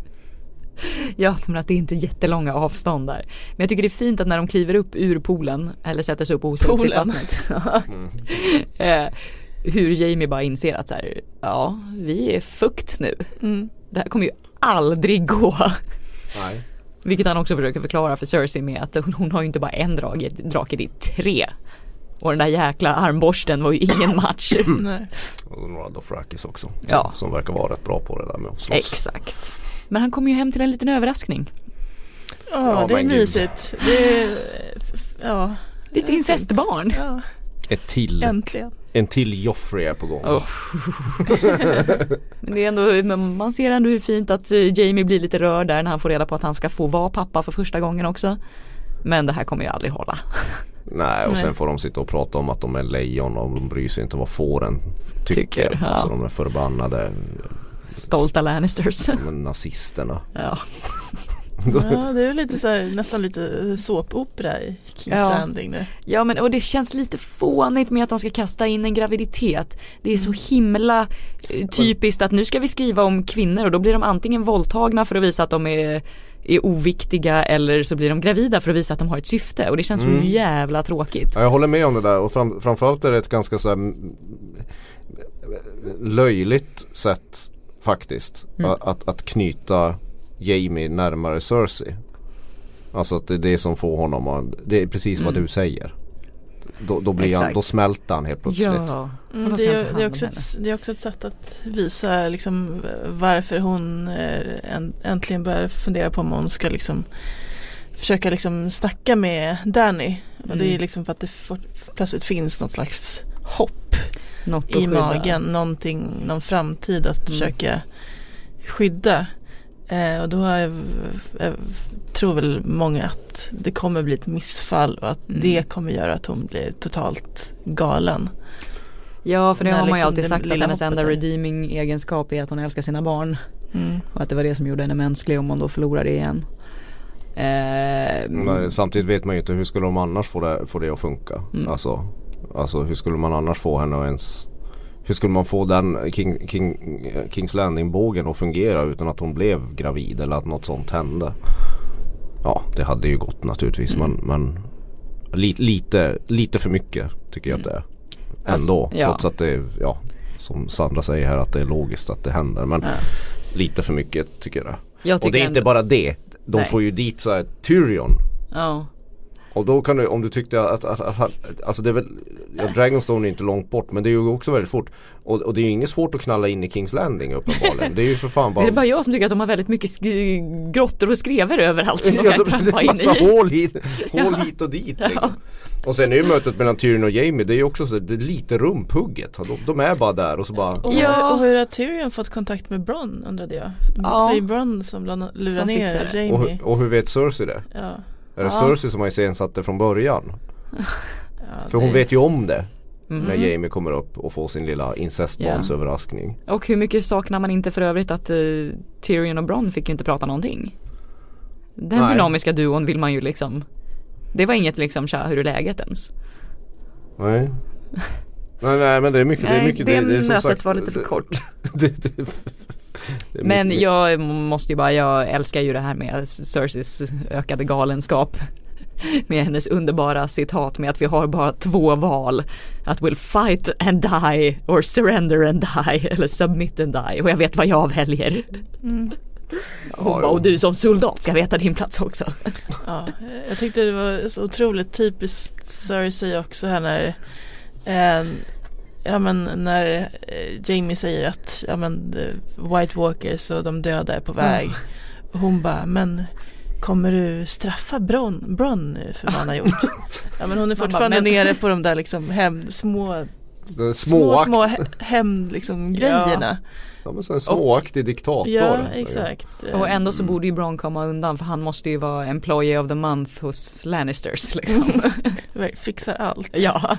Ja, 1.17 1.37
men 1.47 1.57
att 1.57 1.69
det 1.69 1.75
är 1.75 1.79
inte 1.79 1.95
jättelånga 1.95 2.55
avstånd 2.55 3.07
där. 3.07 3.25
Men 3.51 3.57
jag 3.65 3.69
tycker 3.69 3.83
det 3.83 3.87
är 3.87 3.91
fint 3.91 4.21
att 4.21 4.27
när 4.27 4.37
de 4.37 4.47
kliver 4.47 4.75
upp 4.75 4.95
ur 4.95 5.19
poolen, 5.19 5.71
eller 5.85 6.03
sätter 6.03 6.25
sig 6.25 6.37
upp 6.37 6.45
och 6.45 6.59
sitt 6.59 6.69
Poolen. 6.69 7.09
vattnet. 7.09 7.43
eh, 8.79 9.05
hur 9.65 9.91
Jamie 9.91 10.29
bara 10.29 10.43
inser 10.43 10.75
att 10.75 10.89
så 10.89 10.95
här, 10.95 11.21
ja, 11.41 11.81
vi 11.99 12.35
är 12.35 12.41
fukt 12.41 13.01
nu. 13.01 13.15
Mm. 13.43 13.69
Det 13.91 14.01
här 14.01 14.09
kommer 14.09 14.25
ju 14.25 14.31
aldrig 14.59 15.27
gå. 15.27 15.55
Nej. 16.41 16.61
Vilket 17.05 17.27
han 17.27 17.37
också 17.37 17.57
försöker 17.57 17.81
förklara 17.81 18.17
för 18.17 18.27
Cersei 18.27 18.63
med 18.63 18.83
att 18.83 18.95
hon, 19.05 19.13
hon 19.13 19.33
har 19.33 19.41
ju 19.41 19.47
inte 19.47 19.61
bara 19.61 19.71
en 19.71 19.97
drake, 19.97 20.29
drake, 20.29 20.77
det 20.77 20.85
är 20.85 21.23
tre. 21.23 21.47
Och 22.21 22.31
den 22.31 22.39
där 22.39 22.47
jäkla 22.47 22.95
armborsten 22.95 23.63
var 23.63 23.73
ju 23.73 23.79
ingen 23.79 24.17
match. 24.23 24.53
Nej. 24.67 25.07
Och 25.45 25.71
några 25.71 25.89
Dothrakis 25.89 26.45
också. 26.45 26.67
Som, 26.67 26.77
Ja. 26.89 27.13
som 27.17 27.33
verkar 27.33 27.53
vara 27.53 27.73
rätt 27.73 27.85
bra 27.85 28.01
på 28.01 28.19
det 28.19 28.27
där 28.33 28.39
med 28.39 28.51
att 28.53 28.61
slåss. 28.61 28.79
Exakt. 28.79 29.61
Men 29.89 30.03
han 30.03 30.11
kommer 30.11 30.31
ju 30.31 30.37
hem 30.37 30.53
till 30.53 30.61
en 30.61 30.71
liten 30.71 30.89
överraskning. 30.89 31.51
Ja, 32.53 32.81
Ja, 32.81 32.87
det 32.89 32.95
är 33.01 33.05
mysigt. 33.05 33.75
Det 33.87 34.23
är, 34.23 34.39
ja, 35.23 35.55
Lite 35.91 36.13
incestbarn. 36.13 36.95
ja, 36.99 37.21
Ett 37.71 37.87
till, 37.87 38.23
äntligen. 38.23 38.71
en 38.93 39.07
till 39.07 39.45
Joffrey 39.45 39.85
är 39.85 39.95
på 39.95 40.07
gång. 40.07 40.25
Oh. 40.25 40.43
Men 42.41 42.55
det 42.55 42.65
är 42.65 42.69
ändå, 42.69 42.83
men 43.09 43.37
man 43.37 43.53
ser 43.53 43.71
ändå 43.71 43.89
hur 43.91 44.01
fint 44.01 44.31
att 44.31 44.51
eh, 44.51 44.79
Jamie 44.79 45.05
blir 45.05 45.21
lite 45.21 45.39
rörd 45.39 45.67
där 45.67 45.83
när 45.83 45.91
han 45.91 46.01
får 46.01 46.09
reda 46.09 46.27
på 46.27 46.35
att 46.35 46.43
han 46.43 46.55
ska 46.55 46.69
få 46.69 46.87
vara 46.87 47.11
pappa 47.11 47.43
för 47.43 47.53
första 47.53 47.81
gången 47.81 48.07
också. 48.07 48.37
Men 49.05 49.27
det 49.27 49.33
här 49.33 49.45
kommer 49.45 49.65
ju 49.65 49.71
aldrig 49.71 49.93
hålla. 49.93 50.19
Nej 50.85 51.27
och 51.27 51.33
Nej. 51.33 51.43
sen 51.43 51.55
får 51.55 51.67
de 51.67 51.79
sitta 51.79 52.01
och 52.01 52.09
prata 52.09 52.39
om 52.39 52.51
att 52.51 52.61
de 52.61 52.77
är 52.77 52.83
lejon 52.83 53.37
och 53.37 53.51
de 53.51 53.69
bryr 53.69 53.89
sig 53.89 54.05
inte 54.05 54.17
vad 54.17 54.29
fåren 54.29 54.81
tycker. 55.27 55.41
Tycker, 55.43 55.79
ja. 55.83 55.87
Alltså 55.87 56.09
de 56.09 56.25
är 56.25 56.29
förbannade 56.29 57.11
Stolta 57.91 58.41
Lannisters. 58.41 59.07
de 59.07 59.43
nazisterna. 59.43 60.21
Ja. 60.33 60.59
Ja, 61.75 62.13
det 62.13 62.27
är 62.27 62.35
lite 62.35 62.59
så 62.59 62.69
här, 62.69 62.91
nästan 62.95 63.23
lite 63.23 63.77
såpopera 63.79 64.61
i 64.61 64.77
Kings 64.95 65.17
Ja. 65.17 65.29
Landing 65.29 65.71
nu. 65.71 65.87
ja 66.05 66.25
men 66.25 66.39
och 66.39 66.51
det 66.51 66.61
känns 66.61 66.95
lite 66.95 67.19
fånigt 67.19 67.91
med 67.91 68.05
att 68.05 68.09
de 68.11 68.19
ska 68.19 68.31
kasta 68.31 68.67
in 68.67 68.85
en 68.85 68.95
graviditet. 68.95 69.79
Det 70.03 70.13
är 70.13 70.17
så 70.17 70.33
himla 70.55 71.07
eh, 71.49 71.67
typiskt 71.69 72.23
att 72.23 72.33
nu 72.33 72.45
ska 72.45 72.59
vi 72.59 72.69
skriva 72.69 73.03
om 73.03 73.23
kvinnor 73.23 73.65
och 73.65 73.71
då 73.71 73.79
blir 73.79 73.93
de 73.93 74.03
antingen 74.03 74.43
våldtagna 74.43 75.05
för 75.05 75.15
att 75.17 75.23
visa 75.23 75.43
att 75.43 75.51
de 75.51 75.67
är 75.67 76.03
är 76.45 76.67
oviktiga 76.67 77.43
eller 77.43 77.83
så 77.83 77.97
blir 77.97 78.09
de 78.09 78.21
gravida 78.21 78.61
för 78.61 78.71
att 78.71 78.77
visa 78.77 78.93
att 78.95 78.99
de 78.99 79.09
har 79.09 79.19
ett 79.19 79.27
syfte 79.27 79.71
och 79.71 79.77
det 79.77 79.83
känns 79.83 80.03
Mm. 80.03 80.21
så 80.21 80.27
jävla 80.27 80.83
tråkigt. 80.83 81.29
Ja, 81.35 81.41
jag 81.43 81.51
håller 81.51 81.67
med 81.67 81.87
om 81.87 81.95
det 81.95 82.01
där 82.01 82.19
och 82.19 82.33
fram, 82.33 82.61
framförallt 82.61 83.05
är 83.05 83.13
det 83.13 83.19
ett 83.19 83.29
ganska 83.29 83.59
så 83.59 83.69
här 83.69 83.75
mm, 83.75 84.17
löjligt 86.01 86.87
sätt 86.93 87.51
faktiskt 87.81 88.47
Mm. 88.59 88.71
att, 88.71 88.83
att, 88.83 89.09
att 89.09 89.25
knyta 89.25 89.95
Jamie 90.39 90.89
närmare 90.89 91.41
Cersei. 91.41 91.95
Alltså 92.93 93.17
att 93.17 93.27
det 93.29 93.35
är 93.35 93.39
det 93.39 93.59
som 93.59 93.77
får 93.77 93.97
honom 93.97 94.29
att, 94.29 94.45
det 94.67 94.83
är 94.83 94.87
precis 94.87 95.21
vad 95.21 95.31
Mm. 95.31 95.43
du 95.43 95.49
säger. 95.49 95.95
Då, 96.79 97.01
då 97.01 97.13
blir 97.13 97.37
han, 97.37 97.53
då 97.55 97.63
smälter 97.63 98.15
han 98.15 98.27
helt 98.27 98.43
plötsligt. 98.43 98.67
Ja. 98.67 99.11
Mm, 99.35 99.57
det, 99.57 99.67
är, 99.67 99.87
det, 99.97 100.03
är 100.03 100.07
också 100.09 100.27
ett, 100.27 100.57
det 100.59 100.71
är 100.71 100.75
också 100.75 100.93
ett 100.93 100.99
sätt 100.99 101.25
att 101.25 101.61
visa 101.65 102.29
liksom, 102.29 102.83
varför 103.09 103.59
hon 103.59 104.09
eh, 104.09 104.41
änt- 104.77 104.95
äntligen 105.03 105.43
börjar 105.43 105.69
fundera 105.69 106.11
på 106.11 106.21
om 106.21 106.31
hon 106.33 106.51
ska 106.51 106.69
liksom, 106.69 107.05
försöka 107.97 108.31
liksom, 108.31 108.71
snacka 108.71 109.17
med 109.17 109.57
Danny. 109.65 110.17
Och 110.51 110.57
det 110.57 110.65
är 110.65 110.69
Mm. 110.69 110.81
liksom 110.81 111.05
för 111.05 111.13
att 111.13 111.21
det 111.21 111.27
for, 111.27 111.59
plötsligt 111.95 112.25
finns 112.25 112.61
något 112.61 112.71
slags 112.71 113.23
hopp 113.43 113.97
Något 114.47 114.77
i 114.77 114.87
magen. 114.87 115.43
Någonting, 115.43 116.23
någon 116.27 116.41
framtid 116.41 117.07
att 117.07 117.17
Mm. 117.29 117.39
försöka 117.41 117.83
skydda. 118.67 119.27
Eh, 119.89 120.21
och 120.23 120.29
då 120.29 120.37
har 120.37 120.57
jag, 120.59 120.73
jag 121.39 121.53
tror 122.15 122.35
väl 122.35 122.63
många 122.65 123.05
att 123.05 123.49
det 123.53 123.71
kommer 123.71 124.03
bli 124.03 124.15
ett 124.15 124.27
missfall 124.27 124.99
och 125.03 125.11
att 125.11 125.29
Mm. 125.29 125.41
det 125.41 125.69
kommer 125.69 125.93
göra 125.93 126.15
att 126.15 126.27
hon 126.27 126.47
blir 126.47 126.73
totalt 126.81 127.53
galen. 127.65 128.29
Ja 129.23 129.55
för 129.55 129.65
det 129.65 129.71
När 129.71 129.79
har 129.79 129.89
man 129.89 129.89
ju 129.89 129.95
liksom 129.95 130.09
alltid 130.09 130.25
sagt 130.25 130.53
att 130.53 130.59
hennes 130.61 130.83
enda 130.83 131.05
redeeming 131.05 131.65
egenskap 131.73 132.33
är 132.33 132.43
att 132.43 132.51
hon 132.51 132.59
älskar 132.59 132.83
sina 132.83 133.03
barn. 133.03 133.37
Mm. 133.75 134.01
Och 134.13 134.21
att 134.21 134.29
det 134.29 134.35
var 134.35 134.43
det 134.45 134.55
som 134.55 134.67
gjorde 134.67 134.83
henne 134.83 134.95
mänsklig 134.95 135.39
om 135.39 135.51
hon 135.51 135.59
då 135.59 135.69
förlorar 135.69 136.05
det 136.05 136.11
igen. 136.11 136.45
Eh, 137.37 138.31
Men 138.31 138.71
samtidigt 138.71 139.09
vet 139.09 139.25
man 139.25 139.35
ju 139.35 139.41
inte 139.41 139.53
hur 139.53 139.65
skulle 139.65 139.87
de 139.87 139.97
annars 139.97 140.27
få 140.29 140.41
det, 140.41 140.67
få 140.67 140.79
det 140.79 140.91
att 140.91 141.01
funka. 141.01 141.43
Mm. 141.55 141.69
Alltså, 141.69 142.09
alltså 142.55 142.83
hur 142.83 142.95
skulle 142.95 143.17
man 143.17 143.33
annars 143.33 143.59
få 143.59 143.79
henne 143.79 143.97
att 143.97 144.05
ens 144.05 144.49
hur 145.07 145.15
skulle 145.15 145.33
man 145.33 145.45
få 145.45 145.65
den 145.65 146.11
King, 146.13 146.49
King, 146.49 146.77
Kings 147.31 147.55
Landing-bågen 147.55 148.27
att 148.27 148.37
fungera 148.37 148.83
utan 148.83 149.09
att 149.09 149.21
hon 149.21 149.35
blev 149.35 149.75
gravid 149.75 150.21
eller 150.21 150.37
att 150.37 150.45
något 150.47 150.65
sånt 150.65 150.91
hände? 150.91 151.33
Ja, 152.45 152.63
det 152.77 152.85
hade 152.85 153.09
ju 153.09 153.19
gått 153.19 153.45
naturligtvis 153.45 153.95
Mm. 153.95 154.11
men, 154.11 154.27
men 154.27 154.59
li, 155.41 155.55
lite, 155.59 156.19
lite 156.27 156.59
för 156.59 156.71
mycket 156.71 157.07
tycker 157.31 157.51
jag 157.51 157.59
att 157.59 157.65
det 157.65 157.71
är. 157.71 157.85
Fast- 158.47 158.61
Ändå, 158.63 158.91
ja. 158.95 159.07
trots 159.07 159.25
att 159.25 159.39
det 159.39 159.49
är, 159.51 159.63
ja, 159.81 159.99
som 160.39 160.69
Sandra 160.69 161.03
säger 161.03 161.27
här 161.29 161.37
att 161.37 161.53
det 161.53 161.61
är 161.61 161.65
logiskt 161.65 162.11
att 162.11 162.25
det 162.25 162.31
händer. 162.31 162.67
Men 162.67 162.83
Ja. 162.83 162.89
lite 163.55 163.83
för 163.83 163.93
mycket 163.93 164.41
tycker 164.41 164.65
jag. 164.65 164.75
jag 165.03 165.15
Och 165.17 165.21
det 165.21 165.27
tycker 165.27 165.39
är 165.39 165.49
inte 165.49 165.61
ändå- 165.61 165.65
bara 165.65 165.83
det. 165.83 166.17
De 166.47 166.59
Nej. 166.59 166.69
får 166.71 166.83
ju 166.83 166.91
dit 166.91 167.21
så 167.21 167.33
här 167.33 167.45
Tyrion 167.63 168.11
Ja. 168.55 168.87
Och 169.55 169.65
då 169.67 169.83
kan 169.83 169.97
du, 169.97 170.07
om 170.07 170.23
du 170.23 170.29
tyckte 170.29 170.61
att, 170.61 170.85
att, 170.85 171.01
att, 171.01 171.21
att 171.21 171.63
alltså 171.67 171.83
det 171.83 171.89
är 171.91 171.95
väl, 171.95 172.07
ja, 172.57 172.67
Dragonstone 172.75 173.27
är 173.27 173.31
inte 173.31 173.43
långt 173.45 173.71
bort 173.71 173.93
men 173.93 174.03
det 174.03 174.09
är 174.09 174.11
ju 174.13 174.29
också 174.29 174.53
väldigt 174.53 174.71
fort. 174.71 174.91
Och, 175.25 175.43
och 175.43 175.55
det 175.55 175.61
är 175.61 175.63
ju 175.63 175.71
inget 175.71 175.91
svårt 175.91 176.15
att 176.15 176.21
knalla 176.21 176.49
in 176.49 176.65
i 176.65 176.71
Kings 176.71 176.93
Landing 176.93 177.35
uppenbarligen. 177.35 177.95
Det 177.95 178.03
är 178.03 178.07
ju 178.09 178.15
för 178.15 178.29
fan 178.29 178.51
Det 178.51 178.55
bara 178.55 178.67
är 178.67 178.71
bara 178.71 178.87
jag 178.87 179.05
som 179.05 179.13
tycker 179.13 179.27
att 179.27 179.31
de 179.31 179.41
har 179.41 179.47
väldigt 179.47 179.69
mycket 179.69 179.91
sk- 179.91 180.73
grottor 180.73 181.11
och 181.11 181.19
skrever 181.19 181.59
överallt 181.59 182.05
som 182.05 182.17
de 182.23 182.25
Ja, 182.25 182.33
kan 182.45 182.65
det, 182.65 182.71
det 182.71 182.77
är 182.77 182.81
in 182.81 182.87
massa 182.87 183.17
i. 183.19 183.25
hål 183.31 183.49
hit, 183.51 183.77
hål 184.13 184.35
Ja. 184.39 184.45
hit 184.45 184.61
och 184.63 184.71
dit 184.71 184.99
liksom. 185.01 185.33
Och 185.87 185.97
sen 185.97 186.13
är 186.13 186.17
ju 186.17 186.23
mötet 186.23 186.59
mellan 186.59 186.77
Tyrion 186.77 187.05
och 187.05 187.11
Jamie 187.11 187.45
det 187.45 187.53
är 187.53 187.57
ju 187.57 187.63
också 187.63 187.87
så, 187.87 187.99
det 187.99 188.15
är 188.15 188.19
lite 188.19 188.59
rumphugget. 188.59 189.39
De, 189.49 189.59
de 189.67 189.81
är 189.81 189.95
bara 189.95 190.13
där 190.13 190.41
och 190.41 190.47
så 190.47 190.53
bara 190.53 190.73
Och, 190.75 190.95
Ja. 190.95 191.33
och 191.35 191.39
hur 191.41 191.57
har 191.59 191.65
Tyrion 191.65 192.11
fått 192.11 192.29
kontakt 192.29 192.71
med 192.71 192.81
Bronn 192.85 193.25
undrade 193.29 193.55
jag. 193.55 193.71
Ja. 194.03 194.31
Det 194.33 194.39
är 194.39 194.43
Bronn 194.43 194.85
som 194.85 195.07
la- 195.07 195.31
lurar 195.35 195.51
Som 195.59 195.67
ner 195.67 195.95
det. 195.95 196.05
och, 196.09 196.15
Jamie. 196.41 196.53
hur- 196.59 196.65
och 196.65 196.79
hur 196.79 196.87
vet 196.89 197.09
Cersei 197.09 197.47
det? 197.47 197.63
Ja. 197.75 197.97
Är 198.37 198.45
det. 198.45 198.51
Cersei 198.51 198.91
som 198.91 199.01
har 199.01 199.09
iscensatt 199.09 199.55
det 199.55 199.63
från 199.63 199.79
början? 199.79 200.33
Ja, 201.39 201.69
För 201.71 201.79
det- 201.79 201.85
hon 201.85 201.95
vet 201.95 202.13
ju 202.13 202.17
om 202.17 202.47
det. 202.47 202.65
Mm. 203.11 203.25
När 203.25 203.35
Jamie 203.35 203.71
kommer 203.71 203.91
upp 203.93 204.19
och 204.19 204.33
får 204.33 204.49
sin 204.49 204.67
lilla 204.67 204.97
incestbarnsöverraskning. 204.97 206.39
Och 206.47 206.67
hur 206.67 206.77
mycket 206.77 207.07
saknar 207.07 207.39
man 207.41 207.51
inte 207.51 207.71
för 207.71 207.83
övrigt 207.83 208.11
att 208.11 208.31
eh, 208.31 208.37
Tyrion 209.01 209.39
och 209.39 209.45
Bronn 209.45 209.73
fick 209.73 209.89
ju 209.89 209.93
inte 209.93 210.05
prata 210.05 210.27
någonting. 210.27 210.77
Den 211.75 211.99
Nej. 212.01 212.13
dynamiska 212.15 212.53
duon 212.53 212.87
vill 212.87 212.99
man 212.99 213.13
ju 213.13 213.21
liksom 213.21 213.65
Det 214.33 214.47
var 214.47 214.55
inget 214.55 214.79
liksom 214.79 215.07
tja 215.07 215.27
hur 215.27 215.39
är 215.39 215.45
läget 215.45 215.81
ens. 215.81 216.11
Nej. 217.19 217.51
Nej, 218.61 218.79
nej 218.79 219.01
men 219.01 219.13
det 219.13 219.21
är 219.21 219.25
mycket. 219.25 219.45
det 219.47 219.51
är 219.53 219.57
Nej, 219.57 219.67
mycket 219.67 219.87
det 219.87 219.97
är 219.97 220.01
som 220.21 220.29
mötet 220.29 220.43
sagt- 220.43 220.65
var 220.65 220.75
lite 220.75 220.91
för 220.93 221.03
kort. 221.03 221.43
det, 221.75 222.03
det, 222.03 222.17
det 222.17 222.27
Men 223.33 223.69
mycket- 223.69 223.83
jag 223.83 224.21
måste 224.21 224.73
ju 224.73 224.77
bara, 224.77 224.93
jag 224.93 225.29
älskar 225.31 225.61
ju 225.61 225.73
det 225.73 225.81
här 225.81 225.95
med 225.95 226.29
Cerseis 226.29 227.03
ökade 227.31 227.65
galenskap. 227.65 228.37
Med 229.27 229.45
hennes 229.45 229.67
underbara 229.67 230.29
citat 230.29 230.79
med 230.79 230.91
att 230.91 231.03
vi 231.03 231.07
har 231.07 231.27
bara 231.27 231.53
två 231.53 231.95
val. 231.95 232.43
Att 232.87 233.01
we'll 233.01 233.15
fight 233.15 233.69
and 233.79 234.01
die 234.03 234.59
or 234.67 234.83
surrender 234.83 235.45
and 235.45 235.61
die 235.61 236.09
eller 236.11 236.27
submit 236.27 236.81
and 236.81 236.93
die. 236.93 237.21
Och 237.23 237.31
jag 237.31 237.37
vet 237.37 237.57
vad 237.57 237.67
jag 237.67 237.95
väljer. 237.95 238.43
Mm. 238.83 239.11
Hon 239.51 239.61
Ja, 239.97 240.03
bara, 240.21 240.27
och 240.27 240.43
du 240.43 240.59
som 240.59 240.75
soldat 240.75 241.23
ska 241.23 241.33
veta 241.33 241.59
din 241.59 241.75
plats 241.75 242.01
också. 242.01 242.25
Ja, 242.87 243.07
jag 243.49 243.59
tyckte 243.59 243.81
det 243.81 243.93
var 243.93 244.29
så 244.29 244.45
otroligt 244.45 244.93
typiskt 244.93 245.67
Cersei 245.69 246.39
också 246.39 246.67
här 246.67 246.81
när 246.81 247.15
eh, 247.85 248.27
Ja 249.05 249.19
men 249.19 249.51
när 249.57 250.09
eh, 250.23 250.61
Jamie 250.71 250.97
säger 250.97 251.29
att 251.29 251.65
ja 251.69 251.77
men 251.77 252.15
eh, 252.17 252.79
White 252.79 252.99
Walkers 252.99 253.51
och 253.51 253.65
de 253.65 253.83
döda 253.83 254.15
är 254.17 254.21
på 254.21 254.33
väg. 254.33 254.71
Och 255.33 255.39
hon 255.39 255.63
bara 255.63 255.87
men 255.87 256.23
Kommer 256.81 257.13
du 257.13 257.47
straffa 257.47 258.01
Bron, 258.01 258.57
Bron 258.57 258.93
nu 258.93 259.13
för 259.13 259.27
vad 259.27 259.35
han 259.35 259.49
har 259.49 259.55
gjort? 259.55 259.83
Ja 260.41 260.47
men 260.47 260.59
hon 260.59 260.71
är 260.71 260.75
bara, 260.77 260.85
fortfarande 260.87 261.21
men- 261.21 261.33
nere 261.33 261.55
på 261.55 261.69
de 261.69 261.83
där 261.83 261.95
liksom 261.95 262.31
hem, 262.31 262.71
små 262.71 263.27
Små 263.95 264.45
små 264.45 264.67
he- 264.67 264.87
hem 265.03 265.49
liksom 265.53 265.93
grejerna. 265.93 266.59
ja, 266.63 266.69
men 267.13 267.23
så 267.23 267.33
en 267.35 267.41
småaktig 267.41 268.05
diktator. 268.05 268.49
Ja, 268.53 268.79
exakt. 268.95 269.65
Och 269.75 269.89
ändå 269.89 270.13
så 270.13 270.23
Mm. 270.23 270.33
borde 270.33 270.47
ju 270.47 270.53
Bron 270.53 270.77
komma 270.77 271.05
undan 271.05 271.39
för 271.39 271.45
han 271.45 271.61
måste 271.63 271.91
ju 271.91 271.97
vara 271.97 272.27
employee 272.27 272.79
of 272.79 272.89
the 272.89 272.95
month 272.95 273.43
hos 273.45 273.85
Lannisters 273.85 274.55
liksom. 274.55 274.85
Fixar 275.75 276.15
allt. 276.15 276.51
ja. 276.53 276.97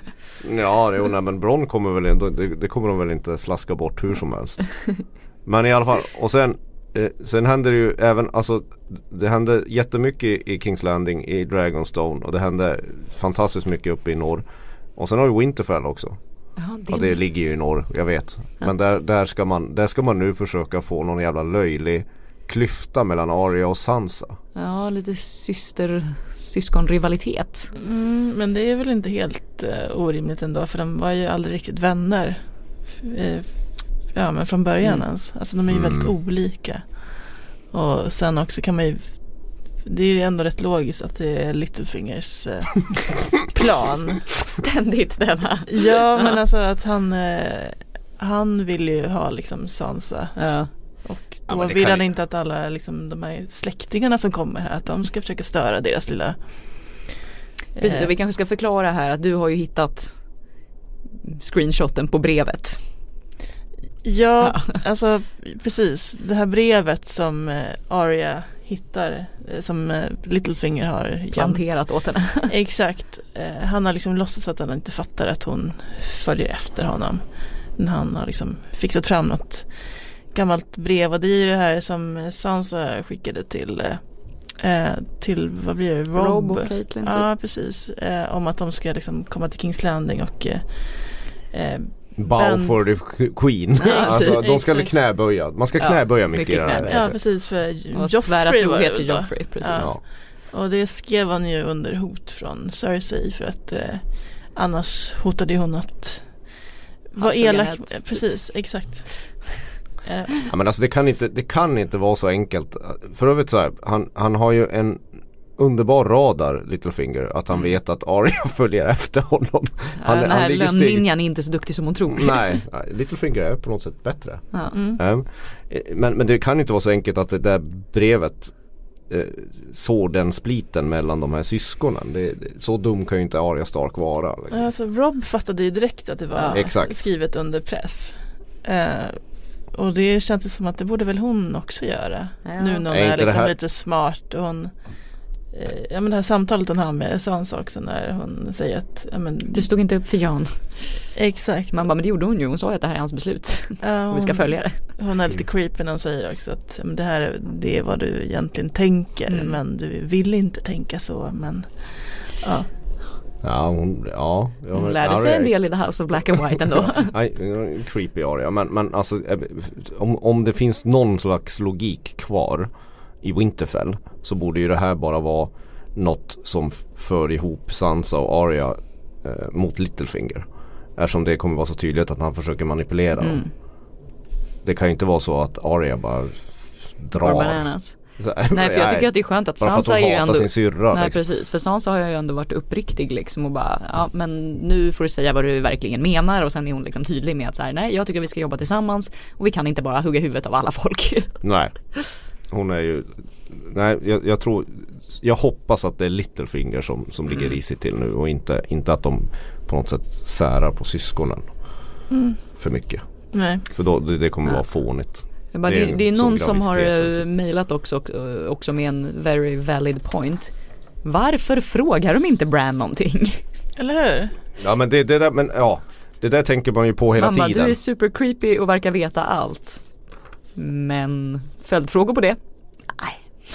Ja, 0.58 0.94
jo, 0.98 1.08
nej, 1.08 1.22
men 1.22 1.40
Bron 1.40 1.68
kommer 1.68 1.92
väl 1.92 2.06
ändå, 2.06 2.28
det, 2.28 2.56
det 2.56 2.68
kommer 2.68 2.88
de 2.88 2.98
väl 3.00 3.12
inte 3.12 3.38
slaska 3.38 3.76
bort 3.76 4.04
hur 4.04 4.14
som 4.16 4.34
helst. 4.34 4.60
Men 5.44 5.66
i 5.66 5.74
alla 5.74 5.86
fall, 5.86 6.02
och 6.22 6.32
sen 6.32 6.58
eh, 6.94 7.08
Sen 7.24 7.46
händer 7.46 7.72
det 7.72 7.78
ju 7.78 7.92
även, 7.92 8.30
alltså 8.34 8.64
Det 9.10 9.28
hände 9.28 9.64
jättemycket 9.68 10.48
i 10.48 10.60
Kings 10.60 10.84
Landing 10.84 11.24
i 11.26 11.46
Dragonstone 11.46 12.26
och 12.26 12.32
det 12.32 12.40
hände 12.40 12.80
fantastiskt 13.18 13.66
mycket 13.68 13.94
uppe 13.94 14.12
i 14.12 14.16
norr. 14.16 14.44
Och 14.96 15.10
sen 15.10 15.20
har 15.20 15.28
vi 15.28 15.40
Winterfell 15.40 15.86
också. 15.86 16.18
Ja, 16.56 16.80
Ja 16.88 16.98
det 16.98 17.16
ligger 17.16 17.42
ju 17.42 17.52
i 17.54 17.56
norr, 17.56 17.86
jag 17.96 18.06
vet. 18.06 18.38
Men 18.60 18.78
där, 18.78 19.00
där, 19.00 19.26
ska 19.26 19.46
man, 19.46 19.76
där 19.76 19.88
ska 19.88 20.02
man 20.02 20.20
nu 20.20 20.34
försöka 20.34 20.82
få 20.82 21.04
någon 21.04 21.22
jävla 21.22 21.44
löjlig 21.44 22.06
klyfta 22.48 23.04
mellan 23.04 23.30
Arya 23.30 23.68
och 23.68 23.78
Sansa. 23.78 24.26
ja, 24.54 24.90
lite 24.90 25.16
syster, 25.16 26.06
syskonrivalitet. 26.38 27.72
Mm, 27.88 28.34
men 28.38 28.54
det 28.54 28.72
är 28.72 28.76
väl 28.76 28.90
inte 28.90 29.10
helt 29.10 29.64
uh, 29.64 29.98
orimligt 30.02 30.42
ändå 30.42 30.66
för 30.66 30.78
de 30.78 30.98
var 30.98 31.12
ju 31.12 31.26
aldrig 31.26 31.54
riktigt 31.56 31.80
vänner. 31.80 32.40
Eh, 33.18 33.40
ja 34.14 34.32
men 34.32 34.46
från 34.46 34.64
början 34.64 34.94
Mm. 34.94 35.08
ens. 35.08 35.34
Alltså 35.40 35.58
de 35.58 35.70
är 35.70 35.74
ju 35.74 35.80
Mm. 35.80 35.92
väldigt 35.92 36.10
olika. 36.10 36.82
Och 37.72 38.14
sen 38.14 38.38
också 38.38 38.62
kan 38.62 38.76
man 38.76 38.86
ju 38.86 38.96
det 39.86 40.04
är 40.04 40.08
ju 40.14 40.22
ändå 40.22 40.44
rätt 40.44 40.62
logiskt 40.62 41.02
att 41.02 41.18
det 41.18 41.44
är 41.44 41.54
Littlefingers 41.54 42.48
eh, 42.48 42.64
plan. 43.54 44.22
Ständigt 44.28 45.20
denna. 45.20 45.60
Ja 45.68 46.18
men 46.24 46.38
alltså 46.38 46.58
att 46.58 46.84
han 46.84 47.14
eh, 47.14 47.42
Han 48.18 48.66
vill 48.66 48.90
ju 48.90 49.08
ha 49.08 49.30
liksom 49.30 49.68
Sansa 49.68 50.28
Ja. 50.36 50.68
Och 51.08 51.18
Ja, 51.48 51.56
då 51.56 51.64
det 51.68 51.74
vill 51.74 51.86
han 51.90 52.00
ju- 52.00 52.06
inte 52.06 52.24
att 52.24 52.34
alla 52.34 52.70
liksom, 52.70 53.10
de 53.10 53.24
här 53.24 53.46
släktingarna 53.50 54.18
som 54.18 54.32
kommer 54.32 54.60
här, 54.60 54.70
att 54.70 54.86
de 54.86 55.06
ska 55.06 55.22
försöka 55.22 55.44
störa 55.44 55.82
deras 55.82 56.10
lilla 56.10 56.36
Precis, 57.74 57.98
eh, 58.00 58.04
och 58.06 58.12
vi 58.12 58.16
kanske 58.16 58.34
ska 58.34 58.46
förklara 58.46 58.92
här 58.92 59.12
att 59.12 59.24
du 59.24 59.34
har 59.36 59.48
ju 59.48 59.56
hittat 59.56 60.20
screenshoten 61.42 62.08
på 62.08 62.20
brevet. 62.20 62.70
Ja, 64.04 64.62
alltså 64.86 65.22
precis. 65.64 66.18
Det 66.28 66.36
här 66.36 66.46
brevet 66.46 67.06
som 67.06 67.50
eh, 67.50 67.64
Arya 67.88 68.44
hittar, 68.66 69.26
eh, 69.48 69.60
som 69.60 69.92
eh, 69.92 70.10
Littlefinger 70.24 70.86
har 70.86 71.08
gömt. 71.08 71.34
Planterat 71.34 71.92
åt 71.92 72.06
henne. 72.08 72.30
Exakt. 72.52 73.20
Eh, 73.34 73.68
han 73.68 73.86
har 73.86 73.94
liksom 73.94 74.16
låtsats 74.16 74.48
att 74.48 74.60
han 74.60 74.74
inte 74.74 74.92
fattar 74.92 75.28
att 75.28 75.44
hon 75.44 75.74
följer 76.26 76.50
efter 76.50 76.84
honom. 76.84 77.22
Men 77.78 77.88
han 77.88 78.16
har 78.16 78.26
liksom 78.26 78.58
fixat 78.72 79.06
fram 79.06 79.26
något 79.26 79.66
gammalt 80.34 80.78
brev 80.78 81.14
och 81.14 81.20
det 81.20 81.28
är 81.28 81.38
ju 81.38 81.46
det 81.46 81.56
här 81.56 81.80
som 81.80 82.32
Sansa 82.32 83.04
skickade 83.04 83.44
till 83.44 83.84
till, 85.20 85.50
vad 85.50 85.76
blir 85.76 85.96
det, 85.96 86.04
Rob? 86.04 86.28
Rob 86.28 86.52
och 86.52 86.68
Caitlyn 86.68 87.06
typ. 87.06 87.14
Ja, 87.16 87.38
precis. 87.42 87.90
Eh, 87.90 88.36
om 88.36 88.48
att 88.48 88.58
de 88.58 88.72
ska 88.72 88.94
liksom 88.94 89.24
komma 89.24 89.50
till 89.50 89.60
Kings 89.60 89.84
Landing 89.84 90.22
och 90.22 90.48
Bow 92.16 92.58
for 92.68 92.86
the 92.86 93.28
Queen. 93.36 93.80
Ja, 93.86 93.94
alltså, 93.94 94.42
de 94.42 94.60
ska 94.60 94.72
exakt. 94.72 94.90
knäböja. 94.90 95.52
Man 95.52 95.68
ska 95.68 95.78
Ja, 95.78 95.88
knäböja 95.88 96.28
mycket, 96.28 96.48
mycket 96.48 96.56
i 96.56 96.60
den 96.60 96.70
här. 96.70 97.02
Ja 97.04 97.10
precis 97.12 97.48
för 97.48 97.70
Joffrey 98.08 98.66
var 98.66 98.96
då? 98.96 99.02
Joffrey, 99.02 99.44
precis. 99.44 99.70
Ja. 99.70 100.02
Och 100.52 100.70
det 100.70 100.88
skrev 100.88 101.28
han 101.28 101.50
ju 101.50 101.62
under 101.62 101.94
hot 101.96 102.32
från 102.32 102.72
Cersei 102.72 103.32
för 103.32 103.46
att 103.46 103.72
eh, 103.72 103.80
annars 104.54 105.14
hotade 105.14 105.58
hon 105.58 105.76
att 105.76 106.24
vara 107.12 107.28
Alltså, 107.28 107.44
elak. 107.44 107.80
Precis, 108.06 108.52
exakt. 108.56 109.04
Ja, 110.52 110.56
men 110.56 110.68
alltså 110.68 110.82
det 110.82 110.88
kan, 110.88 111.08
inte, 111.08 111.28
det 111.28 111.44
kan 111.44 111.78
inte 111.78 111.98
vara 111.98 112.16
så 112.16 112.28
enkelt. 112.28 112.76
För 113.16 113.28
övrigt 113.28 113.50
så 113.50 113.58
här, 113.58 113.72
han, 113.84 114.10
han 114.14 114.36
har 114.36 114.52
ju 114.52 114.68
en 114.68 115.00
underbar 115.58 116.06
radar 116.06 116.64
Littlefinger 116.68 117.38
att 117.38 117.48
han 117.48 117.58
Mm. 117.58 117.72
vet 117.72 117.90
att 117.90 118.08
Arya 118.08 118.48
följer 118.56 118.88
efter 118.88 119.22
honom. 119.22 119.64
Han, 120.04 120.16
Ja, 120.16 120.22
den 120.22 120.32
han 120.32 120.42
här 120.42 120.50
ligger 120.50 120.66
är 121.16 121.20
inte 121.20 121.44
så 121.44 121.52
duktig 121.52 121.76
som 121.76 121.86
hon 121.86 121.94
tror. 121.94 122.20
Nej, 122.28 122.62
Littlefinger 122.92 123.42
är 123.42 123.56
på 123.56 123.70
något 123.70 123.82
sätt 123.84 124.04
bättre. 124.04 124.40
Ja. 124.52 124.72
mm. 124.76 124.98
Ehm, 125.02 125.26
eh, 125.70 125.82
Men, 125.96 126.14
men 126.14 126.28
det 126.28 126.38
kan 126.40 126.60
inte 126.60 126.74
vara 126.74 126.82
så 126.82 126.90
enkelt 126.90 127.18
att 127.18 127.30
det 127.30 127.38
där 127.40 127.60
brevet 127.94 128.54
eh, 129.10 129.24
sår 129.74 130.10
den 130.10 130.32
spliten 130.32 130.90
mellan 130.90 131.20
de 131.20 131.34
här 131.34 131.44
syskonen. 131.44 132.08
Det, 132.14 132.34
så 132.60 132.78
dum 132.78 133.06
kan 133.06 133.18
ju 133.18 133.22
inte 133.24 133.40
Arya 133.40 133.66
Stark 133.66 133.98
vara. 133.98 134.36
liksom. 134.36 134.64
Alltså 134.66 134.84
Rob 134.86 135.24
fattade 135.24 135.64
ju 135.64 135.72
direkt 135.72 136.10
att 136.10 136.20
det 136.20 136.28
var 136.28 136.58
Ja. 136.76 136.86
Skrivet 136.92 137.36
under 137.36 137.60
press. 137.62 138.18
Eh, 138.64 138.88
och 139.78 139.94
det 139.94 140.20
känns 140.20 140.56
som 140.56 140.68
att 140.68 140.78
det 140.78 140.86
borde 140.86 141.06
väl 141.06 141.18
hon 141.18 141.56
också 141.56 141.86
göra. 141.86 142.28
Ja. 142.44 142.62
Nu 142.62 142.80
när 142.80 142.90
hon 142.90 143.00
Är 143.00 143.12
är, 143.12 143.18
liksom 143.18 143.40
här- 143.40 143.50
lite 143.50 143.70
smart 143.70 144.34
och 144.34 144.44
hon 144.44 144.70
Ja 145.90 146.02
men 146.02 146.10
det 146.10 146.16
här 146.16 146.22
samtalet 146.24 146.68
hon 146.70 146.78
har 146.78 146.92
med 146.92 147.22
Sansa 147.22 147.60
också 147.60 147.80
när 147.80 148.12
hon 148.12 148.54
säger 148.54 148.78
att 148.78 149.06
ja, 149.12 149.20
men, 149.20 149.42
Du 149.54 149.62
stod 149.62 149.80
inte 149.80 149.96
upp 149.96 150.08
för 150.08 150.18
Jan. 150.18 150.46
Exakt. 151.16 151.72
Man 151.74 151.88
bara, 151.88 151.96
men 151.96 152.04
det 152.04 152.10
gjorde 152.10 152.26
hon 152.26 152.40
ju. 152.40 152.46
Hon 152.48 152.58
sa 152.58 152.70
ju 152.70 152.76
att 152.76 152.82
det 152.82 152.88
här 152.88 152.96
är 152.96 153.00
hans 153.00 153.14
beslut. 153.14 153.68
Ja, 153.82 154.10
Och 154.12 154.18
vi 154.18 154.22
ska 154.22 154.30
hon- 154.32 154.38
följa 154.38 154.62
det. 154.62 154.72
Hon 155.04 155.20
är 155.20 155.28
lite 155.28 155.44
creepy 155.44 155.84
när 155.84 155.92
hon 155.92 156.00
säger 156.00 156.32
också 156.32 156.52
att 156.52 156.80
men 156.84 156.96
det 156.96 157.04
här 157.04 157.22
är- 157.22 157.40
det 157.60 157.78
är 157.78 157.84
vad 157.84 158.00
du 158.00 158.24
egentligen 158.24 158.70
tänker 158.70 159.28
Mm. 159.28 159.48
men 159.48 159.78
du 159.78 160.02
vill 160.06 160.34
inte 160.34 160.62
tänka 160.62 161.00
så 161.00 161.30
men 161.34 161.66
ja. 162.46 162.64
Ja, 163.44 163.68
hon, 163.68 164.06
ja. 164.12 164.52
ja, 164.68 164.74
Hon 164.74 164.84
men 164.84 164.94
lärde 164.94 165.18
sig 165.18 165.36
en 165.36 165.44
del 165.44 165.66
i 165.66 165.70
The 165.70 165.76
House 165.76 166.04
of 166.04 166.08
Black 166.08 166.30
and 166.30 166.50
White 166.50 166.64
ändå. 166.64 166.86
Nej, 167.14 167.34
creepy 167.88 168.24
Arya. 168.24 168.52
Men, 168.52 168.68
men 168.68 168.94
alltså 168.96 169.16
eh, 169.28 169.38
om, 169.98 170.18
om 170.18 170.44
det 170.44 170.54
finns 170.54 170.86
någon 170.86 171.20
slags 171.20 171.60
logik 171.60 172.18
kvar 172.18 172.70
i 173.26 173.32
Winterfell 173.32 173.98
så 174.22 174.36
borde 174.36 174.60
ju 174.60 174.68
det 174.68 174.78
här 174.78 174.96
bara 174.96 175.20
vara 175.20 175.50
något 175.96 176.38
som 176.44 176.72
för 176.96 177.32
ihop 177.32 177.74
Sansa 177.74 178.18
och 178.18 178.44
Arya 178.44 178.76
eh, 179.26 179.52
mot 179.52 179.80
Littlefinger. 179.80 180.46
Eftersom 180.98 181.24
det 181.24 181.38
kommer 181.38 181.56
vara 181.56 181.66
så 181.66 181.74
tydligt 181.74 182.12
att 182.12 182.20
han 182.20 182.36
försöker 182.36 182.66
manipulera 182.66 183.16
dem. 183.16 183.26
Mm. 183.26 183.50
Det 184.66 184.76
kan 184.76 184.88
ju 184.88 184.92
inte 184.92 185.06
vara 185.06 185.20
så 185.20 185.42
att 185.42 185.66
Arya 185.66 185.98
bara 185.98 186.24
drar. 187.12 187.80
Så, 188.20 188.34
Nej 188.52 188.70
för 188.70 188.80
jag 188.80 188.94
tycker 188.94 189.08
att 189.08 189.14
det 189.14 189.20
är 189.20 189.24
skönt 189.24 189.48
att 189.48 189.56
att 189.56 189.60
Sansa 189.60 189.94
hon 189.94 190.04
är 190.04 190.08
ju 190.08 190.14
ändå 190.14 190.34
sin 190.34 190.50
syrra. 190.50 190.94
Nej 190.94 191.04
liksom. 191.06 191.20
precis, 191.20 191.50
för 191.50 191.60
Sansa 191.60 191.92
har 191.92 191.98
ju 191.98 192.16
ändå 192.16 192.34
varit 192.34 192.52
uppriktig 192.52 193.12
liksom 193.12 193.46
och 193.46 193.52
bara 193.52 193.82
ja 193.92 194.10
men 194.14 194.52
nu 194.52 194.92
får 194.92 195.04
du 195.04 195.10
säga 195.10 195.34
vad 195.34 195.44
du 195.44 195.60
verkligen 195.60 196.02
menar 196.02 196.42
och 196.42 196.52
sen 196.52 196.68
är 196.68 196.74
hon 196.74 196.84
liksom 196.84 197.04
tydlig 197.04 197.36
med 197.36 197.50
att 197.50 197.56
så 197.56 197.64
här, 197.64 197.74
nej 197.74 197.96
jag 197.96 198.08
tycker 198.08 198.20
vi 198.20 198.28
ska 198.28 198.40
jobba 198.40 198.58
tillsammans 198.58 199.12
och 199.32 199.48
vi 199.48 199.52
kan 199.52 199.68
inte 199.68 199.82
bara 199.82 200.02
hugga 200.02 200.20
huvudet 200.20 200.46
av 200.46 200.54
alla 200.54 200.72
folk. 200.72 201.14
Nej. 201.42 201.72
Hon 202.56 202.72
är 202.72 202.80
ju 202.80 203.04
Nej 203.74 203.98
jag, 204.06 204.26
jag 204.26 204.40
tror 204.40 204.66
Jag 205.22 205.36
hoppas 205.36 205.86
att 205.86 205.98
det 205.98 206.06
är 206.06 206.10
Littlefinger 206.10 206.82
som, 206.82 207.06
som 207.12 207.30
ligger 207.30 207.42
Mm. 207.46 207.56
risigt 207.56 207.80
till 207.82 207.96
nu 207.96 208.14
och 208.14 208.30
inte, 208.30 208.62
inte 208.68 208.94
att 208.94 209.04
de 209.04 209.20
på 209.68 209.76
något 209.76 209.90
sätt 209.90 210.06
särar 210.28 210.72
på 210.72 210.84
syskonen 210.84 211.40
Mm. 212.12 212.36
för 212.58 212.70
mycket. 212.70 213.02
Nej. 213.32 213.60
För 213.74 213.84
då, 213.84 214.00
det, 214.00 214.18
det 214.18 214.30
kommer 214.30 214.50
Ja. 214.50 214.54
vara 214.54 214.64
fånigt. 214.64 215.24
Bara, 215.54 215.70
Det 215.72 215.82
är 215.92 215.96
det 215.98 216.08
är 216.08 216.12
någon 216.12 216.40
som 216.40 216.62
har 216.62 216.80
uh, 216.80 217.16
typ. 217.16 217.28
mejlat 217.28 217.72
också, 217.72 217.98
också, 217.98 218.48
också 218.48 218.74
med 218.74 218.90
en 218.90 219.24
very 219.24 219.56
valid 219.56 220.04
point. 220.04 220.52
Varför 221.04 221.62
frågar 221.62 222.14
de 222.14 222.26
inte 222.26 222.46
Bran 222.46 222.78
någonting? 222.78 223.34
Eller 223.78 223.94
hur? 224.20 224.30
Ja 224.64 224.76
men 224.76 224.90
det, 224.90 225.04
det 225.04 225.20
där, 225.20 225.32
men 225.32 225.52
ja. 225.56 225.82
Det 226.20 226.30
där 226.30 226.44
tänker 226.44 226.72
man 226.72 226.88
ju 226.88 226.94
på 226.94 227.14
hela 227.14 227.32
bara, 227.32 227.48
tiden. 227.48 227.66
du 227.66 227.72
är 227.72 227.76
super 227.76 228.10
creepy 228.10 228.58
och 228.58 228.70
verkar 228.70 228.92
veta 228.92 229.24
allt. 229.24 229.82
Men 230.56 231.42
följdfrågor 231.64 232.14
på 232.14 232.22
det? 232.22 232.36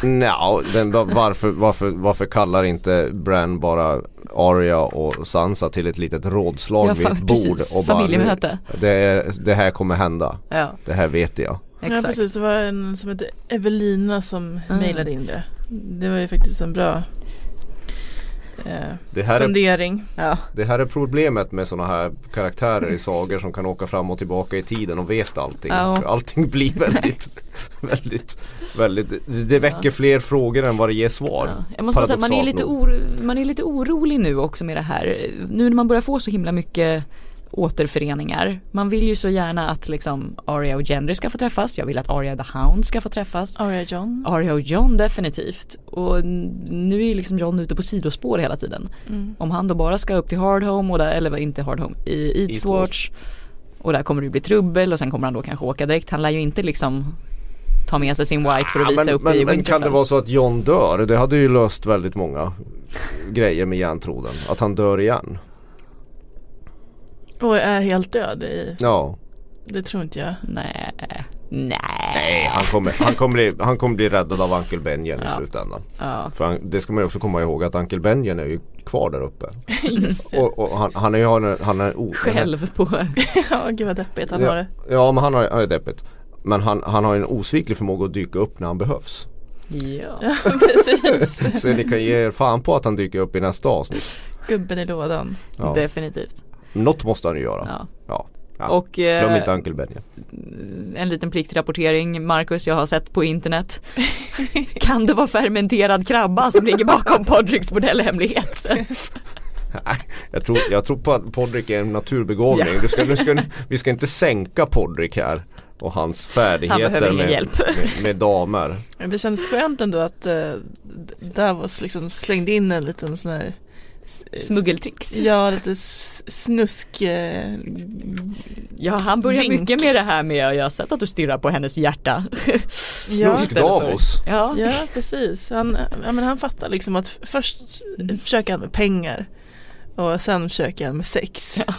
Nja, 0.03 0.61
den, 0.75 0.91
då- 0.91 1.05
varför, 1.05 1.51
varför, 1.51 1.91
varför 1.91 2.27
kallar 2.27 2.65
inte 2.65 3.09
Bran 3.13 3.61
bara 3.61 4.01
Arya 4.35 4.79
och 4.79 5.27
Sansa 5.27 5.69
till 5.71 5.87
ett 5.87 5.99
litet 5.99 6.27
rådslag 6.27 6.89
Ja, 6.89 6.95
vid 6.95 7.07
ett 7.07 7.19
bord 7.19 7.29
precis. 7.29 7.77
och 7.77 7.85
bara 7.85 7.97
Familjemöte. 7.99 8.59
"Nu, 8.73 8.79
det, 8.81 9.27
det 9.45 9.55
här 9.55 9.71
kommer 9.71 9.95
hända. 9.95 10.39
Ja, 10.49 10.73
Det 10.85 10.93
här 10.93 11.09
vet 11.09 11.39
jag. 11.39 11.59
Ja 11.81 11.87
exakt. 11.87 12.07
precis, 12.07 12.33
det 12.33 12.41
var 12.41 12.53
en 12.55 12.97
som 12.97 13.11
hette 13.11 13.25
Evelina 13.49 14.23
som 14.23 14.61
Mm. 14.69 14.81
mejlade 14.83 15.11
in 15.11 15.27
det. 15.27 15.43
Det 15.71 16.09
var 16.09 16.19
ju 16.19 16.29
faktiskt 16.29 16.61
en 16.61 16.73
bra 16.73 17.03
Det 19.11 19.23
här 19.23 19.41
är 19.41 19.45
fundering. 19.45 20.05
Ja. 20.17 20.39
Det 20.53 20.65
här 20.65 20.79
är 20.79 20.87
problemet 20.87 21.53
med 21.53 21.69
sådana 21.69 21.89
här 21.89 22.13
karaktärer 22.35 22.89
i 22.89 22.99
sagor 22.99 23.39
som 23.39 23.53
kan 23.53 23.67
åka 23.67 23.87
fram 23.87 24.11
och 24.11 24.19
tillbaka 24.19 24.57
i 24.57 24.63
tiden 24.63 24.99
och 24.99 25.11
vet 25.11 25.39
allting. 25.39 25.73
Ja. 25.73 25.97
För 25.97 26.05
allting 26.05 26.49
blir 26.49 26.73
väldigt, 26.73 27.29
väldigt, 27.81 28.39
väldigt, 28.79 29.11
det 29.27 29.59
väcker 29.59 29.91
fler 29.91 30.19
frågor 30.19 30.67
än 30.67 30.77
vad 30.77 30.89
det 30.89 30.95
ger 30.95 31.09
svar. 31.09 31.51
Ja. 31.57 31.65
Jag 31.77 31.85
måste 31.85 32.07
säga, 32.07 32.19
man 32.19 32.33
är, 32.33 32.43
lite 32.43 32.65
oro, 32.65 32.99
man 33.23 33.39
är 33.39 33.45
lite 33.45 33.63
orolig 33.63 34.21
nu 34.21 34.37
också 34.37 34.65
med 34.65 34.77
det 34.77 34.83
här. 34.83 35.31
Nu 35.51 35.69
när 35.69 35.77
man 35.77 35.89
börjar 35.89 36.03
få 36.03 36.19
så 36.19 36.31
himla 36.31 36.53
mycket 36.53 37.05
återföreningar. 37.51 38.61
Man 38.71 38.89
vill 38.89 39.09
ju 39.09 39.15
så 39.15 39.29
gärna 39.29 39.69
att 39.69 39.89
liksom 39.89 40.37
Arya 40.45 40.77
och 40.77 40.83
Gendry 40.83 41.15
ska 41.15 41.31
få 41.31 41.39
träffas. 41.39 41.79
Jag 41.79 41.87
vill 41.87 41.99
att 41.99 42.11
Arya 42.11 42.37
the 42.37 42.59
Hound 42.59 42.85
ska 42.85 43.01
få 43.01 43.09
träffas. 43.09 43.57
Arya 43.57 43.83
John. 43.83 44.25
Arya 44.29 44.55
och 44.55 44.61
John 44.61 44.97
definitivt. 44.97 45.77
Och 45.87 46.25
nu 46.25 47.01
är 47.03 47.07
ju 47.07 47.15
liksom 47.15 47.39
John 47.39 47.59
ute 47.61 47.75
på 47.77 47.83
sidospår 47.83 48.39
hela 48.39 48.57
tiden. 48.57 48.89
Mm. 49.09 49.35
Om 49.39 49.51
han 49.51 49.69
då 49.69 49.75
bara 49.75 49.99
ska 49.99 50.15
upp 50.15 50.29
till 50.29 50.39
Hardhome, 50.39 50.93
och 50.93 50.99
där, 50.99 51.13
eller 51.13 51.37
inte 51.37 51.63
Hardhome, 51.63 51.95
i 52.07 52.45
Eastwatch. 52.45 53.11
Och 53.79 53.93
där 53.93 54.03
kommer 54.03 54.23
det 54.23 54.31
bli 54.31 54.41
trubbel 54.41 54.93
och 54.93 54.99
sen 54.99 55.11
kommer 55.11 55.27
han 55.27 55.35
då 55.35 55.43
kanske 55.43 55.65
åka 55.65 55.87
direkt. 55.87 56.11
Han 56.11 56.23
lär 56.23 56.31
ju 56.31 56.41
inte 56.41 56.63
liksom 56.63 57.05
ta 57.89 57.99
med 57.99 58.17
sig 58.17 58.27
sin 58.27 58.43
White 58.43 58.65
för 58.73 58.81
att 58.81 58.87
Ja, 58.87 58.91
visa 58.91 59.05
men, 59.05 59.15
upp 59.15 59.23
men, 59.23 59.35
i 59.35 59.37
men 59.39 59.47
kan 59.47 59.57
Winterfell. 59.57 59.81
det 59.81 59.89
vara 59.89 60.05
så 60.05 60.17
att 60.19 60.29
John 60.29 60.61
dör? 60.63 60.99
Det 61.07 61.17
hade 61.17 61.37
ju 61.37 61.49
löst 61.49 61.87
väldigt 61.87 62.15
många 62.15 62.53
grejer 63.33 63.67
med 63.67 63.79
järntroden. 63.79 64.33
Att 64.49 64.61
han 64.61 64.75
dör 64.75 65.01
igen. 65.01 65.39
Och 67.41 67.59
är 67.59 67.81
helt 67.81 68.13
död 68.13 68.43
i, 68.43 68.77
Ja. 68.81 69.19
det 69.65 69.83
tror 69.83 70.03
inte 70.03 70.19
jag. 70.19 70.35
Nej. 70.43 70.93
Nej. 71.53 71.79
Nej, 72.15 72.51
han 72.53 72.65
kommer, 72.65 72.93
han 72.99 73.15
kommer, 73.15 73.35
bli, 73.35 73.55
han 73.61 73.79
kommer 73.79 73.97
bli 73.97 74.09
räddad 74.09 74.41
av 74.41 74.53
Uncle 74.53 74.79
Benjen 74.79 75.19
i 75.19 75.23
Ja. 75.25 75.37
slutändan. 75.37 75.81
Ja. 75.99 76.31
För 76.35 76.45
han, 76.45 76.59
det 76.71 76.81
ska 76.81 76.93
man 76.93 77.03
ju 77.03 77.07
också 77.07 77.19
komma 77.19 77.43
ihåg 77.43 77.65
att 77.65 77.75
Uncle 77.75 78.01
Benjen 78.01 78.39
är 78.39 78.45
ju 78.45 78.61
kvar 78.87 79.11
där 79.11 79.21
uppe. 79.23 79.47
Just 79.83 80.31
det. 80.31 80.39
Och, 80.39 80.59
och 80.59 80.79
han, 80.79 80.91
han 80.95 81.15
är 81.15 81.19
ju 81.19 81.27
han 81.27 81.45
är, 81.45 81.57
han 81.63 81.81
är 81.81 81.97
o, 81.97 82.13
Själv 82.17 82.71
på 82.75 82.89
ja, 83.51 83.69
gud 83.71 83.87
vad 83.87 83.97
deppigt 83.97 84.31
han 84.31 84.43
har 84.43 84.49
Ja, 84.49 84.55
det. 84.55 84.67
ja 84.95 85.13
men 85.13 85.25
han 85.25 85.35
har, 85.35 85.43
ja, 85.43 85.67
deppigt. 85.67 86.05
Men 86.43 86.61
han, 86.63 86.83
han 86.87 87.05
har 87.05 87.17
en 87.17 87.25
osviklig 87.25 87.77
förmåga 87.79 88.07
att 88.07 88.15
dyka 88.15 88.39
upp 88.39 88.61
när 88.61 88.67
han 88.67 88.79
behövs. 88.79 89.27
Ja. 89.69 90.19
Ja, 90.23 90.37
precis. 90.61 91.61
Så 91.63 91.69
ni 91.69 91.85
kan 91.85 92.03
ge 92.03 92.15
er 92.27 92.31
fan 92.31 92.63
på 92.63 92.75
att 92.77 92.85
han 92.85 92.97
dyker 92.97 93.19
upp 93.19 93.37
i 93.37 93.41
nästa 93.41 93.69
avsnitt. 93.69 94.21
Gubben 94.49 94.79
i 94.79 94.85
lådan. 94.87 95.37
Ja. 95.57 95.73
Definitivt. 95.75 96.45
Något 96.73 97.05
måste 97.05 97.29
han 97.29 97.37
ju 97.37 97.43
göra. 97.43 97.67
Ja. 97.69 97.87
Ja. 98.07 98.27
Ja. 98.61 98.69
Och 98.69 98.89
Glöm 98.93 99.31
eh, 99.31 99.37
inte 99.37 99.51
Uncle 99.51 99.75
Benjen. 99.75 100.03
en 100.97 101.09
liten 101.09 101.31
pliktrapportering. 101.31 102.27
Marcus, 102.27 102.67
jag 102.67 102.75
har 102.75 102.87
sett 102.87 103.13
på 103.13 103.25
internet. 103.25 103.83
kan 104.75 105.07
det 105.07 105.15
vara 105.15 105.27
fermenterad 105.27 106.07
krabba 106.07 106.51
som 106.51 106.65
ligger 106.65 106.85
bakom 106.85 107.25
Podricks 107.25 107.71
bordellhemlighet? 107.73 108.67
Jag, 110.33 110.45
tror, 110.45 110.59
jag 110.71 110.85
tror 110.85 110.97
på 110.97 111.13
att 111.13 111.33
Podrick 111.33 111.71
är 111.71 111.81
en 111.81 111.93
naturbegåvning. 111.93 112.75
Du 112.83 112.89
ska, 112.89 113.05
du 113.05 113.17
ska, 113.17 113.43
vi 113.69 113.79
ska 113.79 113.91
inte 113.91 114.07
sänka 114.07 114.67
Podrick 114.67 115.17
här. 115.17 115.45
och 115.81 115.93
hans 115.93 116.27
färdigheter 116.27 117.03
ingen 117.03 117.17
med, 117.17 117.31
hjälp. 117.31 117.59
med, 117.59 118.03
med 118.03 118.17
damer. 118.17 118.77
Det 119.07 119.19
känns 119.19 119.47
skönt 119.47 119.81
ändå 119.81 119.99
att 119.99 120.27
uh, 120.27 120.53
Davos 121.21 121.81
liksom 121.81 122.11
slängde 122.11 122.53
in 122.53 122.73
en 122.73 122.85
liten 122.85 123.17
sån 123.17 123.33
här 123.33 123.55
Smuggeltricks. 124.45 125.17
Ja, 125.17 125.51
lite 125.51 125.77
snusk 126.27 127.03
eh, 127.03 127.55
Ja, 128.77 128.97
han 128.99 129.21
börjar 129.21 129.41
Vink. 129.41 129.61
mycket 129.61 129.81
med 129.81 129.95
det 129.97 130.03
här 130.03 130.23
med, 130.23 130.55
jag 130.55 130.63
har 130.63 130.71
sett 130.71 130.93
att 130.93 131.01
du 131.01 131.07
stirrar 131.07 131.39
på 131.39 131.51
hennes 131.51 131.79
hjärta. 131.79 132.25
Ja, 133.09 133.39
Snusk 133.39 133.55
Davos. 133.55 134.17
Ja, 134.27 134.55
ja 134.59 134.73
precis. 134.95 135.51
Han, 135.51 135.79
ja, 136.05 136.13
men 136.13 136.25
han 136.25 136.39
fattar 136.39 136.69
liksom 136.69 136.97
att 136.97 137.19
först 137.23 137.57
försöker 138.23 138.53
han 138.53 138.61
med 138.61 138.73
pengar 138.73 139.27
och 140.01 140.21
sen 140.21 140.49
försöker 140.49 140.87
han 140.87 140.97
med 140.97 141.07
sex. 141.07 141.59
Ja, 141.67 141.75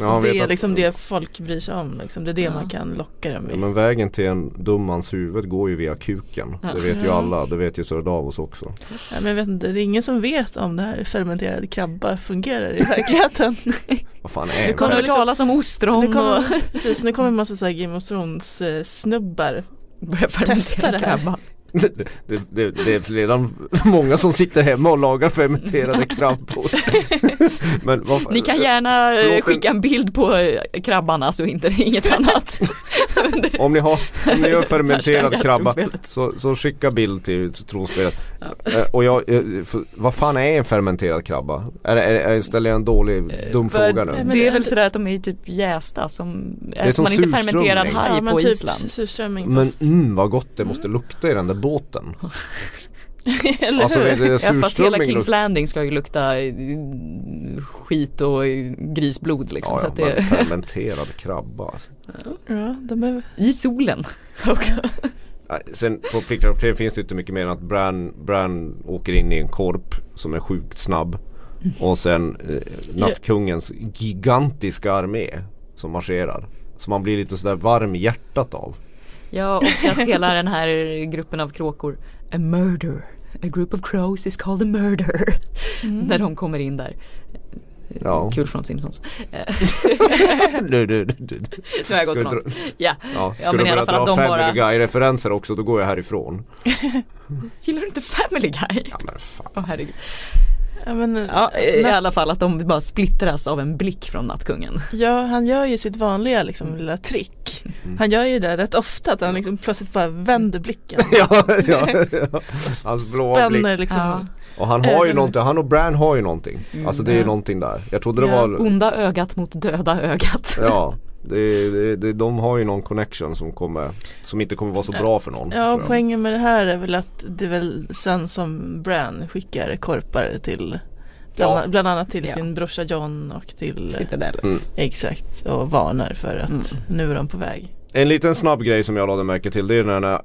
han 0.00 0.22
det 0.22 0.38
är 0.38 0.42
att- 0.42 0.48
liksom 0.48 0.74
det 0.74 0.96
folk 0.96 1.38
bryr 1.40 1.60
sig 1.60 1.74
om. 1.74 1.98
Liksom. 2.02 2.24
Det 2.24 2.30
är 2.30 2.34
det 2.34 2.42
Ja. 2.42 2.54
man 2.54 2.68
kan 2.68 2.88
locka 2.94 3.32
dem 3.32 3.44
Ja, 3.44 3.50
med. 3.50 3.58
men 3.58 3.74
vägen 3.74 4.10
till 4.10 4.24
en 4.26 4.64
dum 4.64 4.84
mans 4.84 5.12
huvud 5.14 5.48
går 5.48 5.70
ju 5.70 5.76
via 5.76 5.94
kuken. 5.96 6.56
Det 6.74 6.80
vet 6.80 6.96
ju 6.96 7.06
Ja. 7.06 7.12
alla, 7.12 7.46
det 7.46 7.56
vet 7.56 7.78
ju 7.78 7.84
Sir 7.84 8.02
Davos 8.02 8.38
också. 8.38 8.72
Ja, 8.90 8.96
men 9.20 9.26
jag 9.28 9.34
vet 9.34 9.48
inte, 9.48 9.68
det 9.68 9.80
är 9.80 9.84
ingen 9.84 10.02
som 10.02 10.20
vet 10.20 10.56
om 10.56 10.76
det 10.76 10.82
här 10.82 11.04
fermenterade 11.04 11.66
krabba 11.66 12.16
fungerar 12.16 12.72
i 12.76 12.82
verkligheten. 12.82 13.56
Vad 14.22 14.30
fan 14.32 14.48
du 14.48 14.52
är 14.54 14.64
kommer 14.66 14.76
kommer 14.76 14.90
hört 14.92 15.00
liksom- 15.02 15.16
talas 15.16 15.40
om 15.40 15.50
ostron 15.50 16.00
nu 16.00 16.06
och 16.06 16.12
kommer, 16.12 16.44
precis, 16.72 17.02
nu 17.02 17.12
kommer 17.12 17.28
en 17.28 17.34
massa 17.34 17.56
så 17.56 17.64
här 17.66 17.72
Game 17.72 17.96
of 17.96 18.04
Thrones 18.04 18.62
eh, 18.62 18.82
snubbar. 18.82 19.62
Testa 20.10 20.28
fermentera 20.28 20.90
det 20.90 20.98
här. 21.06 21.18
krabba. 21.18 21.38
Det, 21.72 21.96
det, 22.26 22.40
det, 22.50 22.70
det 22.70 22.94
är 22.94 23.12
redan 23.12 23.54
många 23.84 24.16
som 24.16 24.32
sitter 24.32 24.62
hemma 24.62 24.90
och 24.90 24.98
lagar 24.98 25.28
fermenterade 25.28 26.06
krabbor. 26.06 26.66
Men 27.86 28.04
Ni 28.30 28.40
kan 28.40 28.60
gärna 28.60 29.14
eh, 29.14 29.20
Förlåt, 29.22 29.44
skicka 29.44 29.68
en 29.68 29.80
bild 29.80 30.14
på 30.14 30.36
eh, 30.36 30.80
krabban, 30.82 31.22
alltså 31.22 31.44
inte, 31.44 31.74
inget 31.78 32.12
annat. 32.18 32.60
Om 33.58 33.72
ni, 33.72 33.78
har, 33.78 33.98
om 34.32 34.40
ni 34.40 34.48
gör 34.48 34.62
fermenterad 34.62 35.42
krabba 35.42 35.74
så, 36.04 36.32
så 36.36 36.54
skicka 36.54 36.90
bild 36.90 37.24
till 37.24 37.52
tronspelet. 37.52 38.14
Eh, 38.64 38.82
och 38.90 39.04
jag, 39.04 39.22
för, 39.64 39.84
vad 39.94 40.14
fan 40.14 40.36
är 40.36 40.58
en 40.58 40.64
fermenterad 40.64 41.24
krabba? 41.24 41.64
Är, 41.84 41.94
det- 41.96 42.02
är, 42.02 42.14
är, 42.14 42.40
ställer 42.40 42.70
jag 42.70 42.76
en 42.76 42.84
dålig, 42.84 43.34
dum 43.52 43.70
För 43.70 43.78
fråga 43.92 44.04
nu? 44.04 44.12
men 44.12 44.28
det 44.28 44.42
det 44.42 44.48
är 44.48 44.52
väl 44.52 44.64
sådär 44.64 44.86
att 44.86 44.92
de 44.92 45.06
är 45.06 45.18
typ 45.18 45.48
jästa 45.48 46.08
som, 46.08 46.56
är 46.76 46.88
är 46.88 46.92
som 46.92 47.02
man 47.02 47.12
inte 47.12 47.28
fermenterad 47.28 47.86
haj 47.88 48.10
Ja 48.14 48.20
men 48.22 48.32
på 48.34 48.40
typ 48.40 48.48
Island. 48.52 49.48
Men 49.48 49.68
mm, 49.80 50.14
vad 50.14 50.30
gott 50.30 50.56
det 50.56 50.64
måste 50.64 50.88
lukta 50.88 51.30
i 51.30 51.34
den 51.34 51.46
där 51.46 51.54
båten. 51.62 52.14
eller 53.60 53.82
Alltså 53.82 54.00
hur? 54.00 54.16
du, 54.16 54.32
Ja, 54.32 54.38
fast 54.38 54.80
hela 54.80 54.98
Kings 54.98 55.28
Landing 55.28 55.68
ska 55.68 55.84
ju 55.84 55.90
lukta 55.90 56.38
eh, 56.40 56.54
skit 57.62 58.20
och 58.20 58.46
eh, 58.46 58.72
grisblod 58.78 59.52
liksom. 59.52 59.74
Ja, 59.74 59.80
så 59.80 59.86
ja, 59.86 59.90
att 59.90 59.98
men 59.98 60.16
det, 60.16 60.22
fermenterad 60.22 61.16
krabba 61.16 61.64
alltså. 61.64 61.90
Ja, 62.46 62.76
de 62.80 63.02
är, 63.02 63.22
I 63.36 63.52
solen 63.52 64.04
också. 64.46 64.74
Sen 65.72 66.00
på 66.12 66.20
Plickrapporteringen 66.20 66.76
finns 66.76 66.94
det 66.94 67.00
inte 67.00 67.14
mycket 67.14 67.34
mer 67.34 67.42
än 67.42 67.50
att 67.50 67.60
Bran, 67.60 68.14
Bran 68.24 68.82
åker 68.86 69.12
in 69.12 69.32
i 69.32 69.38
en 69.38 69.48
korp 69.48 69.94
som 70.14 70.34
är 70.34 70.40
sjukt 70.40 70.78
snabb. 70.78 71.18
Och 71.80 71.98
sen 71.98 72.36
eh, 72.48 72.62
nattkungens 72.94 73.72
gigantiska 73.94 74.92
armé 74.92 75.28
som 75.76 75.90
marscherar. 75.90 76.48
Så 76.76 76.90
man 76.90 77.02
blir 77.02 77.16
lite 77.16 77.36
sådär 77.36 77.54
varm 77.54 77.94
i 77.94 77.98
hjärtat 77.98 78.54
av. 78.54 78.76
Ja 79.34 79.56
och 79.56 79.64
att 79.90 79.98
hela 79.98 80.34
den 80.34 80.48
här 80.48 81.04
gruppen 81.04 81.40
av 81.40 81.48
kråkor, 81.48 81.96
a 82.32 82.38
murder. 82.38 83.04
A 83.34 83.46
group 83.46 83.74
of 83.74 83.80
crows 83.82 84.26
is 84.26 84.36
called 84.36 84.62
a 84.62 84.64
murder. 84.80 85.34
När 85.82 86.18
de 86.18 86.36
kommer 86.36 86.58
in 86.58 86.76
där. 86.76 86.96
Ja. 88.00 88.30
Kul 88.30 88.46
från 88.46 88.64
Simpsons. 88.64 89.02
Du, 90.68 90.86
du, 90.86 91.04
du. 91.04 91.38
nu 91.38 91.44
har 91.90 91.96
jag 91.96 92.06
gått 92.06 92.18
från. 92.18 92.52
Ja. 92.76 92.94
Ja, 93.14 93.34
Ja, 93.38 93.42
ska 93.42 93.52
men 93.52 93.64
du 93.64 93.68
i 93.68 93.72
alla 93.72 93.86
börja 93.86 93.98
fall 93.98 94.06
dra 94.06 94.16
Family 94.16 94.28
bara- 94.28 94.52
Guy-referenser 94.70 95.32
också 95.32 95.54
då 95.54 95.62
går 95.62 95.80
jag 95.80 95.86
härifrån. 95.86 96.44
Gillar 97.60 97.80
du 97.80 97.86
inte 97.86 98.00
Family 98.00 98.48
Guy? 98.48 98.82
Ja 98.90 98.98
men 99.04 99.14
fan. 99.18 99.52
Åh 99.56 99.64
herregud. 99.66 99.94
Ja, 100.86 100.94
men, 100.94 101.28
Ja, 101.32 101.52
i 101.58 101.84
alla 101.84 102.10
fall 102.10 102.30
att 102.30 102.40
de 102.40 102.58
bara 102.66 102.80
splittras 102.80 103.46
av 103.46 103.60
en 103.60 103.76
blick 103.76 104.10
från 104.10 104.24
nattkungen. 104.26 104.80
ja, 104.92 105.22
han 105.22 105.46
gör 105.46 105.64
ju 105.64 105.78
sitt 105.78 105.96
vanliga 105.96 106.42
liksom, 106.42 106.76
lilla 106.76 106.96
trick. 106.96 107.64
Han 107.98 108.10
gör 108.10 108.24
ju 108.24 108.38
det 108.38 108.56
rätt 108.56 108.74
ofta 108.74 109.12
att 109.12 109.20
han 109.20 109.34
liksom 109.34 109.56
plötsligt 109.56 109.92
bara 109.92 110.08
vänder 110.08 110.60
blicken. 110.60 111.00
ja, 111.12 111.44
ja, 111.66 111.88
ja. 112.12 112.40
Hans 112.84 113.14
blåa 113.14 113.48
blick. 113.48 113.60
Spänner 113.60 113.78
liksom. 113.78 114.00
Ja. 114.00 114.26
Och 114.58 114.66
han 114.68 114.84
har 114.84 115.04
ju 115.04 115.10
Äh, 115.10 115.16
någonting, 115.16 115.42
han 115.42 115.58
och 115.58 115.64
Bran 115.64 115.94
har 115.94 116.16
ju 116.16 116.22
någonting. 116.22 116.58
Alltså 116.86 117.02
det 117.02 117.12
är 117.12 117.16
ju 117.16 117.24
någonting 117.24 117.60
där. 117.60 117.80
Jag 117.90 118.02
trodde 118.02 118.22
det 118.22 118.28
Ja. 118.28 118.36
var 118.46 118.60
Onda 118.60 118.92
ögat 118.94 119.36
mot 119.36 119.50
döda 119.62 120.00
ögat. 120.02 120.58
Ja, 120.60 120.94
det, 121.22 121.70
det, 121.70 121.96
det, 121.96 122.12
de 122.12 122.38
har 122.38 122.58
ju 122.58 122.64
någon 122.64 122.82
connection 122.82 123.36
som 123.36 123.52
kommer 123.52 123.90
Som 124.24 124.40
inte 124.40 124.56
kommer 124.56 124.72
vara 124.72 124.82
så 124.82 124.92
bra 124.92 125.18
för 125.18 125.30
någon 125.30 125.50
Ja, 125.50 125.80
poängen 125.86 126.22
med 126.22 126.32
det 126.32 126.38
här 126.38 126.66
är 126.66 126.76
väl 126.76 126.94
att 126.94 127.24
det 127.28 127.44
är 127.44 127.48
väl 127.48 127.86
sen 127.94 128.28
som 128.28 128.82
Bran 128.82 129.28
skickar 129.28 129.76
korpar 129.76 130.32
till 130.42 130.78
Bland, 131.36 131.60
Ja. 131.60 131.68
bland 131.68 131.88
annat 131.88 132.10
till 132.10 132.24
Ja. 132.28 132.34
sin 132.34 132.54
brorsa 132.54 132.82
John 132.82 133.32
och 133.32 133.46
till 133.46 133.90
Citadellet. 133.92 134.44
Mm. 134.44 134.56
Exakt 134.76 135.46
och 135.46 135.70
varnar 135.70 136.12
för 136.14 136.36
att 136.36 136.50
Mm. 136.50 136.62
nu 136.88 137.10
är 137.10 137.14
de 137.14 137.28
på 137.28 137.36
väg. 137.36 137.74
En 137.92 138.08
liten 138.08 138.34
snabb 138.34 138.62
grej 138.62 138.82
som 138.82 138.96
jag 138.96 139.06
lade 139.08 139.24
märke 139.24 139.50
till 139.50 139.66
det 139.66 139.74
är 139.74 139.84
när 139.84 139.94
den 140.00 140.04
här 140.04 140.20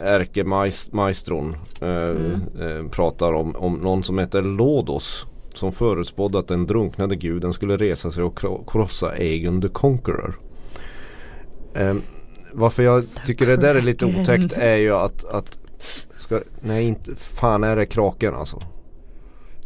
ärkemaestron 0.00 1.56
eh, 1.80 1.88
Mm. 1.88 2.32
eh, 2.60 2.90
pratar 2.90 3.32
om, 3.32 3.56
om 3.56 3.74
någon 3.74 4.04
som 4.04 4.18
heter 4.18 4.42
Lodos 4.42 5.26
Som 5.54 5.72
förutspådde 5.72 6.38
att 6.38 6.48
den 6.48 6.66
drunknade 6.66 7.16
guden 7.16 7.52
skulle 7.52 7.76
resa 7.76 8.10
sig 8.10 8.22
och 8.22 8.38
kro- 8.38 8.64
krossa 8.66 9.08
Aegon 9.08 9.62
the 9.62 9.68
Conqueror 9.68 10.40
eh, 11.74 11.94
Varför 12.52 12.82
jag 12.82 13.04
tycker 13.26 13.46
det 13.46 13.56
där 13.56 13.74
är 13.74 13.82
lite 13.82 14.04
otäckt 14.06 14.52
är 14.52 14.76
ju 14.76 14.94
att, 14.94 15.24
att 15.24 15.58
ska, 16.16 16.40
Nej 16.60 16.84
inte, 16.84 17.14
fan 17.16 17.64
är 17.64 17.76
det 17.76 17.86
kraken 17.86 18.34
alltså 18.34 18.58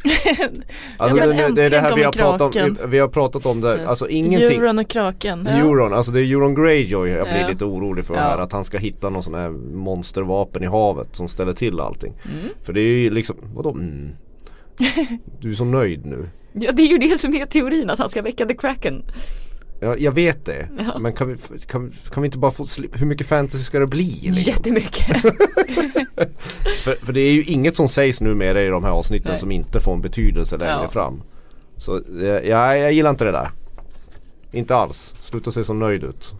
Alltså 0.98 1.16
men 1.16 1.28
det, 1.28 1.48
det, 1.52 1.62
är 1.66 1.70
det 1.70 1.78
här 1.80 1.96
vi 1.96 2.02
har, 2.02 2.12
pratat 2.12 2.56
om, 2.56 2.76
vi 2.90 2.98
har 2.98 3.08
pratat 3.08 3.46
om 3.46 3.60
det, 3.60 3.88
alltså 3.88 4.08
ingenting 4.08 4.60
Euron 4.60 4.78
och 4.78 4.88
kraken. 4.88 5.46
Euron, 5.46 5.92
alltså 5.94 6.12
det 6.12 6.20
är 6.20 6.24
Euron 6.24 6.54
Greyjoy 6.54 7.10
jag 7.10 7.26
blir 7.26 7.40
Ja. 7.40 7.48
lite 7.48 7.64
orolig 7.64 8.04
för 8.04 8.14
Ja. 8.14 8.20
här 8.20 8.38
att 8.38 8.52
han 8.52 8.64
ska 8.64 8.78
hitta 8.78 9.10
någon 9.10 9.22
sån 9.22 9.34
här 9.34 9.50
monstervapen 9.74 10.62
i 10.62 10.66
havet 10.66 11.08
som 11.12 11.28
ställer 11.28 11.52
till 11.52 11.80
allting. 11.80 12.12
Mm. 12.24 12.48
För 12.62 12.72
det 12.72 12.80
är 12.80 12.98
ju 12.98 13.10
liksom, 13.10 13.36
vadå 13.54 13.70
mm? 13.70 14.08
Du 15.40 15.50
är 15.50 15.54
så 15.54 15.64
nöjd 15.64 16.06
nu. 16.06 16.28
Ja 16.52 16.72
det 16.72 16.82
är 16.82 16.86
ju 16.86 16.98
det 16.98 17.18
som 17.18 17.34
är 17.34 17.46
teorin 17.46 17.90
att 17.90 17.98
han 17.98 18.08
ska 18.08 18.22
väcka 18.22 18.46
the 18.46 18.54
kraken. 18.54 19.04
Ja, 19.80 19.96
jag 19.98 20.12
vet 20.12 20.44
det. 20.44 20.68
Ja. 20.78 20.98
Men 20.98 21.12
kan 21.12 21.28
vi, 21.28 21.36
kan, 21.66 21.92
kan 22.10 22.22
vi 22.22 22.26
inte 22.26 22.38
bara 22.38 22.50
få 22.52 22.66
hur 22.92 23.06
mycket 23.06 23.26
fantasy 23.26 23.64
ska 23.64 23.78
det 23.78 23.86
bli? 23.86 24.04
Liksom? 24.22 24.52
Jättemycket. 24.52 25.06
För, 26.84 27.04
för 27.06 27.12
det 27.12 27.20
är 27.20 27.32
ju 27.32 27.42
inget 27.42 27.76
som 27.76 27.88
sägs 27.88 28.20
numera 28.20 28.62
i 28.62 28.66
de 28.68 28.84
här 28.84 28.90
avsnitten 28.90 29.30
Nej. 29.30 29.38
som 29.38 29.50
inte 29.50 29.80
får 29.80 29.92
en 29.94 30.00
betydelse 30.00 30.56
längre 30.56 30.78
Ja. 30.82 30.88
fram. 30.88 31.22
Så 31.76 31.96
eh, 31.96 32.26
ja, 32.26 32.76
jag 32.76 32.92
gillar 32.92 33.10
inte 33.10 33.24
det 33.24 33.32
där. 33.32 33.50
Inte 34.52 34.76
alls. 34.76 35.14
Sluta 35.20 35.50
se 35.50 35.64
så 35.64 35.74
nöjd 35.74 36.04
ut. 36.04 36.32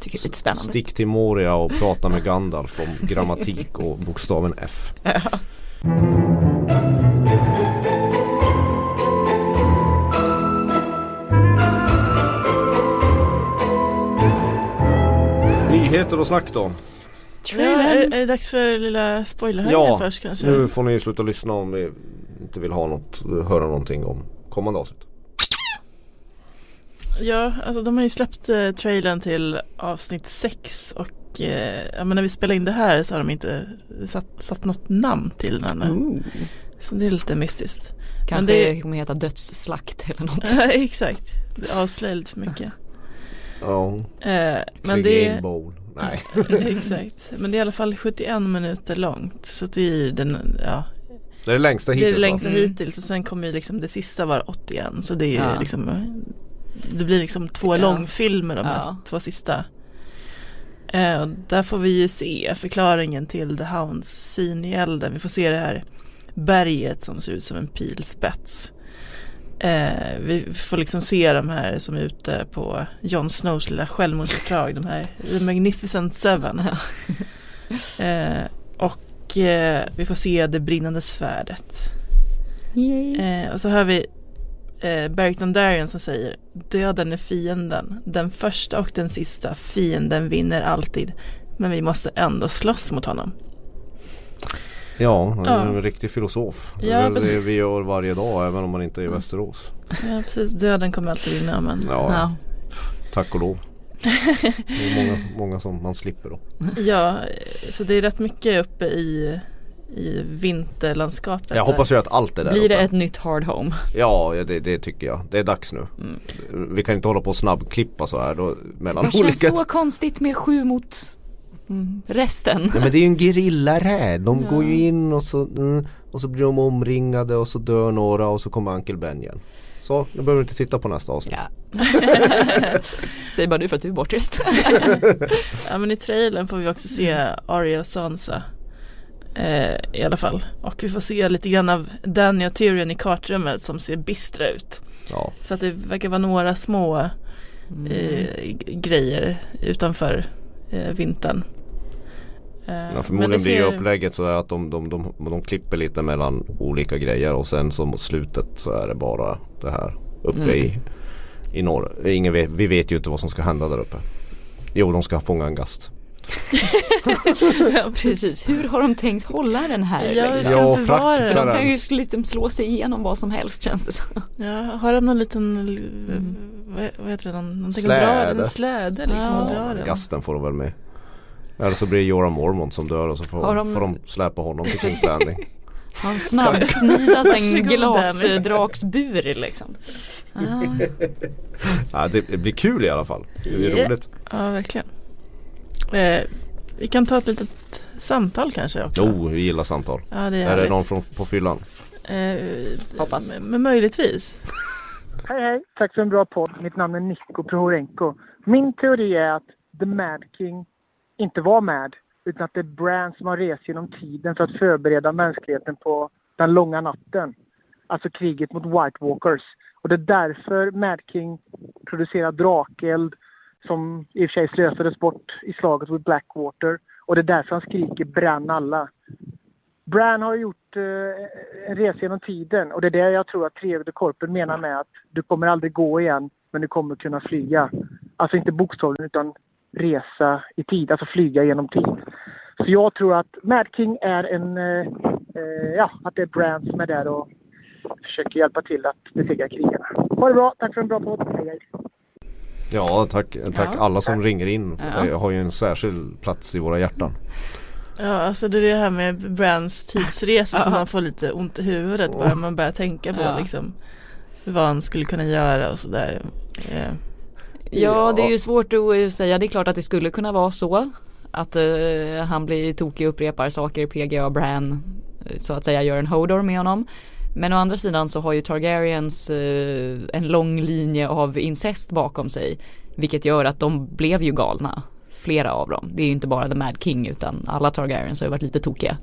Tycker 0.00 0.18
det 0.18 0.22
är 0.22 0.28
lite 0.28 0.38
spännande. 0.38 0.62
Stick 0.62 0.92
till 0.92 1.06
Moria 1.06 1.54
och 1.54 1.72
prata 1.78 2.08
med 2.08 2.24
Gandalf 2.24 2.80
om 2.80 3.06
grammatik 3.08 3.78
och 3.78 3.98
bokstaven 3.98 4.54
F. 4.58 4.92
Nyheter 15.90 16.20
och 16.20 16.26
snack 16.26 16.52
då. 16.52 16.72
Ja, 17.52 17.60
är, 17.60 17.96
är 17.96 18.08
det 18.10 18.26
dags 18.26 18.50
för 18.50 18.78
lilla 18.78 19.24
spoilerhöjningen 19.24 19.88
Ja, 19.88 19.98
först 19.98 20.22
kanske? 20.22 20.46
nu 20.46 20.68
får 20.68 20.82
ni 20.82 21.00
sluta 21.00 21.22
lyssna 21.22 21.52
om 21.52 21.70
ni 21.70 21.88
inte 22.40 22.60
vill 22.60 22.72
ha 22.72 22.86
något, 22.86 23.22
höra 23.48 23.66
någonting 23.66 24.04
om 24.04 24.22
kommande 24.48 24.80
avsnitt. 24.80 24.98
Ja, 27.20 27.52
alltså 27.66 27.82
de 27.82 27.96
har 27.96 28.02
ju 28.04 28.08
släppt 28.08 28.48
eh, 28.48 28.70
trailern 28.70 29.20
till 29.20 29.60
avsnitt 29.76 30.26
6 30.26 30.92
och 30.96 31.40
eh, 31.40 31.86
ja, 31.96 32.04
men 32.04 32.14
när 32.14 32.22
vi 32.22 32.28
spelar 32.28 32.54
in 32.54 32.64
det 32.64 32.72
här 32.72 33.02
så 33.02 33.14
har 33.14 33.18
de 33.18 33.30
inte 33.30 33.66
satt, 34.06 34.26
satt 34.38 34.64
något 34.64 34.88
namn 34.88 35.30
till 35.38 35.60
den 35.60 35.82
ännu. 35.82 35.90
Ooh. 36.00 36.18
Så 36.80 36.94
det 36.94 37.06
är 37.06 37.10
lite 37.10 37.34
mystiskt. 37.36 37.92
Kanske 38.28 38.46
det- 38.52 38.72
det 38.72 38.80
kommer 38.80 38.96
heta 38.96 39.14
dödsslakt 39.14 40.04
eller 40.10 40.20
något. 40.26 40.44
Ja, 40.58 40.62
Exakt, 40.64 41.30
det 41.56 41.76
avslöjar 41.82 42.14
lite 42.14 42.30
för 42.30 42.40
mycket. 42.40 42.72
Ja, 43.60 43.96
Eh, 44.20 44.58
men 44.82 45.02
det 45.02 45.42
Bowl. 45.42 45.72
Nej. 45.96 46.22
Exakt, 46.76 47.32
men 47.38 47.50
det 47.50 47.56
är 47.56 47.58
i 47.58 47.62
alla 47.62 47.72
fall 47.72 47.96
71 47.96 48.42
minuter 48.42 48.96
långt 48.96 49.46
så 49.46 49.66
det 49.66 49.80
är 50.06 50.10
den, 50.12 50.58
ja, 50.64 50.84
Det 51.44 51.50
är 51.50 51.52
det 51.52 51.58
längsta 51.58 51.92
det 51.92 51.98
är 51.98 51.98
hittills 51.98 52.14
det 52.16 52.20
längsta? 52.20 52.48
Mm. 52.48 52.60
hittills 52.60 52.98
och 52.98 53.04
sen 53.04 53.24
kommer 53.24 53.46
ju 53.46 53.52
liksom 53.52 53.80
det 53.80 53.88
sista 53.88 54.24
vara 54.26 54.40
81 54.40 54.86
så 55.02 55.14
det 55.14 55.24
är 55.26 55.30
ju 55.30 55.34
Ja. 55.34 55.58
liksom 55.60 55.90
Det 56.98 57.04
blir 57.04 57.18
liksom 57.18 57.48
två 57.48 57.74
Ja. 57.76 57.80
långfilmer 57.82 58.56
de 58.56 58.66
Ja. 58.66 58.96
två 59.04 59.20
sista 59.20 59.64
eh, 60.92 61.20
och 61.22 61.28
Där 61.48 61.62
får 61.62 61.78
vi 61.78 61.90
ju 62.02 62.08
se 62.08 62.52
förklaringen 62.56 63.26
till 63.26 63.58
The 63.58 63.64
Hounds 63.64 64.32
syn 64.34 64.64
i 64.64 64.72
elden 64.72 65.12
Vi 65.12 65.18
får 65.18 65.28
se 65.28 65.50
det 65.50 65.56
här 65.58 65.84
berget 66.34 67.02
som 67.02 67.20
ser 67.20 67.32
ut 67.32 67.42
som 67.44 67.56
en 67.56 67.66
pilspets 67.68 68.72
Eh, 69.60 70.18
vi 70.20 70.52
får 70.54 70.76
liksom 70.76 71.00
se 71.00 71.32
de 71.32 71.48
här 71.48 71.78
som 71.78 71.96
är 71.96 72.00
ute 72.00 72.46
på 72.52 72.86
Jon 73.00 73.30
Snows 73.30 73.70
lilla 73.70 73.86
självmordsuppdrag, 73.86 74.74
de 74.74 74.86
här 74.86 75.10
The 75.38 75.44
Magnificent 75.44 76.14
Seven. 76.14 76.58
eh, 77.98 78.44
och 78.78 79.38
eh, 79.38 79.84
vi 79.96 80.04
får 80.04 80.14
se 80.14 80.46
det 80.46 80.60
brinnande 80.60 81.00
svärdet. 81.00 81.78
Eh, 83.18 83.52
och 83.52 83.60
så 83.60 83.68
hör 83.68 83.84
vi 83.84 84.06
eh, 84.80 85.08
Barrington 85.08 85.52
Darien 85.52 85.88
som 85.88 86.00
säger 86.00 86.36
Döden 86.70 87.12
är 87.12 87.16
fienden, 87.16 88.02
den 88.04 88.30
första 88.30 88.78
och 88.78 88.90
den 88.94 89.08
sista, 89.08 89.54
fienden 89.54 90.28
vinner 90.28 90.62
alltid. 90.62 91.12
Men 91.58 91.70
vi 91.70 91.82
måste 91.82 92.10
ändå 92.14 92.48
slåss 92.48 92.92
mot 92.92 93.04
honom. 93.04 93.32
Ja, 94.98 95.28
han 95.28 95.46
är 95.46 95.50
Ja. 95.52 95.62
en 95.62 95.82
riktig 95.82 96.10
filosof. 96.10 96.74
Det 96.80 96.86
Ja, 96.86 96.96
är 96.96 97.10
väl 97.10 97.22
det 97.22 97.46
vi 97.46 97.54
gör 97.54 97.82
varje 97.82 98.14
dag 98.14 98.46
även 98.46 98.64
om 98.64 98.70
man 98.70 98.82
inte 98.82 99.00
är 99.00 99.04
i 99.04 99.08
Västerås. 99.08 99.72
Ja 99.88 100.22
precis, 100.24 100.50
döden 100.50 100.92
kommer 100.92 101.10
alltid 101.10 101.40
vinna 101.40 101.60
men 101.60 101.84
Ja, 101.88 102.12
Ja. 102.12 102.32
tack 103.12 103.34
och 103.34 103.40
lov. 103.40 103.58
Det 104.02 104.90
är 104.90 104.96
många, 105.06 105.18
många 105.38 105.60
som 105.60 105.82
man 105.82 105.94
slipper 105.94 106.28
då. 106.30 106.38
Ja, 106.82 107.16
så 107.70 107.84
det 107.84 107.94
är 107.94 108.00
rätt 108.02 108.18
mycket 108.18 108.60
uppe 108.66 108.84
i, 108.86 109.40
i 109.96 110.22
vinterlandskapet. 110.30 111.50
Jag 111.56 111.64
hoppas 111.64 111.92
ju 111.92 111.96
att 111.96 112.08
allt 112.12 112.38
är 112.38 112.44
där 112.44 112.52
Blir 112.52 112.68
det 112.68 112.74
uppe. 112.74 112.84
ett 112.84 112.92
nytt 112.92 113.16
hard 113.16 113.44
home? 113.44 113.70
Ja, 113.94 114.34
det, 114.46 114.60
det 114.60 114.78
tycker 114.78 115.06
jag. 115.06 115.20
Det 115.30 115.38
är 115.38 115.44
dags 115.44 115.72
nu. 115.72 115.86
Mm. 116.00 116.74
Vi 116.74 116.84
kan 116.84 116.94
inte 116.96 117.08
hålla 117.08 117.20
på 117.20 117.30
och 117.30 117.36
snabbklippa 117.36 118.06
så 118.06 118.20
här 118.20 118.34
då 118.34 118.56
mellan 118.78 119.04
Det 119.04 119.10
känns 119.12 119.24
olika... 119.24 119.50
så 119.56 119.64
konstigt 119.64 120.20
med 120.20 120.36
sju 120.36 120.64
mot 120.64 120.96
mm, 121.68 122.02
resten. 122.06 122.70
Ja, 122.74 122.80
men 122.80 122.90
det 122.90 122.98
är 122.98 123.00
ju 123.00 123.06
en 123.06 123.18
gerillaräd. 123.18 124.20
De 124.20 124.46
går 124.50 124.64
ju 124.64 124.78
in 124.78 125.12
och 125.12 125.22
så, 125.22 125.46
mm, 125.46 125.86
och 126.10 126.20
så 126.20 126.28
blir 126.28 126.42
de 126.42 126.58
omringade 126.58 127.36
och 127.36 127.48
så 127.48 127.58
dör 127.58 127.92
några 127.92 128.28
och 128.28 128.40
så 128.40 128.50
kommer 128.50 128.74
Uncle 128.74 128.96
Ben 128.96 129.22
igen. 129.22 129.40
Så, 129.82 130.06
nu 130.12 130.22
behöver 130.22 130.34
du 130.34 130.40
inte 130.40 130.54
titta 130.54 130.78
på 130.78 130.88
nästa 130.88 131.12
avsnitt. 131.12 131.34
Ja. 131.72 131.80
Säg 133.36 133.46
bara 133.46 133.58
du 133.58 133.68
för 133.68 133.76
att 133.76 133.82
du 133.82 133.88
är 133.88 133.92
bortrest. 133.92 134.40
Ja 135.70 135.78
men 135.78 135.90
i 135.90 135.96
trailern 135.96 136.48
får 136.48 136.56
vi 136.56 136.68
också 136.68 136.88
se 136.88 137.16
Arya 137.46 137.80
och 137.80 137.86
Sansa. 137.86 138.42
Eh, 139.34 139.74
I 139.92 140.02
alla 140.04 140.16
fall. 140.16 140.44
Och 140.60 140.84
vi 140.84 140.88
får 140.88 141.00
se 141.00 141.28
lite 141.28 141.48
grann 141.48 141.68
av 141.68 141.88
Danny 142.02 142.46
och 142.46 142.54
Tyrion 142.54 142.90
i 142.90 142.94
kartrummet 142.94 143.62
som 143.62 143.78
ser 143.78 143.96
bistra 143.96 144.48
ut. 144.48 144.80
Ja. 145.10 145.32
Så 145.42 145.54
att 145.54 145.60
det 145.60 145.70
verkar 145.70 146.08
vara 146.08 146.18
några 146.18 146.54
små 146.54 146.98
eh, 147.90 148.56
grejer 148.66 149.36
utanför 149.62 150.24
eh, 150.70 150.92
vintern. 150.94 151.44
Eh, 152.68 152.74
Ja, 152.74 152.90
men 152.94 153.02
förmodligen 153.02 153.30
det 153.38 153.44
blir 153.44 153.54
ju 153.56 153.62
ser- 153.70 153.74
upplägget 153.76 154.14
så 154.14 154.24
att 154.24 154.48
de, 154.48 154.70
de, 154.70 154.88
de, 154.88 155.14
de 155.18 155.42
klipper 155.42 155.76
lite 155.76 156.02
mellan 156.02 156.44
olika 156.58 156.98
grejer 156.98 157.32
och 157.32 157.46
sen 157.46 157.72
så 157.72 157.86
mot 157.86 158.00
slutet 158.00 158.46
så 158.56 158.70
är 158.72 158.88
det 158.88 158.94
bara 158.94 159.38
det 159.60 159.70
här 159.70 159.94
uppe 160.22 160.42
Mm. 160.42 160.54
i, 160.54 160.78
i 161.52 161.62
norr. 161.62 162.06
Ingen 162.06 162.32
vet, 162.32 162.50
vi 162.50 162.66
vet 162.66 162.90
ju 162.92 162.96
inte 162.96 163.10
vad 163.10 163.20
som 163.20 163.28
ska 163.30 163.42
hända 163.42 163.68
där 163.68 163.78
uppe. 163.78 163.96
Jo, 164.74 164.92
de 164.92 165.02
ska 165.02 165.20
fånga 165.20 165.46
en 165.46 165.54
gast. 165.54 165.90
ja, 167.74 167.90
Precis, 167.94 168.48
hur 168.48 168.64
har 168.68 168.80
de 168.82 168.94
tänkt 168.94 169.24
hålla 169.26 169.68
den 169.68 169.82
här? 169.82 170.04
Ja, 170.12 170.24
hur 170.26 170.32
liksom? 170.32 170.44
ska 170.54 170.54
Ja, 170.62 170.76
de 170.76 170.86
förvara 170.86 171.18
den? 171.20 171.46
de 171.46 171.52
kan 171.52 171.68
ju 171.68 171.78
liksom 171.90 172.24
slå 172.24 172.48
sig 172.48 172.66
igenom 172.66 173.02
vad 173.02 173.18
som 173.18 173.30
helst 173.30 173.62
känns 173.62 173.82
det 173.82 173.92
som. 173.92 174.04
Ja, 174.36 174.52
har 174.80 174.92
de 174.92 175.04
någon 175.04 175.18
liten, 175.18 175.58
Mm. 175.58 176.36
vad, 176.66 176.90
vad 177.02 177.10
heter 177.10 177.24
det, 177.30 177.36
någon, 177.36 177.58
någonting 177.58 177.90
att 177.90 177.98
dra 177.98 178.06
Släde. 178.06 178.42
en 178.42 178.48
släde 178.48 179.06
liksom 179.06 179.32
Ja. 179.32 179.40
och 179.42 179.48
dra 179.50 179.74
den? 179.74 179.86
Gasten 179.86 180.22
får 180.22 180.34
de 180.34 180.42
väl 180.42 180.52
med. 180.52 180.72
Eller 181.58 181.74
så 181.74 181.86
blir 181.86 181.98
det 181.98 182.04
Jorah 182.04 182.30
Mormont 182.30 182.74
som 182.74 182.88
dör 182.88 183.08
och 183.08 183.18
så 183.18 183.24
får, 183.24 183.54
de- 183.54 183.74
får 183.74 183.80
de 183.80 183.98
släpa 184.06 184.42
honom 184.42 184.66
till 184.66 184.78
King's 184.80 185.06
Landing. 185.06 185.48
De 186.02 186.18
snabbsnidat 186.18 187.26
en 187.26 187.62
glasdraksbur 187.68 189.34
liksom? 189.34 189.74
Ah, 190.32 190.42
ja, 191.92 192.08
det, 192.08 192.20
det 192.20 192.36
blir 192.36 192.52
kul 192.52 192.84
i 192.84 192.88
alla 192.88 193.04
fall. 193.04 193.26
Det 193.44 193.50
blir 193.50 193.76
Ja. 193.76 193.86
roligt. 193.88 194.08
Ja, 194.32 194.50
verkligen. 194.50 194.86
Eh, 195.92 196.20
vi 196.78 196.86
kan 196.86 197.06
ta 197.06 197.18
ett 197.18 197.26
litet 197.26 197.48
samtal 197.98 198.52
kanske 198.52 198.84
också. 198.84 199.04
Jo, 199.06 199.28
vi 199.28 199.40
gillar 199.40 199.64
samtal. 199.64 200.00
Ja, 200.10 200.30
det 200.30 200.36
är 200.36 200.50
Är 200.50 200.62
det 200.62 200.68
någon 200.68 200.84
från, 200.84 201.02
på 201.16 201.24
fyllan? 201.24 201.58
Eh, 202.04 202.36
Hoppas. 202.98 203.30
Men, 203.30 203.42
men 203.42 203.62
möjligtvis. 203.62 204.40
Hej 205.28 205.40
hej, 205.42 205.62
tack 205.78 205.94
för 205.94 206.02
en 206.02 206.08
bra 206.08 206.24
podd. 206.24 206.50
Mitt 206.60 206.76
namn 206.76 206.94
är 206.94 207.00
Niko 207.00 207.42
Prohorenko. 207.44 208.14
Min 208.44 208.72
teori 208.72 209.16
är 209.16 209.32
att 209.32 209.42
The 209.80 209.86
Mad 209.86 210.24
King 210.38 210.64
inte 211.18 211.42
var 211.42 211.60
Mad 211.60 211.96
utan 212.24 212.44
att 212.44 212.54
det 212.54 212.60
är 212.60 212.64
Bran 212.64 213.12
som 213.18 213.26
har 213.26 213.36
rest 213.36 213.68
genom 213.68 213.90
tiden 213.90 214.36
för 214.36 214.44
att 214.44 214.58
förbereda 214.58 215.12
mänskligheten 215.12 215.76
på 215.76 216.10
den 216.36 216.54
långa 216.54 216.80
natten. 216.80 217.34
Alltså 217.86 218.10
kriget 218.10 218.52
mot 218.52 218.66
White 218.66 218.98
Walkers. 219.00 219.42
Och 219.82 219.88
det 219.88 219.94
är 219.94 219.98
därför 219.98 220.70
Mad 220.70 221.00
King 221.06 221.38
producerar 221.90 222.32
drakeld 222.32 223.14
som 223.66 224.06
i 224.14 224.26
och 224.26 224.30
för 224.30 224.34
sig 224.34 224.48
slösades 224.48 224.98
bort 224.98 225.38
i 225.42 225.52
slaget 225.52 225.88
mot 225.88 226.04
Blackwater. 226.04 226.78
Och 227.06 227.14
det 227.14 227.20
är 227.20 227.22
därför 227.22 227.50
han 227.50 227.60
skriker 227.60 228.04
bränn 228.04 228.50
alla. 228.50 228.88
Bran 229.84 230.22
har 230.22 230.34
gjort 230.34 230.76
eh, 230.76 231.70
en 231.70 231.76
resa 231.76 231.98
genom 232.00 232.20
tiden 232.20 232.72
och 232.72 232.80
det 232.80 232.86
är 232.86 232.90
det 232.90 233.10
jag 233.10 233.26
tror 233.26 233.46
att 233.46 233.54
Trevde 233.54 233.92
Korpen 233.92 234.32
menar 234.32 234.58
med 234.58 234.80
att 234.80 234.86
du 235.10 235.22
kommer 235.22 235.46
aldrig 235.46 235.72
gå 235.72 236.00
igen 236.00 236.30
men 236.50 236.60
du 236.60 236.68
kommer 236.68 236.96
kunna 236.96 237.20
flyga. 237.20 237.70
Alltså 238.16 238.36
inte 238.36 238.52
bokstavligen 238.52 239.06
utan 239.06 239.34
resa 239.72 240.42
i 240.56 240.64
tid, 240.64 240.90
alltså 240.90 241.06
flyga 241.06 241.44
genom 241.44 241.68
tid. 241.68 241.86
Så 242.56 242.64
jag 242.66 242.94
tror 242.94 243.14
att 243.14 243.26
Mad 243.42 243.66
King 243.76 243.98
är 244.02 244.24
en, 244.34 244.58
eh, 244.58 244.80
eh, 244.80 245.74
ja, 245.76 245.90
att 246.04 246.16
det 246.16 246.22
är 246.22 246.26
Bran 246.26 246.66
som 246.66 246.80
är 246.80 246.86
där 246.86 247.08
och 247.08 247.28
försöker 248.02 248.38
hjälpa 248.38 248.62
till 248.62 248.86
att 248.86 249.14
besegra 249.14 249.48
krigarna. 249.48 249.84
Ha 250.10 250.28
det 250.28 250.34
bra, 250.34 250.54
tack 250.58 250.74
för 250.74 250.80
en 250.80 250.88
bra 250.88 251.00
podd. 251.00 251.28
Hej, 251.36 251.46
hej. 251.48 251.58
Ja, 252.72 253.06
tack, 253.10 253.36
tack 253.54 253.68
Ja. 253.74 253.80
alla 253.80 254.00
som 254.02 254.22
ringer 254.22 254.46
in. 254.46 254.78
Ja. 254.94 255.06
Jag 255.06 255.18
har 255.18 255.30
ju 255.30 255.40
en 255.40 255.52
särskild 255.52 256.20
plats 256.20 256.54
i 256.54 256.58
våra 256.58 256.78
hjärtan. 256.78 257.12
Ja, 257.98 258.12
alltså 258.12 258.48
det 258.48 258.58
är 258.58 258.62
det 258.62 258.74
här 258.76 258.90
med 258.90 259.30
Brands 259.32 259.84
tidsresa 259.86 260.58
som 260.58 260.72
man 260.72 260.86
får 260.86 261.00
lite 261.00 261.32
ont 261.32 261.58
i 261.58 261.62
huvudet 261.62 262.12
bara 262.12 262.34
man 262.34 262.56
börjar 262.56 262.70
tänka 262.70 263.14
på 263.14 263.20
Ja. 263.22 263.38
liksom 263.38 263.72
vad 264.44 264.64
han 264.64 264.82
skulle 264.82 265.04
kunna 265.04 265.24
göra 265.24 265.70
och 265.70 265.78
sådär. 265.78 266.22
Eh, 267.72 267.82
Ja 267.82 268.12
det 268.16 268.22
är 268.22 268.30
ju 268.30 268.38
svårt 268.38 268.72
att 268.72 269.12
säga, 269.12 269.38
det 269.38 269.46
är 269.46 269.48
klart 269.48 269.68
att 269.68 269.74
det 269.74 269.82
skulle 269.82 270.10
kunna 270.10 270.32
vara 270.32 270.50
så. 270.50 270.90
Att 271.30 271.56
eh, 271.56 272.24
han 272.28 272.46
blir 272.46 272.72
tokig 272.72 273.08
och 273.08 273.14
upprepar 273.14 273.50
saker, 273.50 273.86
PGA 273.86 274.26
och 274.26 274.32
Bran 274.32 274.82
eh, 275.26 275.36
så 275.38 275.52
att 275.52 275.64
säga 275.64 275.82
gör 275.82 275.96
en 275.96 276.06
Hodor 276.06 276.42
med 276.42 276.56
honom. 276.56 276.86
Men 277.36 277.52
å 277.52 277.56
andra 277.56 277.76
sidan 277.76 278.08
så 278.08 278.20
har 278.20 278.32
ju 278.32 278.42
Targaryens 278.42 279.30
eh, 279.30 279.98
en 280.12 280.28
lång 280.28 280.60
linje 280.60 281.08
av 281.08 281.38
incest 281.38 281.90
bakom 281.92 282.28
sig. 282.28 282.58
Vilket 282.96 283.24
gör 283.24 283.44
att 283.44 283.60
de 283.60 283.86
blev 283.96 284.22
ju 284.22 284.32
galna. 284.32 284.82
Flera 285.10 285.52
av 285.52 285.68
dem. 285.68 285.90
Det 285.94 286.02
är 286.02 286.06
ju 286.06 286.12
inte 286.12 286.26
bara 286.26 286.48
The 286.48 286.54
Mad 286.54 286.82
King 286.82 287.06
utan 287.08 287.44
alla 287.46 287.70
Targaryens 287.70 288.20
har 288.20 288.26
ju 288.26 288.30
varit 288.30 288.42
lite 288.42 288.60
tokiga. 288.60 288.96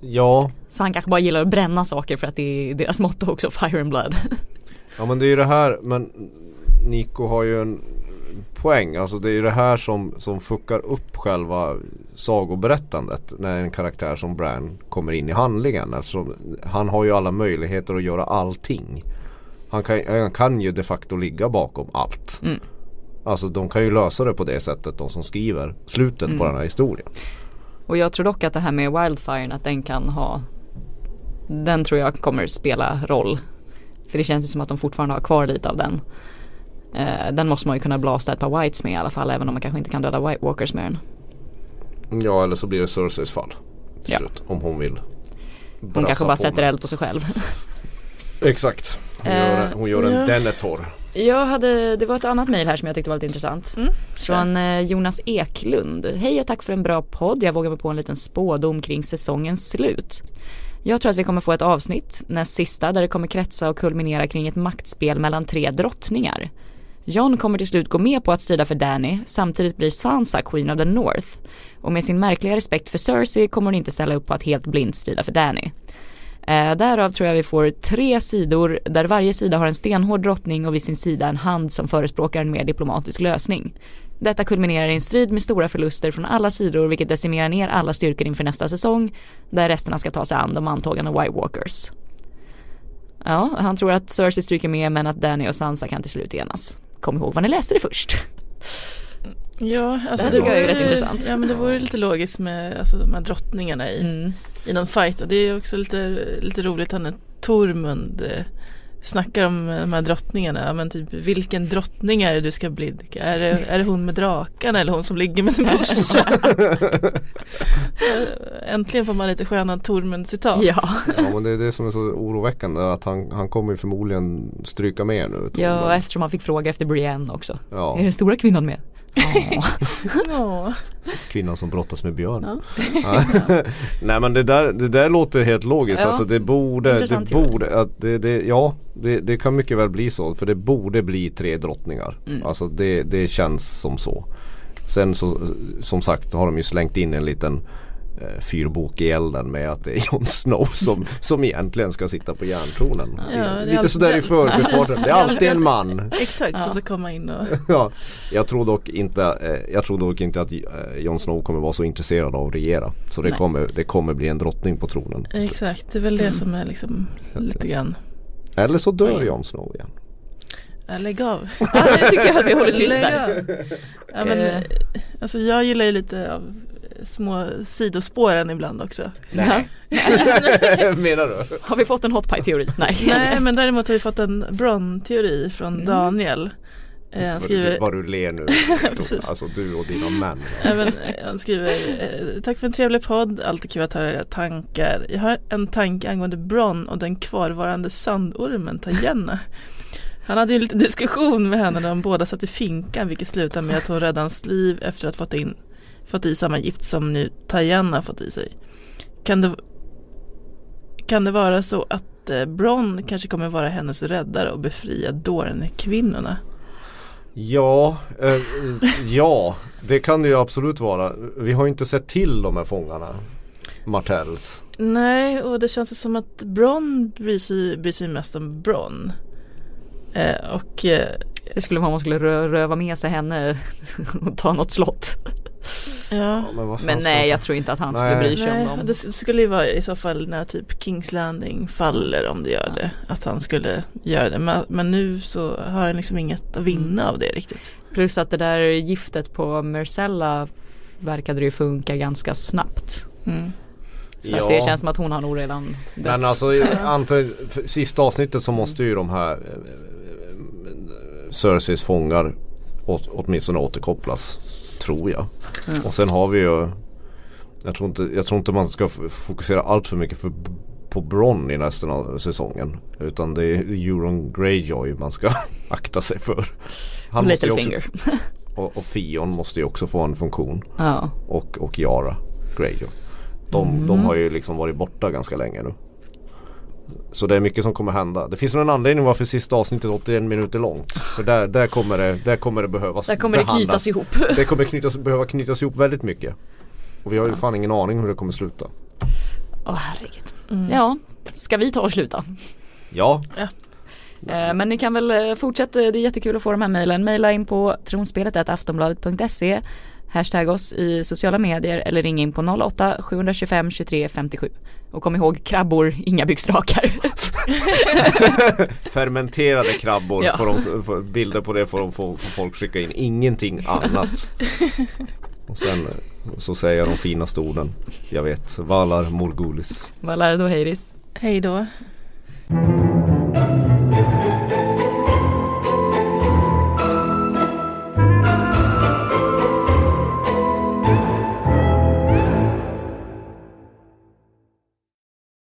Ja, 0.00 0.50
Så 0.68 0.82
han 0.82 0.92
kanske 0.92 1.10
bara 1.10 1.20
gillar 1.20 1.40
att 1.40 1.48
bränna 1.48 1.84
saker 1.84 2.16
för 2.16 2.26
att 2.26 2.36
det 2.36 2.70
är 2.70 2.74
deras 2.74 3.00
motto 3.00 3.30
också, 3.32 3.50
Fire 3.60 3.80
and 3.80 3.90
Blood. 3.90 4.14
ja 4.98 5.04
men 5.06 5.18
det 5.18 5.24
är 5.24 5.28
ju 5.28 5.36
det 5.36 5.44
här, 5.44 5.78
men 5.82 6.10
Nico 6.86 7.26
har 7.26 7.42
ju 7.42 7.62
en 7.62 7.80
poäng. 8.54 8.96
Alltså 8.96 9.18
det 9.18 9.28
är 9.28 9.32
ju 9.32 9.42
det 9.42 9.50
här 9.50 9.76
som, 9.76 10.14
som 10.18 10.40
fuckar 10.40 10.86
upp 10.86 11.16
själva 11.16 11.76
sagoberättandet 12.14 13.32
när 13.38 13.58
en 13.58 13.70
karaktär 13.70 14.16
som 14.16 14.36
Bran 14.36 14.78
kommer 14.88 15.12
in 15.12 15.28
i 15.28 15.32
handlingen. 15.32 15.94
Eftersom 15.94 16.34
han 16.64 16.88
har 16.88 17.04
ju 17.04 17.12
alla 17.12 17.30
möjligheter 17.32 17.94
att 17.94 18.02
göra 18.02 18.24
allting. 18.24 19.02
Han 19.70 19.82
kan, 19.82 20.00
han 20.08 20.30
kan 20.30 20.60
ju 20.60 20.72
de 20.72 20.82
facto 20.82 21.16
ligga 21.16 21.48
bakom 21.48 21.88
allt. 21.92 22.40
Mm. 22.44 22.60
Alltså 23.24 23.48
de 23.48 23.68
kan 23.68 23.82
ju 23.82 23.90
lösa 23.90 24.24
det 24.24 24.34
på 24.34 24.44
det 24.44 24.60
sättet 24.60 24.98
de 24.98 25.08
som 25.08 25.22
skriver 25.22 25.74
slutet 25.86 26.28
på 26.28 26.34
Mm. 26.34 26.46
den 26.46 26.56
här 26.56 26.62
historien. 26.62 27.08
Och 27.86 27.96
jag 27.96 28.12
tror 28.12 28.24
dock 28.24 28.44
att 28.44 28.52
det 28.52 28.60
här 28.60 28.72
med 28.72 28.92
Wildfire, 28.92 29.54
att 29.54 29.64
den 29.64 29.82
kan 29.82 30.08
ha 30.08 30.40
Den 31.48 31.84
tror 31.84 32.00
jag 32.00 32.14
kommer 32.14 32.46
spela 32.46 33.00
roll. 33.08 33.38
För 34.08 34.18
det 34.18 34.24
känns 34.24 34.44
ju 34.44 34.48
som 34.48 34.60
att 34.60 34.68
de 34.68 34.78
fortfarande 34.78 35.14
har 35.14 35.20
kvar 35.20 35.46
lite 35.46 35.68
av 35.68 35.76
den. 35.76 36.00
Eh, 36.94 37.32
den 37.32 37.48
måste 37.48 37.68
man 37.68 37.76
ju 37.76 37.80
kunna 37.80 37.98
blasta 37.98 38.32
ett 38.32 38.38
par 38.38 38.60
Whites 38.62 38.84
med 38.84 38.92
i 38.92 38.96
alla 38.96 39.10
fall, 39.10 39.30
även 39.30 39.48
om 39.48 39.54
man 39.54 39.60
kanske 39.60 39.78
inte 39.78 39.90
kan 39.90 40.02
döda 40.02 40.20
White 40.28 40.44
Walkers 40.46 40.74
med 40.74 40.84
den. 40.84 40.98
Ja 42.22 42.44
eller 42.44 42.56
så 42.56 42.66
blir 42.66 42.80
det 42.80 42.88
Cerseis 42.88 43.30
fall. 43.30 43.54
Till 44.04 44.12
Ja. 44.12 44.18
slut, 44.18 44.42
om 44.46 44.60
hon 44.60 44.78
vill. 44.78 45.00
Hon 45.94 46.04
kanske 46.04 46.24
bara 46.24 46.36
sätter 46.36 46.62
eld 46.62 46.80
på 46.80 46.86
sig 46.86 46.98
själv. 46.98 47.24
Exakt. 48.42 48.98
Hon 49.18 49.32
Eh, 49.32 49.38
gör, 49.38 49.66
en- 49.66 49.72
hon 49.72 49.90
gör 49.90 50.02
en 50.02 50.12
ja. 50.12 50.26
Denethor. 50.26 50.86
Jag 51.14 51.46
hade, 51.46 51.96
det 51.96 52.06
var 52.06 52.16
ett 52.16 52.24
annat 52.24 52.48
mejl 52.48 52.66
här 52.68 52.76
som 52.76 52.86
jag 52.86 52.94
tyckte 52.94 53.10
var 53.10 53.16
lite 53.16 53.26
intressant. 53.26 53.74
Mm, 53.76 53.92
Från 54.16 54.56
eh, 54.56 54.80
Jonas 54.80 55.20
Eklund. 55.26 56.06
Hej 56.06 56.40
och 56.40 56.46
tack 56.46 56.62
för 56.62 56.72
en 56.72 56.82
bra 56.82 57.02
podd. 57.02 57.42
Jag 57.42 57.52
vågar 57.52 57.70
mig 57.70 57.78
på 57.78 57.88
en 57.88 57.96
liten 57.96 58.16
spådom 58.16 58.82
kring 58.82 59.02
säsongens 59.04 59.68
slut. 59.68 60.22
Jag 60.82 61.00
tror 61.00 61.10
att 61.10 61.16
vi 61.16 61.24
kommer 61.24 61.40
få 61.40 61.52
ett 61.52 61.62
avsnitt, 61.62 62.22
näst 62.26 62.54
sista, 62.54 62.92
där 62.92 63.00
det 63.02 63.08
kommer 63.08 63.26
kretsa 63.26 63.68
och 63.68 63.78
kulminera 63.78 64.26
kring 64.26 64.48
ett 64.48 64.56
maktspel 64.56 65.18
mellan 65.18 65.44
tre 65.44 65.70
drottningar. 65.70 66.50
John 67.10 67.36
kommer 67.36 67.58
till 67.58 67.66
slut 67.66 67.88
gå 67.88 67.98
med 67.98 68.24
på 68.24 68.32
att 68.32 68.40
strida 68.40 68.64
för 68.64 68.74
Danny, 68.74 69.18
samtidigt 69.26 69.76
blir 69.76 69.90
Sansa 69.90 70.42
Queen 70.42 70.70
of 70.70 70.78
the 70.78 70.84
North. 70.84 71.28
Och 71.80 71.92
med 71.92 72.04
sin 72.04 72.18
märkliga 72.18 72.56
respekt 72.56 72.88
för 72.88 72.98
Cersei 72.98 73.48
kommer 73.48 73.66
hon 73.66 73.74
inte 73.74 73.90
ställa 73.90 74.14
upp 74.14 74.26
på 74.26 74.34
att 74.34 74.42
helt 74.42 74.66
blint 74.66 74.96
strida 74.96 75.22
för 75.22 75.32
Danny. 75.32 75.70
Eh, 76.42 76.76
därav 76.76 77.10
tror 77.10 77.26
jag 77.26 77.34
vi 77.34 77.42
får 77.42 77.70
tre 77.70 78.20
sidor 78.20 78.80
där 78.84 79.04
varje 79.04 79.34
sida 79.34 79.58
har 79.58 79.66
en 79.66 79.74
stenhård 79.74 80.22
drottning 80.22 80.66
och 80.66 80.74
vid 80.74 80.82
sin 80.82 80.96
sida 80.96 81.28
en 81.28 81.36
hand 81.36 81.72
som 81.72 81.88
förespråkar 81.88 82.40
en 82.40 82.50
mer 82.50 82.64
diplomatisk 82.64 83.20
lösning. 83.20 83.74
Detta 84.18 84.44
kulminerar 84.44 84.88
i 84.88 84.94
en 84.94 85.00
strid 85.00 85.32
med 85.32 85.42
stora 85.42 85.68
förluster 85.68 86.10
från 86.10 86.24
alla 86.24 86.50
sidor 86.50 86.86
vilket 86.86 87.08
decimerar 87.08 87.48
ner 87.48 87.68
alla 87.68 87.92
styrkor 87.92 88.26
inför 88.26 88.44
nästa 88.44 88.68
säsong 88.68 89.16
där 89.50 89.68
resterna 89.68 89.98
ska 89.98 90.10
ta 90.10 90.24
sig 90.24 90.36
an 90.36 90.54
de 90.54 90.68
antagande 90.68 91.10
White 91.10 91.30
Walkers. 91.30 91.90
Ja, 93.24 93.50
han 93.58 93.76
tror 93.76 93.92
att 93.92 94.10
Cersei 94.10 94.42
stryker 94.42 94.68
med 94.68 94.92
men 94.92 95.06
att 95.06 95.20
Danny 95.20 95.48
och 95.48 95.56
Sansa 95.56 95.88
kan 95.88 96.02
till 96.02 96.10
slut 96.10 96.34
enas. 96.34 96.76
Kom 97.00 97.16
ihåg 97.16 97.34
vad 97.34 97.42
ni 97.42 97.48
läste 97.48 97.74
det 97.74 97.80
först. 97.80 98.18
Ja, 99.58 100.00
alltså 100.10 100.26
Det 100.26 100.32
det, 100.32 100.40
vore, 100.40 100.66
rätt 100.66 100.80
intressant. 100.82 101.24
Ja 101.28 101.36
men 101.36 101.48
det 101.48 101.54
vore 101.54 101.78
lite 101.78 101.96
logiskt 101.96 102.38
med 102.38 102.76
alltså, 102.78 102.96
de 102.98 103.14
här 103.14 103.20
drottningarna 103.20 103.90
i, 103.90 104.00
Mm. 104.00 104.32
i 104.66 104.72
någon 104.72 104.86
fight 104.86 105.20
och 105.20 105.28
det 105.28 105.36
är 105.36 105.56
också 105.56 105.76
lite, 105.76 106.26
lite 106.40 106.62
roligt 106.62 106.92
han 106.92 107.06
är 107.06 107.14
Tormund 107.40 108.22
eh, 108.22 108.44
snackar 109.02 109.44
om 109.46 109.68
eh, 109.68 109.80
de 109.80 109.92
här 109.92 110.02
drottningarna, 110.02 110.64
ja, 110.66 110.72
men 110.72 110.90
typ 110.90 111.12
vilken 111.12 111.68
drottning 111.68 112.22
är 112.22 112.34
det 112.34 112.40
du 112.40 112.50
ska 112.50 112.70
blidka? 112.70 113.22
Är 113.22 113.38
det, 113.38 113.64
är 113.68 113.78
det 113.78 113.84
hon 113.84 114.04
med 114.04 114.14
draken 114.14 114.76
eller 114.76 114.92
hon 114.92 115.04
som 115.04 115.16
ligger 115.16 115.42
med 115.42 115.54
sin 115.54 115.64
brorsa? 115.66 116.26
Äntligen 118.66 119.06
får 119.06 119.14
man 119.14 119.26
lite 119.28 119.44
sköna 119.44 119.76
Tormund-citat. 119.78 120.64
Ja. 120.64 120.76
Ja 121.16 121.30
men 121.34 121.42
det 121.42 121.50
är 121.50 121.58
det 121.58 121.72
som 121.72 121.86
är 121.86 121.90
så 121.90 121.98
oroväckande 121.98 122.80
att 122.80 123.04
han, 123.04 123.30
han 123.32 123.48
kommer 123.48 123.76
förmodligen 123.76 124.54
stryka 124.64 125.04
med 125.04 125.30
nu. 125.30 125.50
ja, 125.54 125.78
Tormund. 125.78 125.92
eftersom 125.98 126.22
han 126.22 126.30
fick 126.30 126.42
fråga 126.42 126.70
efter 126.70 126.84
Brienne 126.84 127.32
också. 127.32 127.58
ja. 127.70 127.98
Är 127.98 128.02
den 128.02 128.12
stora 128.12 128.36
kvinnan 128.36 128.66
med? 128.66 128.80
Kvinnan 131.30 131.56
som 131.56 131.70
brottas 131.70 132.04
med 132.04 132.14
björn. 132.14 132.60
Ja. 133.02 133.24
Nej 134.02 134.20
men 134.20 134.34
det 134.34 134.42
där, 134.42 134.72
det 134.72 134.88
där 134.88 135.08
låter 135.08 135.44
helt 135.44 135.64
logiskt. 135.64 136.02
Ja. 136.02 136.08
Alltså 136.08 136.24
det 136.24 136.40
borde, 136.40 136.88
det 136.88 136.94
Intressant 136.94 137.30
borde, 137.32 137.80
att 137.80 138.00
det, 138.00 138.18
det, 138.18 138.42
ja 138.46 138.74
det, 138.94 139.20
det 139.20 139.36
kan 139.36 139.56
mycket 139.56 139.78
väl 139.78 139.88
bli 139.88 140.10
så. 140.10 140.34
För 140.34 140.46
det 140.46 140.54
borde 140.54 141.02
bli 141.02 141.30
tre 141.30 141.56
drottningar. 141.56 142.18
Mm. 142.26 142.46
Alltså 142.46 142.68
det, 142.68 143.02
det 143.02 143.28
känns 143.28 143.80
som 143.80 143.98
så. 143.98 144.24
Sen 144.86 145.14
så, 145.14 145.40
som 145.80 146.02
sagt 146.02 146.32
har 146.32 146.46
de 146.46 146.56
ju 146.56 146.62
slängt 146.62 146.96
in 146.96 147.14
en 147.14 147.24
liten 147.24 147.60
eh, 148.20 148.40
fyrbok 148.40 149.00
i 149.00 149.10
elden 149.10 149.50
med 149.50 149.70
att 149.70 149.84
det 149.84 149.90
är 149.92 150.02
Jon 150.12 150.26
Snow 150.26 150.64
som, 150.72 151.04
som 151.20 151.44
egentligen 151.44 151.92
ska 151.92 152.08
sitta 152.08 152.34
på 152.34 152.44
järntronen. 152.44 153.20
Ja, 153.36 153.60
Lite 153.64 153.88
sådär 153.88 154.16
i 154.16 154.22
förbifarten. 154.22 155.02
Det 155.02 155.10
är 155.10 155.14
alltid 155.14 155.48
en 155.48 155.62
man. 155.62 156.12
Exakt, 156.20 156.52
Ja. 156.54 156.62
som 156.62 156.72
ska 156.72 156.80
komma 156.80 157.12
in 157.12 157.30
och 157.30 157.46
Ja, 157.68 157.90
jag 158.32 158.46
tror 158.46 158.64
dock 158.64 158.88
inte, 158.88 159.22
eh, 159.22 159.72
jag 159.74 159.84
tror 159.84 159.98
dock 159.98 160.20
inte 160.20 160.40
att 160.40 160.52
eh, 160.52 160.58
Jon 160.98 161.18
Snow 161.18 161.42
kommer 161.42 161.60
vara 161.60 161.72
så 161.72 161.84
intresserad 161.84 162.34
av 162.34 162.46
att 162.48 162.54
regera. 162.54 162.92
Så 163.10 163.22
det 163.22 163.28
Nej. 163.28 163.38
kommer, 163.38 163.68
det 163.74 163.84
kommer 163.84 164.14
bli 164.14 164.28
en 164.28 164.38
drottning 164.38 164.76
på 164.76 164.86
tronen. 164.86 165.26
Exakt, 165.34 165.92
det 165.92 165.98
är 165.98 166.02
väl 166.02 166.16
det 166.16 166.32
som 166.32 166.54
är 166.54 166.64
liksom 166.64 167.06
lite 167.34 167.68
grann 167.68 167.96
Eller 168.56 168.78
så 168.78 168.90
dör 168.90 169.20
Jon 169.24 169.44
Snow 169.44 169.72
igen. 169.74 169.90
Ja, 170.86 170.98
lägg 170.98 171.22
av. 171.22 171.48
ja, 171.58 171.86
det 172.00 172.10
tycker 172.10 172.26
jag 172.26 172.36
att 172.36 172.46
vi 172.46 172.52
håller 172.54 172.72
tyst 172.72 172.88
där. 172.90 173.24
av. 173.24 173.56
Ja, 174.14 174.24
men, 174.24 174.62
alltså 175.20 175.38
jag 175.38 175.64
gillar 175.64 175.84
ju 175.84 175.92
lite 175.92 176.34
av 176.34 176.54
små 177.04 177.46
sidospåren 177.64 178.50
ibland 178.50 178.82
också. 178.82 179.10
Nej. 179.32 179.68
Menar 180.96 181.26
du? 181.26 181.58
Har 181.60 181.76
vi 181.76 181.84
fått 181.84 182.04
en 182.04 182.12
hot 182.12 182.28
pie 182.28 182.42
teori? 182.44 182.66
Nej. 182.78 182.96
Nej 183.06 183.40
men 183.40 183.56
däremot 183.56 183.88
har 183.88 183.92
vi 183.92 183.98
fått 184.00 184.18
en 184.18 184.44
Bron-teori 184.50 185.50
från 185.50 185.74
Mm. 185.74 185.86
Daniel. 185.86 186.50
Eh, 187.12 187.28
han 187.28 187.40
skriver 187.40 187.80
Vad 187.80 187.92
du 187.92 188.02
ler 188.02 188.32
nu. 188.32 188.46
Precis. 188.96 189.28
alltså 189.28 189.46
du 189.54 189.74
och 189.74 189.86
dina 189.86 190.10
män. 190.10 190.38
Även, 190.62 190.88
eh, 190.88 191.24
han 191.26 191.38
skriver 191.38 191.68
eh, 191.70 192.40
Tack 192.42 192.58
för 192.58 192.66
en 192.66 192.72
trevlig 192.72 193.02
podd, 193.02 193.40
alltid 193.40 193.70
kul 193.70 193.82
att 193.82 193.92
höra 193.92 194.12
era 194.12 194.24
tankar. 194.24 195.06
Jag 195.08 195.18
har 195.18 195.38
en 195.48 195.66
tanke 195.66 196.10
angående 196.10 196.36
Bron 196.36 196.88
och 196.88 196.98
den 196.98 197.16
kvarvarande 197.16 197.90
sandormen 197.90 198.78
Tajenna. 198.78 199.38
Han 200.26 200.38
hade 200.38 200.52
ju 200.52 200.54
en 200.56 200.62
liten 200.62 200.78
diskussion 200.78 201.48
med 201.48 201.58
henne 201.58 201.80
när 201.80 201.88
de 201.88 202.00
båda 202.00 202.26
satt 202.26 202.42
i 202.42 202.46
finkan 202.46 203.08
vilket 203.08 203.28
slutade 203.28 203.66
med 203.66 203.76
att 203.76 203.86
hon 203.86 204.00
räddade 204.00 204.20
hans 204.20 204.46
liv 204.46 204.78
efter 204.82 205.08
att 205.08 205.16
fått, 205.16 205.34
in, 205.34 205.54
fått 206.10 206.26
i 206.26 206.34
samma 206.34 206.58
gift 206.58 206.84
som 206.84 207.12
nu 207.12 207.30
Tajenna 207.46 208.02
fått 208.02 208.20
i 208.20 208.30
sig. 208.30 208.52
Kan 209.24 209.40
det, 209.40 209.54
kan 211.06 211.24
det 211.24 211.30
vara 211.30 211.62
så 211.62 211.86
att 211.90 212.30
eh, 212.30 212.44
Bron 212.44 213.02
kanske 213.02 213.28
kommer 213.28 213.48
vara 213.48 213.68
hennes 213.68 214.02
räddare 214.02 214.52
och 214.52 214.60
befria 214.60 215.12
Dorne-kvinnorna? 215.12 216.36
Ja, 217.34 217.96
eh, 218.20 218.40
ja 219.06 219.56
det 219.80 220.00
kan 220.00 220.22
det 220.22 220.28
ju 220.28 220.34
absolut 220.34 220.80
vara. 220.80 221.12
Vi 221.36 221.52
har 221.52 221.64
ju 221.64 221.70
inte 221.70 221.86
sett 221.86 222.08
till 222.08 222.42
de 222.42 222.56
här 222.56 222.64
fångarna. 222.64 223.14
Martells. 223.84 224.62
Nej, 224.78 225.42
och 225.42 225.58
det 225.58 225.68
känns 225.68 226.00
som 226.00 226.16
att 226.16 226.42
Bron 226.42 227.12
bryr 227.16 227.38
sig, 227.38 227.76
bryr 227.76 227.92
sig 227.92 228.08
mest 228.08 228.36
om 228.36 228.60
Bron. 228.62 229.12
Eh, 230.12 230.50
och 230.54 230.84
eh, 230.84 231.08
Det 231.54 231.60
skulle 231.60 231.80
vara 231.80 231.86
om 231.88 231.92
man 231.92 232.00
skulle 232.00 232.18
rö 232.18 232.48
röva 232.48 232.76
med 232.76 232.98
sig 232.98 233.10
henne 233.10 233.58
och 234.20 234.38
ta 234.38 234.52
något 234.52 234.70
slott. 234.70 235.16
Ja, 236.10 236.44
men 236.52 236.66
vad 236.66 236.78
fan 236.78 236.86
Men 236.86 237.00
ska 237.00 237.10
nej 237.10 237.28
jag 237.28 237.42
tror 237.42 237.56
inte 237.56 237.72
att 237.72 237.78
han 237.78 237.94
Nej. 237.94 238.10
skulle 238.10 238.28
bry 238.28 238.36
sig 238.36 238.52
nej, 238.52 238.62
om 238.66 238.78
dem. 238.78 238.86
det 238.86 238.94
skulle 238.94 239.42
ju 239.42 239.48
vara 239.48 239.68
i 239.68 239.82
så 239.82 239.96
fall 239.96 240.28
när 240.28 240.44
typ 240.44 240.82
Kings 240.82 241.12
Landing 241.12 241.68
faller 241.68 242.28
om 242.28 242.42
det 242.42 242.50
gör 242.50 242.72
det. 242.74 242.90
Att 243.08 243.24
han 243.24 243.40
skulle 243.40 243.84
göra 244.02 244.30
det. 244.30 244.38
Men, 244.38 244.64
men 244.68 244.90
nu 244.90 245.20
så 245.20 245.56
har 245.56 245.80
han 245.80 245.96
liksom 245.96 246.18
inget 246.18 246.56
att 246.56 246.62
vinna 246.62 247.08
av 247.08 247.18
det 247.18 247.26
riktigt. 247.26 247.76
Plus 247.92 248.18
att 248.18 248.30
det 248.30 248.36
där 248.36 248.60
giftet 248.60 249.32
på 249.32 249.62
Marcella 249.62 250.48
verkade 250.98 251.40
det 251.40 251.44
ju 251.44 251.50
funka 251.50 251.96
ganska 251.96 252.34
snabbt. 252.34 253.06
Mm. 253.26 253.52
Så 254.22 254.48
det 254.48 254.64
känns 254.64 254.80
som 254.80 254.88
att 254.88 254.96
hon 254.96 255.12
har 255.12 255.20
nog 255.20 255.38
redan 255.38 255.76
dött. 255.94 256.04
Men 256.04 256.24
alltså 256.24 256.50
för 257.48 257.68
sista 257.68 258.02
avsnittet 258.02 258.42
så 258.42 258.52
måste 258.52 258.82
ju 258.84 258.94
de 258.94 259.10
här 259.10 259.32
eh, 259.32 259.38
Cerseis 261.30 261.82
fångar 261.82 262.34
åt, 262.86 263.08
åtminstone 263.12 263.58
återkopplas. 263.58 264.38
Tror 264.96 265.10
jag. 265.10 265.26
Mm. 265.68 265.82
Och 265.86 265.94
sen 265.94 266.08
har 266.08 266.28
vi 266.28 266.38
ju 266.38 266.66
jag 267.64 267.74
tror, 267.74 267.88
inte, 267.88 268.02
jag 268.02 268.26
tror 268.26 268.38
inte 268.38 268.52
man 268.52 268.68
ska 268.68 268.88
fokusera 269.08 269.60
allt 269.62 269.88
för 269.88 269.96
mycket 269.96 270.18
för, 270.18 270.32
på 270.90 271.00
Bron 271.00 271.50
i 271.50 271.58
resten 271.58 271.90
av 271.90 272.18
säsongen. 272.18 272.76
Utan 273.00 273.34
det 273.34 273.44
är 273.44 273.88
Euron 273.88 274.32
Greyjoy 274.32 274.94
man 274.94 275.12
ska 275.12 275.30
akta 275.68 276.00
sig 276.00 276.18
för. 276.18 276.44
Ju 277.14 277.22
Littlefinger. 277.22 277.86
och, 278.56 278.76
och 278.76 278.84
Fion 278.84 279.30
måste 279.30 279.60
ju 279.60 279.64
också 279.64 279.86
få 279.86 280.00
en 280.00 280.16
funktion. 280.16 280.62
Ja. 280.76 281.10
Och, 281.28 281.58
och 281.58 281.78
Yara 281.78 282.16
Greyjoy. 282.56 282.88
De, 283.50 283.68
Mm. 283.68 283.86
de 283.86 284.04
har 284.04 284.14
ju 284.14 284.30
liksom 284.30 284.56
varit 284.56 284.76
borta 284.76 285.10
ganska 285.10 285.36
länge 285.36 285.62
nu. 285.62 285.74
Så 287.12 287.26
det 287.26 287.36
är 287.36 287.40
mycket 287.40 287.64
som 287.64 287.74
kommer 287.74 287.92
hända. 287.92 288.28
Det 288.28 288.36
finns 288.36 288.54
nog 288.54 288.62
en 288.62 288.70
anledning 288.70 289.04
varför 289.04 289.24
sista 289.24 289.56
avsnittet 289.56 289.84
är 289.84 289.92
81 289.94 290.22
minuter 290.22 290.58
långt. 290.58 290.92
För 290.92 291.22
där, 291.22 291.46
där, 291.46 291.66
kommer, 291.66 291.98
det, 291.98 292.24
där 292.24 292.36
kommer 292.36 292.62
det 292.62 292.68
behövas 292.68 293.06
Där 293.06 293.16
kommer 293.16 293.38
det 293.38 293.44
behandlas. 293.44 293.66
knytas 293.68 293.86
ihop. 293.86 294.06
Det 294.36 294.44
kommer 294.44 294.64
knytas, 294.64 294.96
behöva 294.96 295.24
knytas 295.26 295.62
ihop 295.62 295.76
väldigt 295.76 296.02
mycket. 296.02 296.34
Och 297.04 297.12
vi 297.12 297.18
har 297.18 297.28
ju 297.28 297.36
fan 297.36 297.54
ingen 297.54 297.70
aning 297.72 298.00
hur 298.00 298.08
det 298.08 298.14
kommer 298.14 298.32
sluta. 298.32 298.66
Åh 299.66 299.74
herregud. 299.74 300.24
Mm. 300.50 300.72
Ja, 300.72 300.96
ska 301.32 301.56
vi 301.56 301.72
ta 301.72 301.80
och 301.80 301.90
sluta? 301.90 302.24
Ja, 302.90 303.22
Eh, 304.28 304.54
Men 304.54 304.68
ni 304.68 304.78
kan 304.78 304.94
väl 304.94 305.10
eh, 305.10 305.34
fortsätta, 305.34 305.78
det 305.78 305.98
är 305.98 306.02
jättekul 306.02 306.36
att 306.36 306.42
få 306.42 306.52
de 306.52 306.62
här 306.62 306.68
mejlen. 306.68 307.04
Mejla 307.04 307.32
in 307.32 307.46
på 307.46 307.76
tronspelet 307.84 308.48
aftonbladet.se 308.48 309.60
Hashtag 310.12 310.48
oss 310.48 310.72
i 310.72 311.04
sociala 311.04 311.38
medier 311.38 311.82
eller 311.86 312.02
ring 312.02 312.18
in 312.18 312.32
på 312.32 312.42
08 312.42 313.02
725 313.02 313.70
23 313.70 314.08
57. 314.08 314.48
Och 314.90 315.02
kom 315.02 315.16
ihåg 315.16 315.44
krabbor, 315.44 315.94
inga 316.06 316.26
byxdrakar. 316.26 316.84
fermenterade 318.90 319.72
krabbor. 319.72 320.24
Ja. 320.24 320.36
Får 320.36 320.46
de, 320.46 320.82
får, 320.82 321.02
bilder 321.02 321.40
på 321.40 321.52
det 321.52 321.66
får, 321.66 321.78
de, 321.78 321.92
får, 321.92 322.16
får 322.16 322.30
folk 322.30 322.56
skicka 322.56 322.80
in. 322.80 322.92
Ingenting 322.94 323.64
annat. 323.66 324.30
Och 325.46 325.58
sen 325.58 325.86
eh, 325.86 325.92
så 326.38 326.54
säger 326.54 326.78
jag 326.78 326.88
de 326.88 326.96
finaste 326.96 327.40
orden. 327.40 327.70
Jag 328.08 328.22
vet. 328.22 328.58
Valar 328.58 329.10
Morgulis. 329.10 329.88
Vad 330.00 330.18
lär 330.18 330.36
då 330.36 330.46
Heiris? 330.46 330.94
Hej 331.14 331.40
då. 331.40 331.66